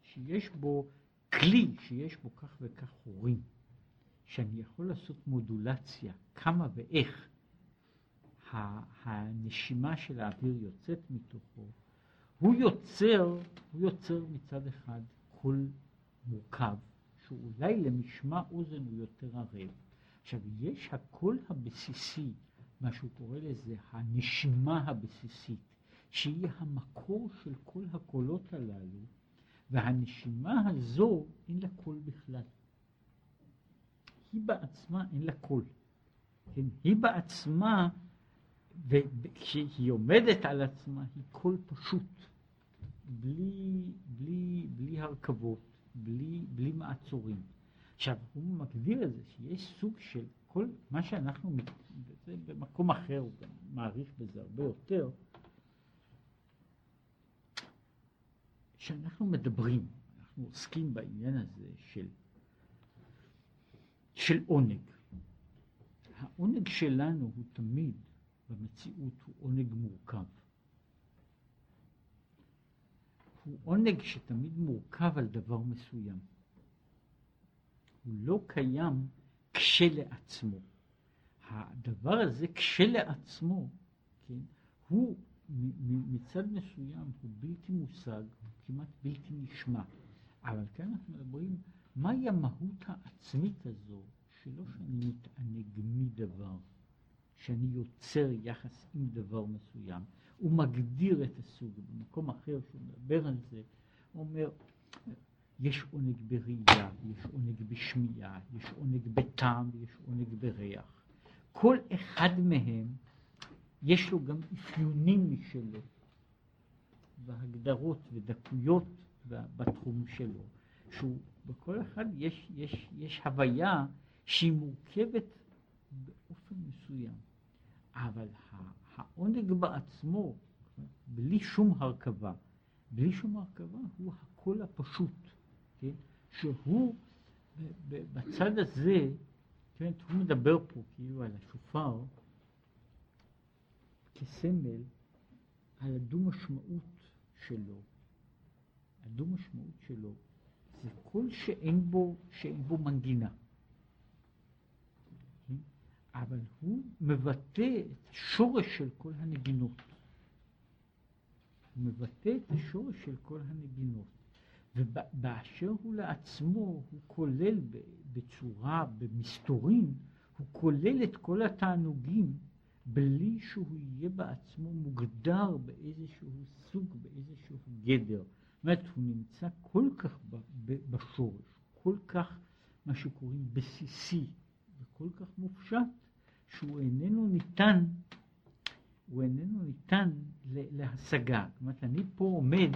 שיש 0.02 0.48
בו 0.48 0.90
כלי, 1.32 1.74
שיש 1.78 2.16
בו 2.16 2.36
כך 2.36 2.56
וכך 2.60 2.90
חורים. 3.04 3.42
שאני 4.26 4.60
יכול 4.60 4.88
לעשות 4.88 5.16
מודולציה, 5.26 6.12
כמה 6.34 6.68
ואיך 6.74 7.28
הנשימה 8.52 9.96
של 9.96 10.20
האוויר 10.20 10.62
יוצאת 10.62 11.10
מתוכו, 11.10 11.66
הוא 12.38 12.54
יוצר, 12.54 13.38
הוא 13.72 13.80
יוצר 13.80 14.24
מצד 14.30 14.66
אחד 14.66 15.00
קול 15.30 15.68
מורכב, 16.26 16.76
שאולי 17.26 17.80
למשמע 17.82 18.42
אוזן 18.50 18.86
הוא 18.86 18.94
יותר 18.94 19.38
ערב. 19.38 19.70
עכשיו, 20.22 20.40
יש 20.60 20.88
הקול 20.92 21.38
הבסיסי, 21.48 22.32
מה 22.80 22.92
שהוא 22.92 23.10
קורא 23.10 23.38
לזה 23.38 23.74
הנשימה 23.92 24.84
הבסיסית, 24.86 25.60
שהיא 26.10 26.48
המקור 26.58 27.30
של 27.42 27.54
כל 27.64 27.84
הקולות 27.92 28.52
הללו, 28.52 29.00
והנשימה 29.70 30.68
הזו 30.68 31.26
אין 31.48 31.60
לה 31.60 31.68
קול 31.68 32.00
בכלל. 32.04 32.42
היא 34.32 34.40
בעצמה 34.44 35.04
אין 35.12 35.22
לה 35.22 35.32
קול. 35.32 35.64
כן? 36.54 36.64
היא 36.84 36.96
בעצמה, 36.96 37.88
וכשהיא 38.88 39.92
עומדת 39.92 40.44
על 40.44 40.62
עצמה, 40.62 41.04
היא 41.14 41.24
קול 41.30 41.58
פשוט. 41.66 42.26
בלי, 43.08 43.92
בלי, 44.06 44.68
בלי 44.76 45.00
הרכבות, 45.00 45.60
בלי, 45.94 46.46
בלי 46.48 46.72
מעצורים. 46.72 47.42
עכשיו, 47.94 48.16
הוא 48.34 48.44
מגדיר 48.44 49.04
את 49.04 49.14
זה 49.14 49.22
שיש 49.28 49.74
סוג 49.80 49.94
של 49.98 50.24
כל 50.46 50.68
מה 50.90 51.02
שאנחנו, 51.02 51.50
זה 52.26 52.36
במקום 52.46 52.90
אחר, 52.90 53.18
הוא 53.18 53.32
גם 53.40 53.48
מעריך 53.74 54.08
בזה 54.18 54.40
הרבה 54.40 54.62
יותר, 54.62 55.10
שאנחנו 58.78 59.26
מדברים, 59.26 59.86
אנחנו 60.20 60.44
עוסקים 60.44 60.94
בעניין 60.94 61.36
הזה 61.36 61.66
של, 61.76 62.06
של 64.14 64.44
עונג. 64.46 64.80
העונג 66.16 66.68
שלנו 66.68 67.32
הוא 67.36 67.44
תמיד 67.52 67.94
במציאות 68.50 69.22
הוא 69.26 69.34
עונג 69.40 69.74
מורכב. 69.74 70.24
הוא 73.44 73.58
עונג 73.64 74.02
שתמיד 74.02 74.58
מורכב 74.58 75.18
על 75.18 75.26
דבר 75.26 75.58
מסוים. 75.58 76.18
הוא 78.04 78.14
לא 78.18 78.44
קיים 78.46 79.06
כשלעצמו. 79.54 80.60
הדבר 81.48 82.14
הזה 82.14 82.46
כשלעצמו, 82.54 83.68
כן, 84.26 84.40
הוא 84.88 85.16
מצד 85.88 86.52
מסוים 86.52 87.12
הוא 87.22 87.30
בלתי 87.40 87.72
מושג, 87.72 88.22
הוא 88.42 88.50
כמעט 88.66 88.88
בלתי 89.02 89.34
נשמע. 89.34 89.82
אבל 90.44 90.64
כאן 90.74 90.92
אנחנו 90.92 91.14
מדברים, 91.14 91.56
מהי 91.96 92.28
המהות 92.28 92.84
העצמית 92.86 93.66
הזו, 93.66 94.02
שלא 94.42 94.64
שאני 94.66 95.06
מתענג 95.06 95.66
מדבר, 95.76 96.56
שאני 97.36 97.66
יוצר 97.72 98.28
יחס 98.42 98.86
עם 98.94 99.06
דבר 99.12 99.44
מסוים. 99.44 100.02
הוא 100.38 100.52
מגדיר 100.52 101.24
את 101.24 101.38
הסוג, 101.38 101.70
במקום 101.88 102.30
אחר 102.30 102.58
שהוא 102.70 102.80
מדבר 102.80 103.26
על 103.26 103.36
זה, 103.50 103.62
הוא 104.12 104.26
אומר, 104.28 104.50
יש 105.60 105.84
עונג 105.90 106.16
בראייה, 106.28 106.90
יש 107.10 107.24
עונג 107.32 107.62
בשמיעה, 107.68 108.40
יש 108.56 108.64
עונג 108.78 109.08
בטעם 109.14 109.70
ויש 109.72 109.90
עונג 110.06 110.28
בריח. 110.40 111.02
כל 111.52 111.76
אחד 111.94 112.40
מהם 112.40 112.86
יש 113.82 114.10
לו 114.10 114.24
גם 114.24 114.36
אפיונים 114.54 115.32
משלו, 115.32 115.80
והגדרות 117.24 117.98
ודקויות 118.12 118.86
בתחום 119.28 120.04
שלו, 120.06 120.42
שהוא, 120.90 121.18
בכל 121.46 121.80
אחד 121.80 122.04
יש, 122.16 122.50
יש, 122.56 122.88
יש 122.98 123.20
הוויה 123.24 123.86
שהיא 124.24 124.52
מורכבת 124.52 125.24
באופן 125.92 126.54
מסוים, 126.68 127.14
אבל 127.96 128.28
העונג 128.96 129.52
בעצמו, 129.52 130.36
בלי 131.06 131.40
שום 131.40 131.74
הרכבה, 131.78 132.32
בלי 132.90 133.12
שום 133.12 133.36
הרכבה, 133.36 133.78
הוא 133.98 134.12
הקול 134.12 134.62
הפשוט, 134.62 135.10
כן? 135.80 135.92
שהוא 136.30 136.94
בצד 137.88 138.58
הזה, 138.58 139.12
כן, 139.74 139.92
הוא 140.08 140.18
מדבר 140.18 140.58
פה 140.66 140.82
כאילו 140.94 141.22
על 141.22 141.30
השופר 141.36 142.04
כסמל 144.14 144.82
על 145.80 145.94
הדו-משמעות 145.94 147.10
שלו. 147.46 147.80
הדו-משמעות 149.04 149.80
שלו 149.86 150.14
זה 150.82 150.90
קול 151.02 151.30
שאין 151.30 151.90
בו, 151.90 152.16
שאין 152.30 152.62
בו 152.62 152.78
מנגינה. 152.78 153.28
אבל 156.22 156.40
הוא 156.60 156.82
מבטא 157.00 157.80
את 157.80 158.10
השורש 158.10 158.78
של 158.78 158.88
כל 158.98 159.12
הנגינות. 159.18 159.82
הוא 161.74 161.84
מבטא 161.84 162.28
את 162.36 162.50
השורש 162.50 162.96
של 163.04 163.14
כל 163.22 163.40
הנגינות. 163.40 164.06
ובאשר 164.76 165.72
הוא 165.82 165.94
לעצמו, 165.94 166.82
הוא 166.90 167.00
כולל 167.06 167.58
בצורה, 168.12 168.86
במסתורים, 168.98 169.94
הוא 170.38 170.46
כולל 170.52 171.04
את 171.04 171.16
כל 171.16 171.42
התענוגים 171.42 172.32
בלי 172.86 173.40
שהוא 173.40 173.78
יהיה 173.78 174.08
בעצמו 174.08 174.74
מוגדר 174.74 175.56
באיזשהו 175.56 176.28
סוג, 176.70 176.96
באיזשהו 177.02 177.56
גדר. 177.84 178.22
זאת 178.22 178.62
אומרת, 178.64 178.82
הוא 178.94 179.04
נמצא 179.04 179.48
כל 179.62 179.88
כך 179.98 180.18
בשורש, 180.90 181.42
כל 181.82 181.96
כך, 182.06 182.38
מה 182.86 182.94
שקוראים 182.94 183.46
בסיסי, 183.52 184.26
וכל 184.80 185.08
כך 185.16 185.26
מופשט, 185.38 185.76
שהוא 186.48 186.80
איננו 186.80 187.26
ניתן, 187.26 187.84
הוא 189.10 189.22
איננו 189.22 189.62
ניתן 189.62 190.10
להשגה. 190.52 191.46
זאת 191.52 191.60
אומרת, 191.60 191.84
אני 191.84 192.02
פה 192.14 192.24
עומד, 192.24 192.70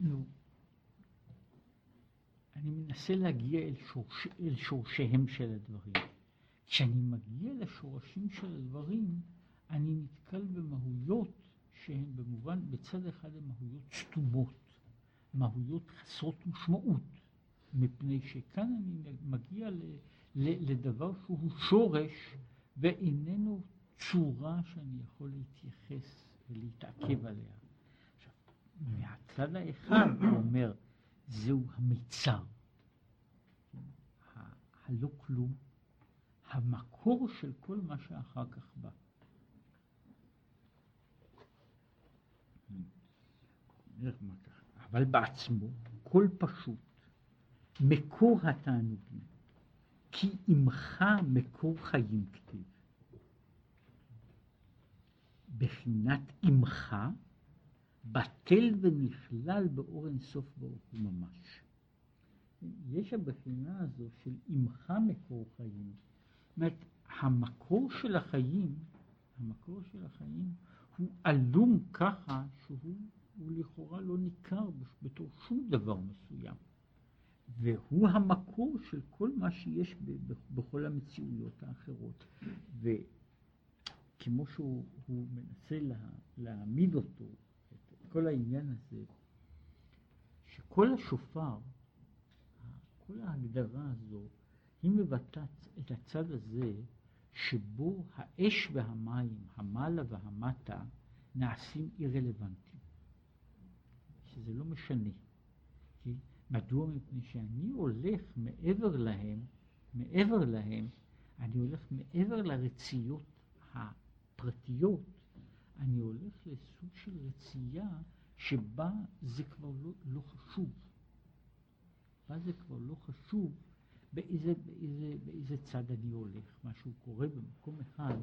נו, 0.00 0.24
אני 2.56 2.70
מנסה 2.70 3.14
להגיע 3.14 3.60
אל, 3.60 3.74
שורש, 3.92 4.28
אל 4.40 4.56
שורשיהם 4.56 5.28
של 5.28 5.52
הדברים. 5.52 6.08
כשאני 6.66 7.02
מגיע 7.02 7.52
לשורשים 7.54 8.30
של 8.30 8.56
הדברים, 8.56 9.20
אני 9.70 9.94
נתקל 9.94 10.42
במהויות 10.42 11.30
שהן 11.72 12.04
במובן, 12.16 12.60
בצד 12.70 13.06
אחד 13.06 13.36
הן 13.36 13.42
מהויות 13.46 13.82
סתומות, 13.92 14.54
מהויות 15.34 15.90
חסרות 15.90 16.46
משמעות, 16.46 17.02
מפני 17.74 18.20
שכאן 18.20 18.72
אני 19.06 19.16
מגיע 19.26 19.70
ל, 19.70 19.80
לדבר 20.36 21.12
שהוא 21.24 21.50
שורש 21.50 22.36
ואיננו 22.76 23.62
צורה 23.98 24.60
שאני 24.62 25.02
יכול 25.02 25.30
להתייחס 25.30 26.26
ולהתעכב 26.50 27.26
עליה. 27.26 27.52
עכשיו, 28.16 28.32
מהצד 28.80 29.56
האחד 29.56 30.08
הוא 30.20 30.36
אומר, 30.36 30.72
זהו 31.28 31.66
המיצר, 31.74 32.44
הלא 34.86 35.08
כלום, 35.16 35.54
המקור 36.50 37.28
של 37.28 37.52
כל 37.60 37.80
מה 37.80 37.98
שאחר 37.98 38.46
כך 38.50 38.66
בא. 38.76 38.90
אבל 44.90 45.04
בעצמו, 45.04 45.70
כל 46.02 46.28
פשוט, 46.38 46.78
מקור 47.80 48.40
התענוגים, 48.42 49.25
כי 50.20 50.36
עמך 50.48 51.04
מקור 51.28 51.76
חיים 51.78 52.24
כתיב. 52.32 52.64
בחינת 55.58 56.32
עמך, 56.42 56.96
בטל 58.04 58.74
ונכלל 58.80 59.68
באור 59.68 60.06
אינסוף 60.06 60.44
ברוך 60.56 60.82
הוא 60.92 61.00
ממש. 61.00 61.60
יש 62.88 63.12
הבחינה 63.12 63.78
הזו 63.80 64.08
של 64.22 64.34
עמך 64.48 64.92
מקור 65.06 65.46
חיים, 65.56 65.92
אומרת, 66.56 66.84
המקור 67.20 67.90
של 67.90 68.16
החיים, 68.16 68.74
המקור 69.38 69.80
של 69.92 70.04
החיים 70.04 70.54
הוא 70.96 71.08
עלום 71.24 71.78
ככה 71.92 72.44
שהוא 72.66 72.96
לכאורה 73.50 74.00
לא 74.00 74.18
ניכר 74.18 74.70
בתור 75.02 75.28
שום 75.48 75.66
דבר 75.70 76.00
מסוים. 76.00 76.56
והוא 77.48 78.08
המקור 78.08 78.78
של 78.90 79.00
כל 79.10 79.30
מה 79.36 79.50
שיש 79.50 79.96
בכל 80.54 80.86
המציאויות 80.86 81.62
האחרות. 81.62 82.24
וכמו 82.80 84.46
שהוא 84.46 84.84
מנסה 85.08 85.80
לה, 85.80 86.10
להעמיד 86.38 86.94
אותו, 86.94 87.24
את 87.72 88.08
כל 88.08 88.26
העניין 88.26 88.68
הזה, 88.68 89.04
שכל 90.46 90.94
השופר, 90.94 91.58
כל 93.06 93.20
ההגדרה 93.20 93.90
הזו, 93.90 94.22
היא 94.82 94.90
מבטאת 94.90 95.68
את 95.78 95.90
הצד 95.90 96.30
הזה 96.30 96.72
שבו 97.32 98.04
האש 98.14 98.68
והמים, 98.72 99.38
המעלה 99.56 100.02
והמטה, 100.08 100.84
נעשים 101.34 101.90
אי-רלוונטיים. 101.98 102.80
שזה 104.26 104.54
לא 104.54 104.64
משנה. 104.64 105.10
מדוע? 106.50 106.86
מפני 106.86 107.22
שאני 107.22 107.70
הולך 107.70 108.20
מעבר 108.36 108.96
להם, 108.96 109.46
מעבר 109.94 110.38
להם, 110.38 110.88
אני 111.38 111.58
הולך 111.58 111.80
מעבר 111.90 112.42
לרציות 112.42 113.22
הפרטיות, 113.74 115.00
אני 115.78 115.98
הולך 115.98 116.46
לסוג 116.46 116.90
של 116.94 117.18
רצייה 117.18 117.88
שבה 118.36 118.90
זה 119.22 119.44
כבר 119.44 119.70
לא, 119.82 119.92
לא 120.04 120.20
חשוב. 120.20 120.70
בה 122.28 122.38
זה 122.38 122.52
כבר 122.52 122.78
לא 122.78 122.94
חשוב 122.94 123.52
באיזה, 124.12 124.54
באיזה, 124.54 125.16
באיזה 125.24 125.56
צד 125.56 125.90
אני 125.90 126.10
הולך. 126.10 126.44
מה 126.64 126.74
שהוא 126.74 126.92
קורא 127.04 127.26
במקום 127.26 127.80
אחד, 127.80 128.18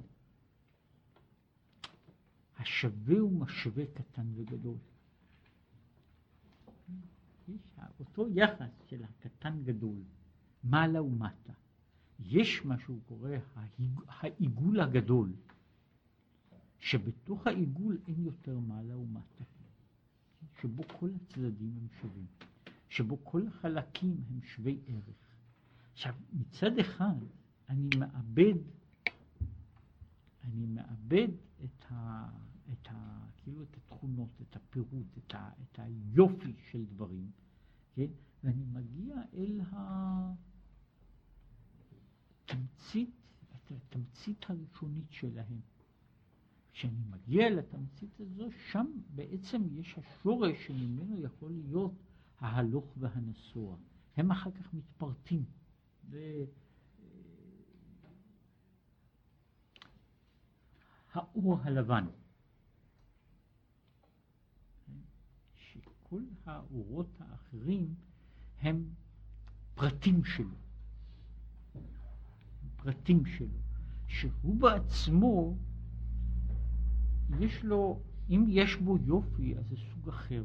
השווה 2.57 3.25
ומשווה 3.25 3.85
קטן 3.93 4.27
וגדול. 4.35 4.77
יש 7.47 7.61
אותו 7.99 8.27
יחס 8.29 8.69
של 8.85 9.03
הקטן 9.03 9.63
גדול, 9.63 9.97
מעלה 10.63 11.01
ומטה. 11.03 11.53
יש 12.19 12.65
מה 12.65 12.79
שהוא 12.79 12.99
קורא 13.05 13.29
העיגול 14.07 14.79
הגדול, 14.79 15.33
שבתוך 16.79 17.47
העיגול 17.47 17.97
אין 18.07 18.23
יותר 18.23 18.59
מעלה 18.59 18.97
ומטה, 18.97 19.43
שבו 20.61 20.83
כל 20.99 21.09
הצדדים 21.15 21.77
הם 21.77 21.87
שווים, 22.01 22.25
שבו 22.89 23.17
כל 23.23 23.47
החלקים 23.47 24.17
הם 24.29 24.41
שווי 24.41 24.79
ערך. 24.87 25.15
עכשיו, 25.93 26.13
מצד 26.33 26.79
אחד 26.79 27.15
אני 27.69 27.89
מאבד, 27.99 28.53
אני 30.43 30.65
מאבד 30.65 31.27
את 31.63 31.85
ה... 31.91 32.27
את 32.71 32.87
ה... 32.91 33.22
כאילו 33.43 33.63
את 33.63 33.77
התכונות, 33.77 34.41
את 34.41 34.55
הפירוט, 34.55 35.17
את, 35.17 35.35
ה, 35.35 35.49
את 35.61 35.79
היופי 35.79 36.53
של 36.71 36.85
דברים, 36.85 37.31
כן? 37.95 38.07
ואני 38.43 38.65
מגיע 38.65 39.15
אל 39.33 39.61
התמצית, 42.45 43.09
התמצית 43.51 44.45
הראשונית 44.49 45.11
שלהם. 45.11 45.59
כשאני 46.73 47.03
מגיע 47.09 47.49
לתמצית 47.49 48.19
הזו, 48.19 48.49
שם 48.71 48.85
בעצם 49.15 49.61
יש 49.71 49.97
השורש 49.97 50.67
שממנו 50.67 51.19
יכול 51.19 51.51
להיות 51.51 51.93
ההלוך 52.39 52.93
והנסוע. 52.97 53.77
הם 54.17 54.31
אחר 54.31 54.51
כך 54.51 54.73
מתפרטים. 54.73 55.45
ו... 56.09 56.17
האור 61.13 61.59
הלבן. 61.61 62.05
שכל 66.13 66.23
האורות 66.45 67.07
האחרים 67.19 67.95
הם 68.61 68.83
פרטים 69.75 70.23
שלו. 70.23 70.55
פרטים 72.75 73.25
שלו. 73.25 73.59
שהוא 74.07 74.55
בעצמו, 74.55 75.57
יש 77.39 77.63
לו, 77.63 77.99
אם 78.29 78.45
יש 78.47 78.75
בו 78.75 78.97
יופי, 78.97 79.57
אז 79.57 79.65
זה 79.69 79.75
סוג 79.77 80.09
אחר. 80.09 80.43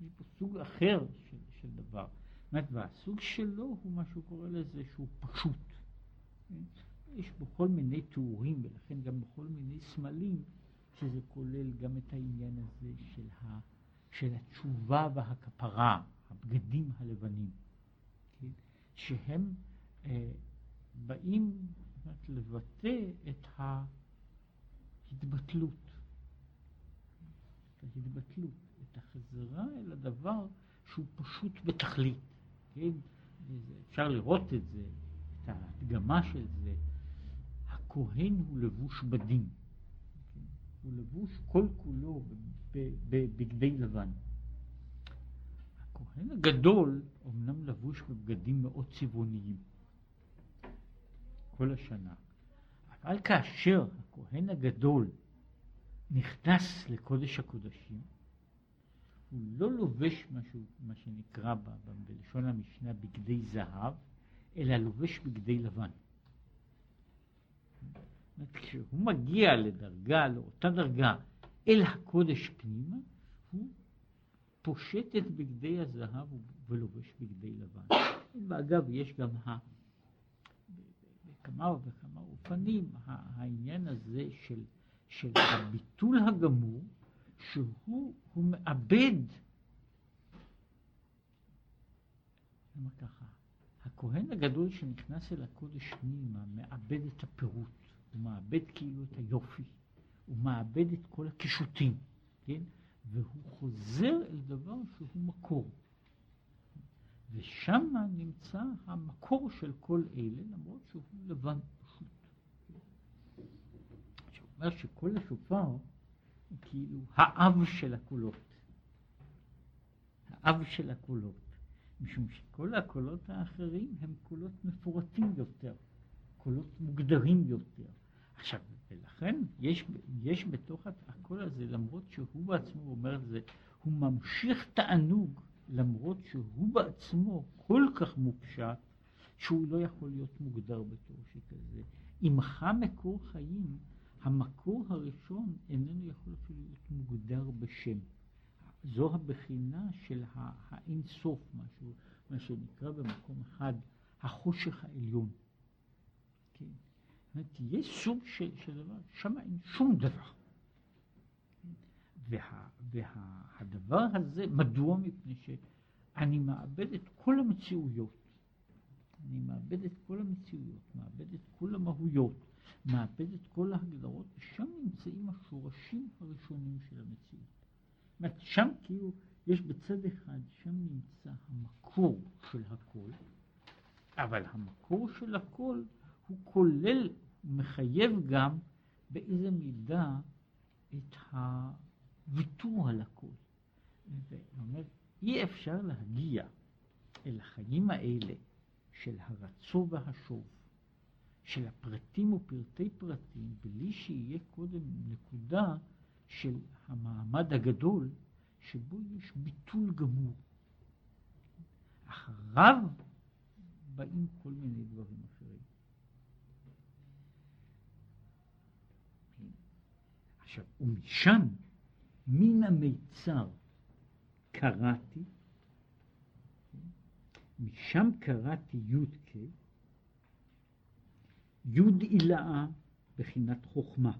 יש 0.00 0.08
בו 0.18 0.24
סוג 0.38 0.58
אחר 0.58 1.06
של, 1.30 1.36
של 1.60 1.68
דבר. 1.70 2.06
זאת 2.52 2.64
והסוג 2.72 3.20
שלו 3.20 3.76
הוא 3.82 3.92
מה 3.92 4.04
שהוא 4.04 4.22
קורא 4.28 4.48
לזה 4.48 4.82
שהוא 4.94 5.06
פשוט. 5.20 5.56
יש 7.14 7.32
בו 7.38 7.46
כל 7.56 7.68
מיני 7.68 8.02
תיאורים, 8.02 8.62
ולכן 8.62 9.00
גם 9.02 9.20
בכל 9.20 9.46
מיני 9.46 9.80
סמלים, 9.80 10.42
שזה 11.02 11.20
כולל 11.28 11.70
גם 11.72 11.96
את 11.96 12.12
העניין 12.12 12.58
הזה 12.58 12.92
של, 13.04 13.26
ה, 13.42 13.58
של 14.10 14.34
התשובה 14.34 15.08
והכפרה, 15.14 16.02
הבגדים 16.30 16.92
הלבנים, 16.98 17.50
כן? 18.40 18.48
שהם 18.94 19.54
אה, 20.04 20.30
באים 21.06 21.66
אומרת, 22.04 22.28
לבטא 22.28 23.10
את 23.28 23.46
ההתבטלות, 25.10 25.70
את 27.84 27.96
ההתבטלות, 27.96 28.50
את 28.82 28.96
החזרה 28.96 29.64
אל 29.78 29.92
הדבר 29.92 30.46
שהוא 30.86 31.06
פשוט 31.16 31.52
בתכלית, 31.64 32.18
כן? 32.74 32.90
אפשר 33.90 34.08
לראות 34.08 34.52
את 34.54 34.68
זה, 34.72 34.84
את 35.44 35.48
ההדגמה 35.48 36.22
של 36.32 36.46
זה, 36.62 36.74
הכהן 37.68 38.36
הוא 38.36 38.58
לבוש 38.58 39.02
בדים. 39.02 39.48
הוא 40.82 40.92
לבוש 40.92 41.38
כל 41.46 41.66
כולו 41.76 42.22
בבגדי 43.08 43.70
לבן. 43.78 44.08
הכהן 45.94 46.30
הגדול 46.30 47.02
אמנם 47.26 47.66
לבוש 47.66 48.02
בבגדים 48.02 48.62
מאוד 48.62 48.86
צבעוניים 48.98 49.56
כל 51.56 51.72
השנה, 51.72 52.14
אבל 53.02 53.20
כאשר 53.24 53.86
הכהן 53.98 54.50
הגדול 54.50 55.10
נכנס 56.10 56.88
לקודש 56.88 57.38
הקודשים, 57.38 58.00
הוא 59.30 59.40
לא 59.58 59.72
לובש 59.72 60.26
משהו, 60.32 60.60
מה 60.80 60.94
שנקרא 60.94 61.54
בלשון 62.06 62.46
המשנה 62.46 62.92
בגדי 62.92 63.42
זהב, 63.42 63.94
אלא 64.56 64.76
לובש 64.76 65.18
בגדי 65.18 65.58
לבן. 65.58 65.90
כשהוא 68.52 69.00
מגיע 69.00 69.56
לדרגה, 69.56 70.28
לאותה 70.28 70.70
דרגה, 70.70 71.14
אל 71.68 71.82
הקודש 71.82 72.48
פנימה, 72.48 72.96
הוא 73.50 73.68
פושט 74.62 75.16
את 75.18 75.30
בגדי 75.30 75.78
הזהב 75.78 76.28
ולובש 76.68 77.12
בגדי 77.20 77.52
לבן. 77.52 77.96
ואגב, 78.48 78.84
יש 78.88 79.12
גם 79.12 79.30
ה... 79.46 79.58
בכמה 81.26 81.72
וכמה 81.84 82.20
אופנים 82.20 82.90
העניין 83.04 83.88
הזה 83.88 84.24
של, 84.46 84.60
של 85.08 85.32
הביטול 85.34 86.18
הגמור, 86.28 86.82
שהוא 87.52 88.14
מאבד, 88.36 89.18
ככה, 92.98 93.24
הכהן 93.84 94.30
הגדול 94.32 94.70
שנכנס 94.70 95.32
אל 95.32 95.42
הקודש 95.42 95.92
פנימה 96.00 96.44
מאבד 96.54 97.00
את 97.06 97.22
הפירוט. 97.22 97.81
הוא 98.12 98.20
מאבד 98.20 98.60
כאילו 98.74 99.02
את 99.02 99.18
היופי, 99.18 99.62
הוא 100.26 100.36
מאבד 100.36 100.92
את 100.92 101.06
כל 101.08 101.26
הקישוטים, 101.26 101.98
כן? 102.44 102.62
והוא 103.12 103.44
חוזר 103.44 104.20
אל 104.30 104.40
דבר 104.46 104.76
שהוא 104.96 105.08
מקור. 105.14 105.70
ושם 107.32 107.94
נמצא 108.16 108.62
המקור 108.86 109.50
של 109.50 109.72
כל 109.80 110.02
אלה, 110.16 110.42
למרות 110.52 110.80
שהוא 110.90 111.02
לבן 111.26 111.58
פשוט. 111.84 112.08
עכשיו, 114.26 114.46
אומר 114.56 114.70
שכל 114.70 115.16
השופר 115.16 115.62
הוא 115.62 116.58
כאילו 116.60 117.00
האב 117.14 117.64
של 117.64 117.94
הקולות. 117.94 118.36
האב 120.28 120.64
של 120.64 120.90
הקולות. 120.90 121.34
משום 122.00 122.28
שכל 122.28 122.74
הקולות 122.74 123.30
האחרים 123.30 123.94
הם 124.00 124.14
קולות 124.22 124.64
מפורטים 124.64 125.34
יותר, 125.36 125.74
קולות 126.36 126.80
מוגדרים 126.80 127.44
יותר. 127.46 127.86
עכשיו, 128.42 128.60
ולכן 128.90 129.42
יש, 129.60 129.84
יש 130.22 130.44
בתוך 130.44 130.86
הקול 131.08 131.42
הזה, 131.42 131.66
למרות 131.66 132.02
שהוא 132.10 132.44
בעצמו 132.44 132.90
אומר 132.90 133.16
את 133.16 133.26
זה, 133.26 133.40
הוא 133.82 133.92
ממשיך 133.92 134.66
תענוג, 134.74 135.40
למרות 135.68 136.16
שהוא 136.24 136.74
בעצמו 136.74 137.44
כל 137.56 137.86
כך 137.94 138.18
מופשט, 138.18 138.78
שהוא 139.38 139.68
לא 139.68 139.80
יכול 139.80 140.10
להיות 140.10 140.40
מוגדר 140.40 140.82
בתור 140.82 141.16
שכזה. 141.32 141.82
עמך 142.20 142.66
מקור 142.80 143.20
חיים, 143.32 143.78
המקור 144.22 144.84
הראשון 144.88 145.56
איננו 145.68 146.08
יכול 146.08 146.34
אפילו 146.44 146.60
להיות 146.60 146.90
מוגדר 146.90 147.50
בשם. 147.58 147.98
זו 148.84 149.14
הבחינה 149.14 149.88
של 149.92 150.24
האין 150.34 151.02
סוף, 151.02 151.40
משהו, 151.54 151.92
מה 152.30 152.38
שנקרא 152.38 152.90
במקום 152.90 153.42
אחד 153.48 153.74
החושך 154.22 154.84
העליון. 154.84 155.28
אומרת, 157.34 157.60
יש 157.60 158.04
סוג 158.04 158.18
של, 158.26 158.50
של 158.56 158.74
דבר, 158.74 158.94
שם 159.12 159.38
אין 159.38 159.58
שום 159.64 159.96
דבר. 159.96 160.32
וה, 162.28 162.68
והדבר 162.90 164.06
הזה, 164.14 164.46
מדוע? 164.46 164.96
מפני 164.96 165.34
שאני 165.34 166.38
מאבד 166.38 166.92
את 166.92 167.08
כל 167.14 167.38
המציאויות. 167.40 168.16
אני 169.28 169.38
מאבד 169.38 169.84
את 169.84 169.92
כל 170.06 170.20
המציאויות, 170.20 170.94
מאבד 170.94 171.34
את 171.34 171.40
כל 171.58 171.74
המהויות, 171.74 172.46
מאבד 172.86 173.32
את 173.34 173.46
כל 173.54 173.72
ההגדרות, 173.72 174.26
ושם 174.38 174.66
נמצאים 174.84 175.28
השורשים 175.28 176.08
הראשונים 176.20 176.78
של 176.88 177.00
המציאות. 177.00 177.46
זאת 178.12 178.18
אומרת, 178.20 178.34
שם 178.38 178.68
כאילו, 178.82 179.12
יש 179.46 179.60
בצד 179.60 180.04
אחד, 180.06 180.38
שם 180.62 180.70
נמצא 180.70 181.30
המקור 181.48 182.20
של 182.50 182.62
הכל, 182.70 183.10
אבל 184.18 184.42
המקור 184.46 185.10
של 185.12 185.34
הכל 185.34 185.82
הוא 186.26 186.38
כולל, 186.44 187.10
מחייב 187.44 188.26
גם 188.26 188.58
באיזה 189.10 189.50
מידה 189.50 190.16
את 190.94 191.16
הוויתור 191.32 192.88
על 192.88 193.00
הכל. 193.00 193.30
ואומר, 194.28 194.82
אי 195.22 195.44
אפשר 195.44 195.82
להגיע 195.82 196.46
אל 197.26 197.40
החיים 197.40 197.90
האלה 197.90 198.34
של 198.92 199.16
הרצו 199.20 199.86
והשוב, 199.90 200.44
של 201.44 201.66
הפרטים 201.66 202.32
ופרטי 202.32 202.90
פרטים, 202.90 203.54
בלי 203.64 203.92
שיהיה 203.92 204.38
קודם 204.50 204.80
נקודה 205.08 205.76
של 206.26 206.58
המעמד 206.88 207.52
הגדול, 207.52 208.10
שבו 208.60 208.98
יש 209.00 209.32
ביטול 209.36 209.94
גמור. 209.94 210.34
אחריו 212.06 212.76
באים 213.94 214.26
כל 214.42 214.50
מיני 214.50 214.84
דברים 214.84 215.20
אחרים. 215.24 215.31
עכשיו, 220.52 220.64
ומשם, 220.80 221.40
מן 222.26 222.62
המיצר 222.62 223.48
קראתי, 224.50 225.24
משם 227.58 228.10
קראתי 228.20 228.76
י"ק, 228.76 229.36
י' 231.64 231.80
עילאה 232.00 232.66
בחינת 233.18 233.64
חוכמה. 233.64 234.18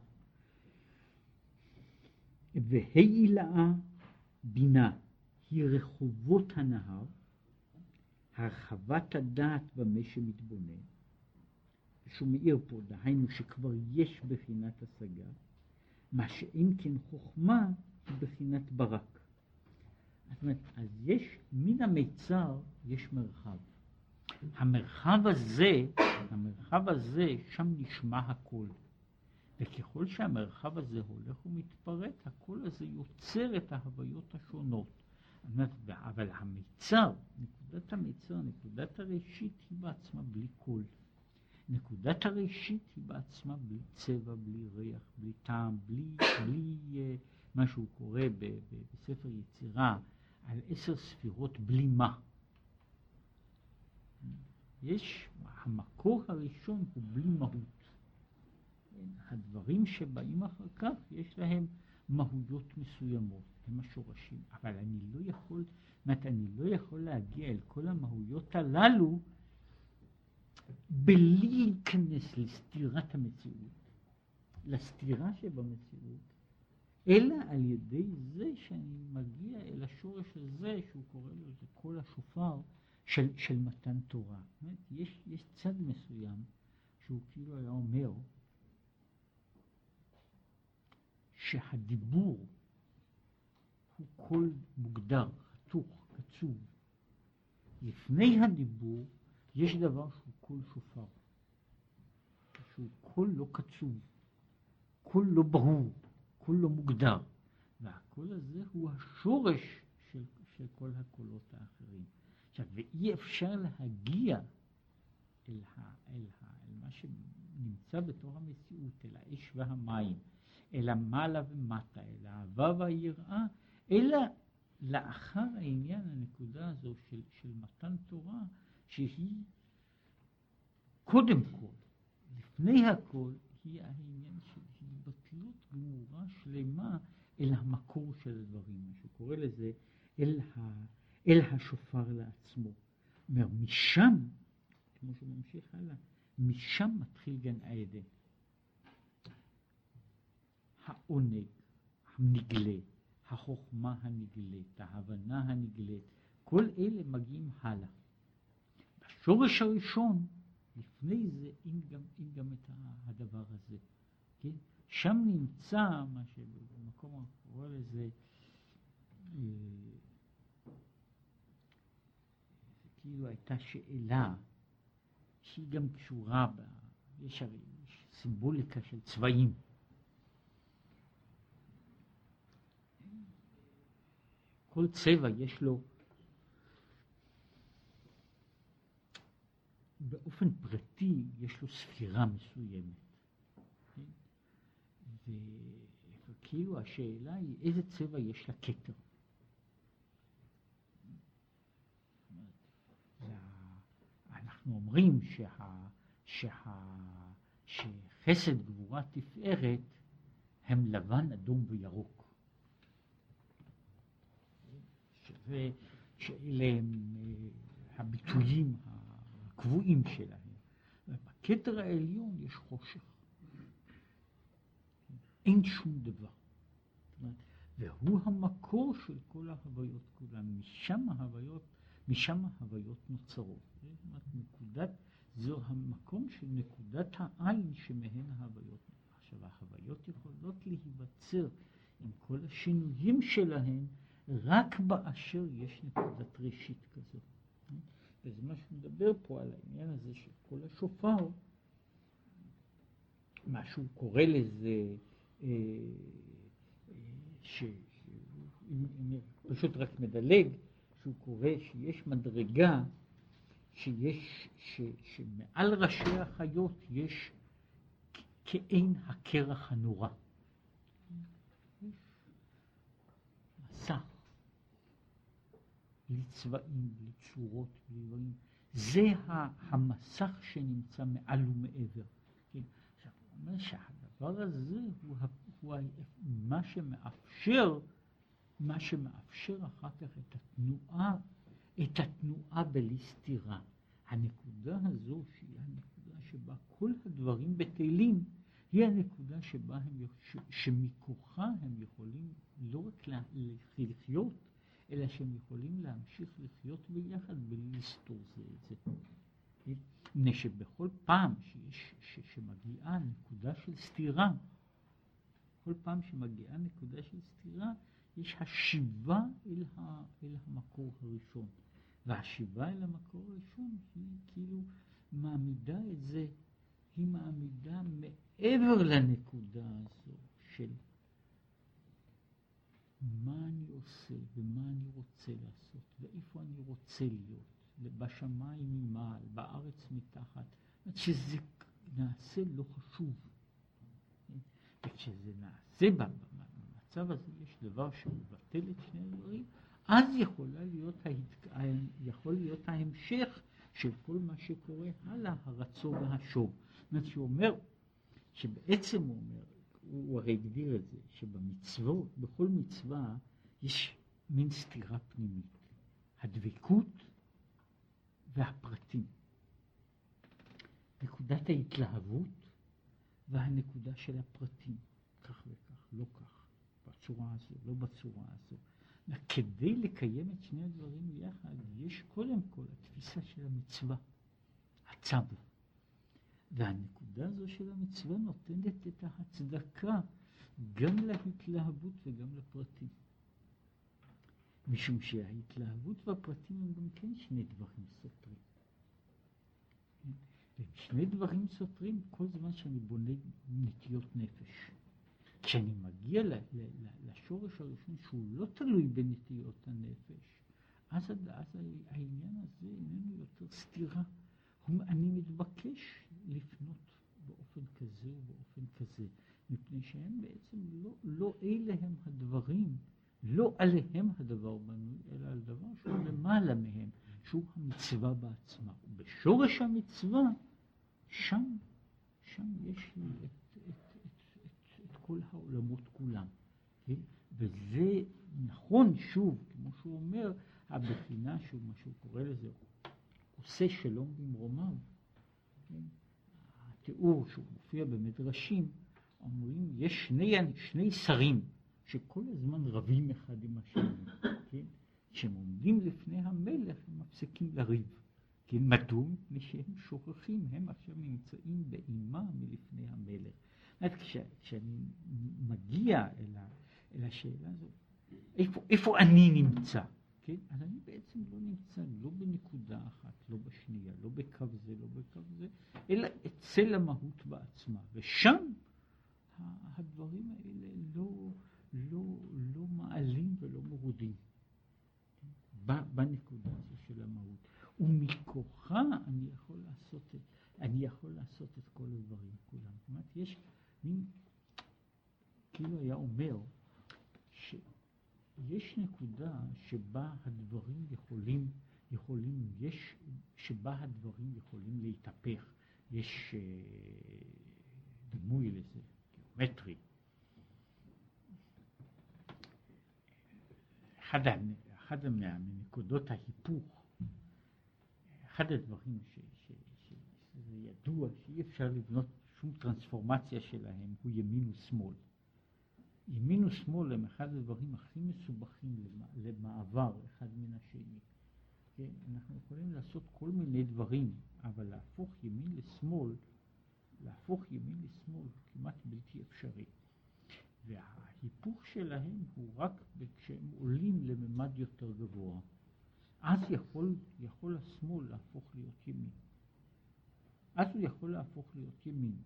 והילאה 2.54 3.72
בינה 4.44 4.96
היא 5.50 5.64
רחובות 5.64 6.52
הנהר, 6.56 7.04
הרחבת 8.36 9.14
הדעת 9.14 9.62
במה 9.76 10.00
שמתבונן, 10.02 10.82
שהוא 12.06 12.28
מאיר 12.28 12.58
פה, 12.68 12.80
דהיינו 12.80 13.30
שכבר 13.30 13.72
יש 13.94 14.20
בחינת 14.24 14.82
השגה, 14.82 15.24
מה 16.12 16.28
שאם 16.28 16.72
כן 16.78 16.92
חוכמה 17.10 17.66
היא 18.08 18.16
בחינת 18.20 18.72
ברק. 18.72 19.20
זאת 20.30 20.42
אומרת, 20.42 20.56
אז 20.76 20.88
יש, 21.04 21.38
מן 21.52 21.82
המיצר 21.82 22.60
יש 22.84 23.12
מרחב. 23.12 23.56
המרחב 24.56 25.26
הזה, 25.26 25.86
המרחב 26.30 26.88
הזה, 26.88 27.26
שם 27.50 27.74
נשמע 27.78 28.18
הקול. 28.18 28.68
וככל 29.60 30.06
שהמרחב 30.06 30.78
הזה 30.78 31.00
הולך 31.08 31.46
ומתפרט, 31.46 32.26
הקול 32.26 32.66
הזה 32.66 32.84
יוצר 32.84 33.56
את 33.56 33.72
ההוויות 33.72 34.34
השונות. 34.34 34.86
אבל 35.88 36.30
המיצר, 36.30 37.12
נקודת 37.38 37.92
המיצר, 37.92 38.36
נקודת 38.36 38.98
הראשית 38.98 39.64
היא 39.70 39.78
בעצמה 39.78 40.22
בלי 40.22 40.46
קול. 40.58 40.84
נקודת 41.68 42.26
הראשית 42.26 42.82
היא 42.96 43.04
בעצמה 43.06 43.56
בלי 43.56 43.78
צבע, 43.96 44.34
בלי 44.34 44.68
ריח, 44.74 45.02
בלי 45.18 45.32
טעם, 45.42 45.78
בלי, 45.86 46.04
בלי 46.46 46.74
uh, 46.92 46.98
מה 47.54 47.66
שהוא 47.66 47.86
קורא 47.98 48.20
בספר 48.92 49.28
יצירה 49.28 49.98
על 50.46 50.60
עשר 50.70 50.96
ספירות 50.96 51.58
בלי 51.58 51.86
מה. 51.86 52.18
יש, 54.82 55.28
המקור 55.44 56.24
הראשון 56.28 56.84
הוא 56.94 57.02
בלי 57.12 57.30
מהות. 57.30 57.82
הדברים 59.30 59.86
שבאים 59.86 60.42
אחר 60.42 60.64
כך 60.74 60.92
יש 61.10 61.38
להם 61.38 61.66
מהויות 62.08 62.76
מסוימות, 62.76 63.42
הם 63.68 63.80
השורשים, 63.80 64.42
אבל 64.52 64.76
אני 64.76 65.00
לא 65.12 65.20
יכול, 65.26 65.62
זאת 65.62 66.06
אומרת, 66.06 66.26
אני 66.26 66.46
לא 66.56 66.74
יכול 66.74 67.00
להגיע 67.00 67.48
אל 67.48 67.58
כל 67.68 67.88
המהויות 67.88 68.56
הללו 68.56 69.18
בלי 70.90 71.48
להיכנס 71.48 72.36
לסתירת 72.36 73.14
המציאות, 73.14 73.90
לסתירה 74.66 75.34
שבמציאות, 75.34 76.20
אלא 77.08 77.34
על 77.48 77.64
ידי 77.64 78.06
זה 78.34 78.52
שאני 78.56 79.04
מגיע 79.12 79.60
אל 79.60 79.84
השורש 79.84 80.26
הזה, 80.36 80.80
שהוא 80.90 81.02
קורא 81.12 81.30
לזה 81.32 81.66
קול 81.74 81.98
השופר, 81.98 82.60
של, 83.06 83.36
של 83.36 83.58
מתן 83.58 84.00
תורה. 84.00 84.40
יש, 84.90 85.20
יש 85.26 85.44
צד 85.54 85.80
מסוים 85.80 86.44
שהוא 87.06 87.20
כאילו 87.32 87.58
היה 87.58 87.70
אומר 87.70 88.12
שהדיבור 91.34 92.46
הוא 93.96 94.06
קול 94.16 94.52
מוגדר, 94.76 95.30
חתוך, 95.38 96.06
קצוב. 96.12 96.58
לפני 97.82 98.40
הדיבור 98.40 99.06
יש 99.54 99.76
דבר 99.76 100.10
שהוא 100.10 100.32
קול 100.40 100.60
שופר, 100.74 101.04
שהוא 102.74 102.88
קול 103.00 103.30
לא 103.30 103.46
קצוב, 103.52 103.98
קול 105.02 105.26
לא 105.26 105.42
ברור, 105.42 105.92
קול 106.38 106.56
לא 106.56 106.68
מוגדר. 106.68 107.18
והקול 107.80 108.32
הזה 108.32 108.62
הוא 108.72 108.90
השורש 108.90 109.82
של, 110.10 110.24
של 110.56 110.66
כל 110.74 110.90
הקולות 110.96 111.54
האחרים. 111.54 112.04
עכשיו, 112.50 112.66
ואי 112.74 113.14
אפשר 113.14 113.56
להגיע 113.56 114.40
אל, 115.48 115.60
ה, 115.76 115.80
אל, 116.08 116.26
ה, 116.42 116.46
אל 116.68 116.74
מה 116.80 116.90
שנמצא 116.90 118.00
בתוך 118.00 118.36
המציאות, 118.36 119.04
אל 119.04 119.16
האש 119.16 119.52
והמים, 119.54 120.18
אל 120.74 120.88
המעלה 120.88 121.42
ומטה, 121.50 122.00
אל 122.00 122.26
האהבה 122.26 122.72
והיראה, 122.78 123.44
אלא 123.90 124.18
לאחר 124.80 125.46
העניין, 125.56 126.08
הנקודה 126.08 126.68
הזו 126.68 126.94
של, 127.10 127.20
של 127.40 127.48
מתן 127.54 127.96
תורה, 128.08 128.42
שהיא 128.92 129.30
קודם 131.04 131.44
כל, 131.44 131.72
לפני 132.38 132.86
הכל, 132.86 133.32
היא 133.64 133.82
העניין 133.82 134.38
של 134.44 134.60
התבטלות 134.80 135.54
גמורה 135.72 136.24
שלמה 136.28 136.98
אל 137.40 137.54
המקור 137.54 138.12
של 138.22 138.38
הדברים, 138.38 138.84
מה 138.86 138.94
שקורא 139.02 139.36
לזה, 139.36 139.72
אל 140.20 140.40
ה... 140.56 140.84
אל 141.28 141.40
השופר 141.40 142.04
לעצמו. 142.08 142.70
אומר, 143.28 143.48
משם, 143.48 144.14
כמו 145.00 145.14
שהוא 145.14 145.28
ממשיך 145.28 145.64
הלאה, 145.74 145.94
משם 146.38 146.90
מתחיל 147.00 147.36
גן 147.36 147.56
העדן. 147.62 148.02
העונג 150.84 151.44
הנגלה, 152.18 152.78
החוכמה 153.28 153.94
הנגלית, 154.02 154.80
ההבנה 154.80 155.40
הנגלית, 155.40 156.02
כל 156.44 156.68
אלה 156.78 157.02
מגיעים 157.04 157.50
הלאה. 157.60 157.88
בשורש 159.22 159.62
הראשון, 159.62 160.26
לפני 160.76 161.30
זה, 161.30 161.50
אין 161.64 161.80
גם, 161.88 162.00
אין 162.18 162.32
גם 162.32 162.52
את 162.52 162.68
הדבר 163.06 163.44
הזה. 163.50 163.76
כן? 164.38 164.50
שם 164.88 165.16
נמצא 165.26 166.04
מה 166.12 166.22
שבמקום 166.24 167.24
הקורא 167.24 167.68
לזה 167.68 168.08
אה, 169.34 169.42
כאילו 173.00 173.26
הייתה 173.26 173.58
שאלה 173.58 174.34
שהיא 175.40 175.68
גם 175.68 175.88
קשורה 175.88 176.46
בה, 176.46 176.64
יש 177.20 177.42
הרי 177.42 177.58
סימבוליקה 178.12 178.82
של 178.82 179.00
צבעים. 179.00 179.54
כל 184.68 184.88
צבע 184.88 185.28
יש 185.28 185.62
לו 185.62 185.80
באופן 190.08 190.50
פרטי 190.52 191.24
יש 191.38 191.62
לו 191.62 191.68
ספירה 191.68 192.26
מסוימת. 192.26 193.02
וכאילו 196.28 196.80
השאלה 196.80 197.34
היא 197.34 197.56
איזה 197.62 197.82
צבע 197.82 198.18
יש 198.18 198.48
לכתר. 198.48 198.92
אנחנו 204.30 204.74
אומרים 204.74 205.22
שה, 205.22 205.86
שה, 206.24 206.54
שחסד, 207.66 208.62
גבורה, 208.64 209.02
תפארת 209.02 209.80
הם 210.64 210.88
לבן, 210.88 211.32
אדום 211.32 211.64
וירוק. 211.68 212.24
שזה, 215.22 215.70
שאלה 216.18 216.64
הם 216.64 217.16
אה, 217.16 218.00
הביטויים 218.00 218.76
הקבועים 219.62 220.02
שלהם. 220.16 220.38
ובכתר 221.08 221.80
העליון 221.80 222.36
יש 222.40 222.54
חושך. 222.54 223.00
אין 225.46 225.64
שום 225.64 225.98
דבר. 226.02 226.28
והוא 227.78 228.20
המקור 228.24 228.94
של 229.06 229.18
כל 229.28 229.50
ההוויות 229.50 230.02
כולן. 230.14 230.46
משם 230.58 231.08
ההוויות 231.08 231.62
משם 232.08 232.44
ההוויות 232.44 233.10
נוצרות. 233.10 233.58
נקודת, 234.34 234.90
זו 235.36 235.60
המקום 235.66 236.28
של 236.30 236.46
נקודת 236.50 237.16
העין 237.18 237.74
שמהן 237.74 238.30
ההוויות. 238.38 238.90
עכשיו, 239.20 239.38
ההוויות 239.42 240.08
יכולות 240.08 240.66
להיווצר 240.66 241.48
עם 242.00 242.10
כל 242.18 242.38
השינויים 242.46 243.22
שלהן 243.22 243.86
רק 244.28 244.80
באשר 244.80 245.44
יש 245.54 245.80
נקודת 245.84 246.40
ראשית 246.40 246.78
כזו. 246.94 247.18
וזה 248.24 248.42
מה 248.42 248.54
שמדבר 248.56 249.12
פה 249.26 249.40
על 249.42 249.52
העניין 249.52 249.88
הזה 249.88 250.14
של 250.14 250.30
כל 250.48 250.58
השופר, 250.64 251.16
מה 253.46 253.64
שהוא 253.66 253.86
קורא 253.94 254.22
לזה, 254.22 254.96
אה, 255.42 255.48
אה, 255.48 256.94
ש... 257.42 257.64
פשוט 259.48 259.76
רק 259.76 260.00
מדלג, 260.00 260.48
שהוא 261.02 261.14
קורא 261.24 261.48
שיש 261.58 262.06
מדרגה 262.06 262.82
שיש, 263.74 264.48
ש, 264.58 264.80
שמעל 265.04 265.74
ראשי 265.74 266.18
החיות 266.18 266.86
יש 266.90 267.32
כעין 268.44 268.94
הקרח 269.06 269.72
הנורא. 269.72 270.08
בלי 276.12 276.22
צבעים, 276.30 276.94
בלי 276.98 277.12
צורות, 277.20 277.68
בלי 277.88 278.00
דברים. 278.06 278.32
זה 278.72 279.06
המסך 279.70 280.38
שנמצא 280.42 281.04
מעל 281.04 281.44
ומעבר. 281.44 282.02
כן? 282.52 282.60
עכשיו, 282.96 283.12
הוא 283.12 283.40
אומר 283.40 283.58
שהדבר 283.58 284.40
הזה 284.40 284.80
הוא, 285.02 285.16
הוא 285.60 285.76
מה 286.22 286.62
שמאפשר 286.62 287.78
מה 288.62 288.80
שמאפשר 288.80 289.58
אחר 289.66 289.88
כך 290.00 290.18
את 290.18 290.34
התנועה, 290.34 291.16
את 291.82 292.00
התנועה 292.00 292.64
בלי 292.64 292.98
סתירה. 292.98 293.60
הנקודה 294.08 294.78
הזו, 294.84 295.24
שהיא 295.38 295.56
הנקודה 295.58 296.22
שבה 296.30 296.54
כל 296.68 296.92
הדברים 297.06 297.58
בטלים, 297.58 298.24
היא 298.72 298.84
הנקודה 298.84 299.42
שבה 299.42 299.76
הם, 299.76 300.06
שמכוחה 300.50 301.46
הם 301.62 301.82
יכולים 301.82 302.32
לא 302.60 302.86
רק 302.86 303.08
לחיות, 303.78 304.32
אלא 304.90 305.08
שהם 305.08 305.34
יכולים 305.34 305.80
להמשיך 305.80 306.28
לחיות 306.38 306.90
ביחד 306.90 307.48
בלי 307.48 307.78
לסתור 307.78 308.18
זה 308.36 308.42
את 308.72 308.78
זה. 308.86 308.92
מפני 309.66 310.34
שבכל 310.34 310.88
פעם 311.04 311.34
שיש, 311.40 311.94
ש, 312.00 312.20
שמגיעה 312.34 312.98
נקודה 312.98 313.54
של 313.54 313.76
סתירה, 313.76 314.32
כל 315.64 315.74
פעם 315.82 316.02
שמגיעה 316.02 316.58
נקודה 316.58 317.02
של 317.02 317.20
סתירה, 317.20 317.72
יש 318.16 318.36
השיבה 318.40 319.20
אל, 319.46 319.64
ה, 319.76 320.02
אל 320.22 320.36
המקור 320.46 320.92
הראשון. 321.02 321.46
והשיבה 322.06 322.70
אל 322.70 322.82
המקור 322.82 323.22
הראשון 323.28 323.76
היא 323.94 324.18
כאילו 324.32 324.60
מעמידה 325.12 325.78
את 325.92 326.02
זה, 326.02 326.26
היא 326.96 327.06
מעמידה 327.06 327.82
מעבר 327.82 328.82
לנקודה 328.82 329.64
הזו 329.64 330.16
של 330.56 330.68
מה 333.02 333.46
אני 333.46 333.66
עושה 333.72 334.14
ומה 334.36 334.70
אני 334.70 334.88
רוצה 334.94 335.32
לעשות 335.32 335.82
ואיפה 336.00 336.40
אני 336.40 336.60
רוצה 336.66 337.04
להיות, 337.04 337.98
בשמיים 337.98 338.72
ממעל, 338.72 339.22
בארץ 339.34 339.86
מתחת, 339.90 340.44
שזה 340.94 341.36
נעשה 341.96 342.42
לא 342.54 342.64
חשוב. 342.64 343.14
וכשזה 344.86 345.32
נעשה 345.40 345.90
במצב 345.90 347.10
הזה 347.10 347.32
יש 347.42 347.58
דבר 347.62 347.90
שמבטל 347.90 348.70
את 348.70 348.76
שני 348.90 349.02
הדברים, 349.02 349.44
אז 349.88 350.04
יכולה 350.18 350.64
להיות 350.64 350.94
ההת... 351.06 351.46
יכול 352.04 352.34
להיות 352.34 352.68
ההמשך 352.68 353.42
של 353.74 353.90
כל 354.06 354.18
מה 354.18 354.36
שקורה 354.36 354.90
הלאה, 355.04 355.34
הרצון 355.44 355.94
והשוב. 355.94 356.50
זאת 356.50 356.92
אומרת 356.92 357.06
שהוא 357.06 357.24
אומר, 357.24 357.54
שבעצם 358.34 359.02
הוא 359.02 359.16
אומר, 359.16 359.42
הוא 359.92 360.20
הרי 360.20 360.32
הגדיר 360.32 360.76
את 360.76 360.86
זה, 360.88 360.98
שבמצוות, 361.10 362.18
בכל 362.18 362.48
מצווה 362.48 363.16
יש 363.62 363.96
מין 364.30 364.50
סתירה 364.50 364.98
פנימית. 364.98 365.58
הדבקות 366.20 367.04
והפרטים. 368.32 369.06
נקודת 371.02 371.48
ההתלהבות 371.48 372.28
והנקודה 373.28 373.96
של 373.96 374.18
הפרטים, 374.18 374.76
כך 375.22 375.42
וכך, 375.46 375.88
לא 375.92 376.04
כך, 376.14 376.46
בצורה 376.86 377.32
הזו, 377.32 377.54
לא 377.66 377.74
בצורה 377.74 378.22
הזו. 378.28 378.56
כדי 379.28 379.76
לקיים 379.76 380.30
את 380.32 380.44
שני 380.44 380.64
הדברים 380.64 381.10
יחד, 381.18 381.54
יש 381.78 382.02
קודם 382.02 382.42
כל 382.50 382.64
התפיסה 382.72 383.22
של 383.22 383.46
המצווה, 383.46 383.96
הצו. 384.90 385.16
והנקודה 386.52 387.28
הזו 387.28 387.48
של 387.48 387.70
המצווה 387.70 388.18
נותנת 388.18 388.86
את 388.86 389.04
ההצדקה 389.04 390.00
גם 390.74 390.96
להתלהבות 390.96 391.92
וגם 392.06 392.36
לפרטים. 392.36 392.88
משום 394.68 395.00
שההתלהבות 395.00 396.08
והפרטים 396.08 396.60
הם 396.62 396.72
גם 396.72 396.88
כן 396.94 397.14
שני 397.16 397.42
דברים 397.42 397.86
סותרים. 398.02 398.36
ושני 400.58 401.06
דברים 401.06 401.48
סותרים 401.48 402.00
כל 402.10 402.26
זמן 402.28 402.54
שאני 402.54 402.78
בונה 402.78 403.12
נטיות 403.50 404.16
נפש. 404.16 404.70
כשאני 405.42 405.74
מגיע 405.74 406.22
לשורש 407.04 407.60
הראשון 407.60 407.96
שהוא 408.02 408.24
לא 408.36 408.46
תלוי 408.54 408.88
בנטיות 408.88 409.66
הנפש, 409.66 410.42
אז, 410.90 411.10
אז 411.10 411.56
העניין 411.86 412.36
הזה 412.36 412.66
איננו 412.66 413.16
יותר 413.16 413.46
סתירה. 413.50 414.02
אני 414.68 415.10
מתבקש 415.10 416.04
לפנות 416.28 416.76
באופן 417.26 417.60
כזה 417.76 418.08
ובאופן 418.18 418.62
כזה, 418.74 419.06
מפני 419.50 419.82
שהם 419.82 420.20
בעצם 420.20 420.58
לא, 420.72 420.90
לא 421.04 421.34
אלה 421.42 421.74
הם 421.80 421.94
הדברים, 422.06 422.76
לא 423.22 423.54
עליהם 423.58 424.10
הדבר 424.18 424.58
בנוי, 424.58 424.98
אלא 425.12 425.28
על 425.28 425.40
דבר 425.40 425.66
שהוא 425.82 426.04
למעלה 426.04 426.54
מהם, 426.54 426.90
שהוא 427.24 427.44
המצווה 427.56 428.14
בעצמה. 428.14 428.72
ובשורש 428.88 429.60
המצווה, 429.60 430.22
שם, 431.08 431.56
שם 432.34 432.52
יש 432.64 432.92
לי 432.96 433.02
את 434.84 434.96
כל 434.96 435.18
העולמות 435.30 435.88
כולם. 435.92 436.26
כן? 436.84 437.00
וזה 437.32 438.02
נכון, 438.46 438.96
שוב, 438.96 439.44
כמו 439.52 439.72
שהוא 439.72 439.96
אומר, 439.96 440.32
הבחינה 440.68 441.38
שהוא, 441.38 441.60
מה 441.62 441.74
שהוא 441.74 441.94
קורא 442.02 442.22
לזה, 442.22 442.50
עושה 443.38 443.68
שלום 443.68 444.14
במרומיו. 444.16 444.74
כן? 445.68 445.82
התיאור 446.82 447.28
שהוא 447.28 447.44
מופיע 447.52 447.84
במדרשים, 447.84 448.68
אומרים, 449.20 449.70
יש 449.78 450.06
שני, 450.08 450.34
שני 450.56 450.90
שרים 450.90 451.40
שכל 451.84 452.24
הזמן 452.28 452.66
רבים 452.66 453.10
אחד 453.10 453.44
עם 453.44 453.56
השני, 453.58 454.04
כן? 454.50 454.64
כשהם 455.12 455.34
עומדים 455.34 455.80
לפני 455.84 456.18
המלך 456.18 456.76
הם 456.88 456.98
מפסיקים 456.98 457.50
לריב. 457.54 457.86
כן, 458.46 458.58
מדוע? 458.60 459.04
מפני 459.08 459.40
שהם 459.40 459.76
שוכחים, 459.78 460.48
הם 460.52 460.68
עכשיו 460.68 460.94
נמצאים 460.96 461.64
באימה 461.68 462.22
מלפני 462.34 462.86
המלך. 462.88 463.34
אומרת, 463.80 463.94
כשאני 464.40 464.78
מגיע 465.38 466.06
אל, 466.18 466.36
ה, 466.36 466.46
אל 466.94 467.04
השאלה 467.04 467.48
הזאת, 467.50 467.70
איפה, 468.36 468.64
איפה 468.70 468.98
אני 468.98 469.30
נמצא? 469.30 469.82
כן? 470.22 470.36
אז 470.50 470.62
אני 470.62 470.80
בעצם 470.84 471.20
לא 471.30 471.40
נמצא 471.40 471.82
לא 472.02 472.10
בנקודה 472.10 472.86
אחת, 472.86 473.14
לא 473.28 473.36
בשנייה, 473.36 473.92
לא 474.02 474.08
בקו 474.08 474.46
זה, 474.46 474.74
לא 474.80 474.86
בקו 474.86 475.20
זה, 475.38 475.48
אלא 475.90 476.08
אצל 476.26 476.74
המהות 476.74 477.26
בעצמה. 477.26 477.80
ושם 477.92 478.52
הדברים 479.62 480.30
האלה 480.30 480.68
לא, 480.94 481.30
לא, 481.72 482.18
לא 482.54 482.66
מעלים 482.66 483.36
ולא 483.40 483.62
מורידים. 483.62 484.14
בנקודה 485.94 486.50
הזו 486.50 486.76
של 486.76 487.02
המהות. 487.02 487.48
ומכוחה 487.80 488.82
אני 489.06 489.28
יכול 489.28 489.56
לעשות 489.66 490.14
את, 490.14 490.20
אני 490.60 490.84
יכול 490.84 491.10
לעשות 491.10 491.58
את 491.58 491.68
כל 491.74 491.84
הדברים 491.84 492.36
כולם. 492.50 492.72
זאת 492.78 492.88
אומרת, 492.88 493.16
יש 493.16 493.38
מין, 493.84 494.04
כאילו 495.52 495.80
היה 495.82 495.94
אומר 495.94 496.40
שיש 498.52 498.78
נקודה 498.78 499.40
שבה 499.56 500.12
הדברים 500.26 500.86
יכולים, 500.90 501.50
יכולים, 501.92 502.52
יש, 502.60 502.96
שבה 503.36 503.76
הדברים 503.82 504.32
יכולים 504.36 504.80
להתהפך. 504.82 505.54
יש 505.90 506.34
uh, 506.34 508.10
דימוי 508.10 508.50
לזה, 508.50 508.80
גיאומטרי. 509.14 509.76
אחד 514.74 515.08
מנקודות 515.08 516.10
ההיפוך, 516.10 516.86
אחד 518.24 518.52
הדברים 518.52 518.98
שזה 519.10 520.56
ידוע 520.56 521.08
שאי 521.10 521.40
אפשר 521.40 521.70
לבנות 521.70 522.06
שום 522.40 522.52
טרנספורמציה 522.58 523.40
שלהם 523.40 523.94
הוא 524.02 524.12
ימין 524.14 524.48
ושמאל. 524.48 524.94
ימין 526.08 526.44
ושמאל 526.44 526.92
הם 526.92 527.04
אחד 527.04 527.34
הדברים 527.34 527.74
הכי 527.74 528.00
מסובכים 528.00 528.84
למעבר 529.16 530.00
אחד 530.06 530.26
מן 530.36 530.56
השני. 530.56 530.98
כן? 531.76 531.88
אנחנו 532.12 532.36
יכולים 532.36 532.72
לעשות 532.72 533.02
כל 533.12 533.30
מיני 533.30 533.62
דברים, 533.64 534.14
אבל 534.42 534.64
להפוך 534.64 535.10
ימין 535.24 535.56
לשמאל, 535.56 536.12
להפוך 537.00 537.52
ימין 537.52 537.82
לשמאל 537.82 538.26
כמעט 538.52 538.74
בלתי 538.84 539.22
אפשרי. 539.22 539.64
וההיפוך 540.66 541.66
שלהם 541.66 542.24
הוא 542.34 542.50
רק 542.56 542.72
כשהם 543.16 543.50
עולים 543.58 544.06
לממד 544.06 544.58
יותר 544.58 544.92
גבוה. 544.92 545.40
אז 546.20 546.40
יכול, 546.50 546.96
יכול 547.20 547.56
השמאל 547.56 548.10
להפוך 548.10 548.44
להיות 548.54 548.88
ימין. 548.88 549.10
אז 550.54 550.74
הוא 550.74 550.84
יכול 550.84 551.12
להפוך 551.12 551.46
להיות 551.54 551.86
ימין. 551.86 552.16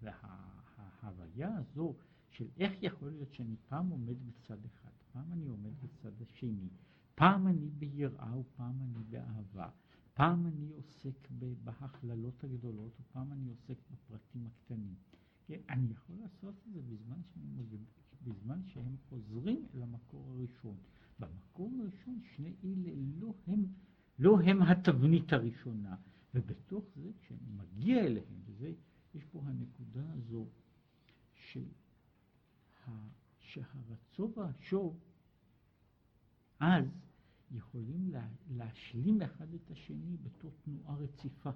וההוויה 0.00 1.48
וה, 1.50 1.58
הזו 1.58 1.94
של 2.32 2.48
איך 2.56 2.72
יכול 2.82 3.10
להיות 3.10 3.32
שאני 3.32 3.56
פעם 3.68 3.88
עומד 3.88 4.16
בצד 4.26 4.64
אחד, 4.64 4.90
פעם 5.12 5.32
אני 5.32 5.46
עומד 5.46 5.72
בצד 5.82 6.22
השני, 6.22 6.68
פעם 7.14 7.46
אני 7.46 7.68
ביראה 7.68 8.38
ופעם 8.38 8.82
אני 8.82 9.04
באהבה, 9.10 9.68
פעם 10.14 10.46
אני 10.46 10.70
עוסק 10.70 11.28
בהכללות 11.64 12.44
הגדולות 12.44 12.92
ופעם 13.00 13.32
אני 13.32 13.48
עוסק 13.48 13.78
בפרטים 13.90 14.46
הקטנים. 14.46 14.94
כן, 15.46 15.60
אני 15.68 15.92
יכול 15.92 16.16
לעשות 16.16 16.54
את 16.66 16.72
זה 16.72 16.80
בזמן, 16.82 17.20
שאני, 17.34 17.62
בזמן 18.24 18.60
שהם 18.66 18.96
חוזרים 19.08 19.66
אל 19.74 19.82
המקור 19.82 20.30
הראשון. 20.30 20.76
במקור 21.18 21.72
הראשון 21.80 22.20
שני 22.36 22.54
אלה 22.64 22.90
לא 23.18 23.34
הם, 23.46 23.64
לא 24.18 24.40
הם 24.40 24.62
התבנית 24.62 25.32
הראשונה. 25.32 25.96
ובתוך 26.34 26.84
זה, 26.96 27.10
כשאני 27.20 27.50
מגיע 27.56 28.00
אליהם, 28.00 28.40
וזה, 28.44 28.72
יש 29.14 29.24
פה 29.24 29.42
הנקודה 29.44 30.12
הזו 30.12 30.46
של 31.34 31.64
שהרצון 33.38 34.32
והשוב 34.36 34.98
אז 36.60 36.84
יכולים 37.50 38.10
להשלים 38.50 39.22
אחד 39.22 39.54
את 39.54 39.70
השני 39.70 40.16
בתור 40.16 40.50
תנועה 40.64 40.96
רציפה. 40.96 41.50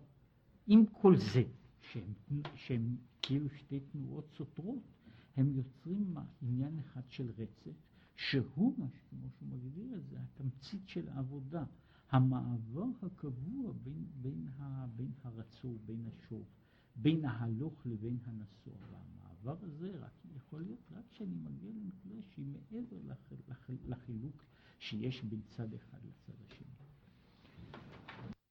עם 0.67 0.87
כל 0.87 1.17
זה 1.17 1.43
שהם, 1.81 2.13
שהם 2.55 2.97
כאילו 3.23 3.51
שתי 3.51 3.81
תנועות 3.81 4.31
סותרות, 4.37 4.83
הם 5.37 5.53
יוצרים 5.55 6.17
עניין 6.43 6.79
אחד 6.79 7.03
של 7.09 7.31
רצף, 7.39 7.77
שהוא, 8.17 8.77
כמו 9.11 9.31
שהוא 9.31 9.49
מגדיר 9.49 9.97
את 9.97 10.07
זה, 10.09 10.17
התמצית 10.21 10.89
של 10.89 11.09
העבודה, 11.09 11.65
המעבר 12.11 12.87
הקבוע 13.03 13.73
בין, 13.83 14.05
בין, 14.23 14.49
בין 14.97 15.11
הרצור, 15.23 15.79
בין 15.87 16.07
השור, 16.07 16.45
בין 16.97 17.25
ההלוך 17.25 17.87
לבין 17.87 18.19
הנסוע. 18.25 18.75
והמעבר 19.47 19.67
הזה 19.67 19.99
רק 20.01 20.25
יכול 20.37 20.63
להיות 20.63 20.81
רק 20.91 21.05
כשאני 21.11 21.35
מגיע 21.35 21.71
לנקודה 21.71 22.23
שהיא 22.23 22.47
מעבר 22.47 22.97
לח, 23.05 23.33
לח, 23.49 23.71
לחילוק 23.85 24.45
שיש 24.79 25.23
בין 25.23 25.41
צד 25.49 25.75
אחד 25.75 25.99
לצד 26.05 26.33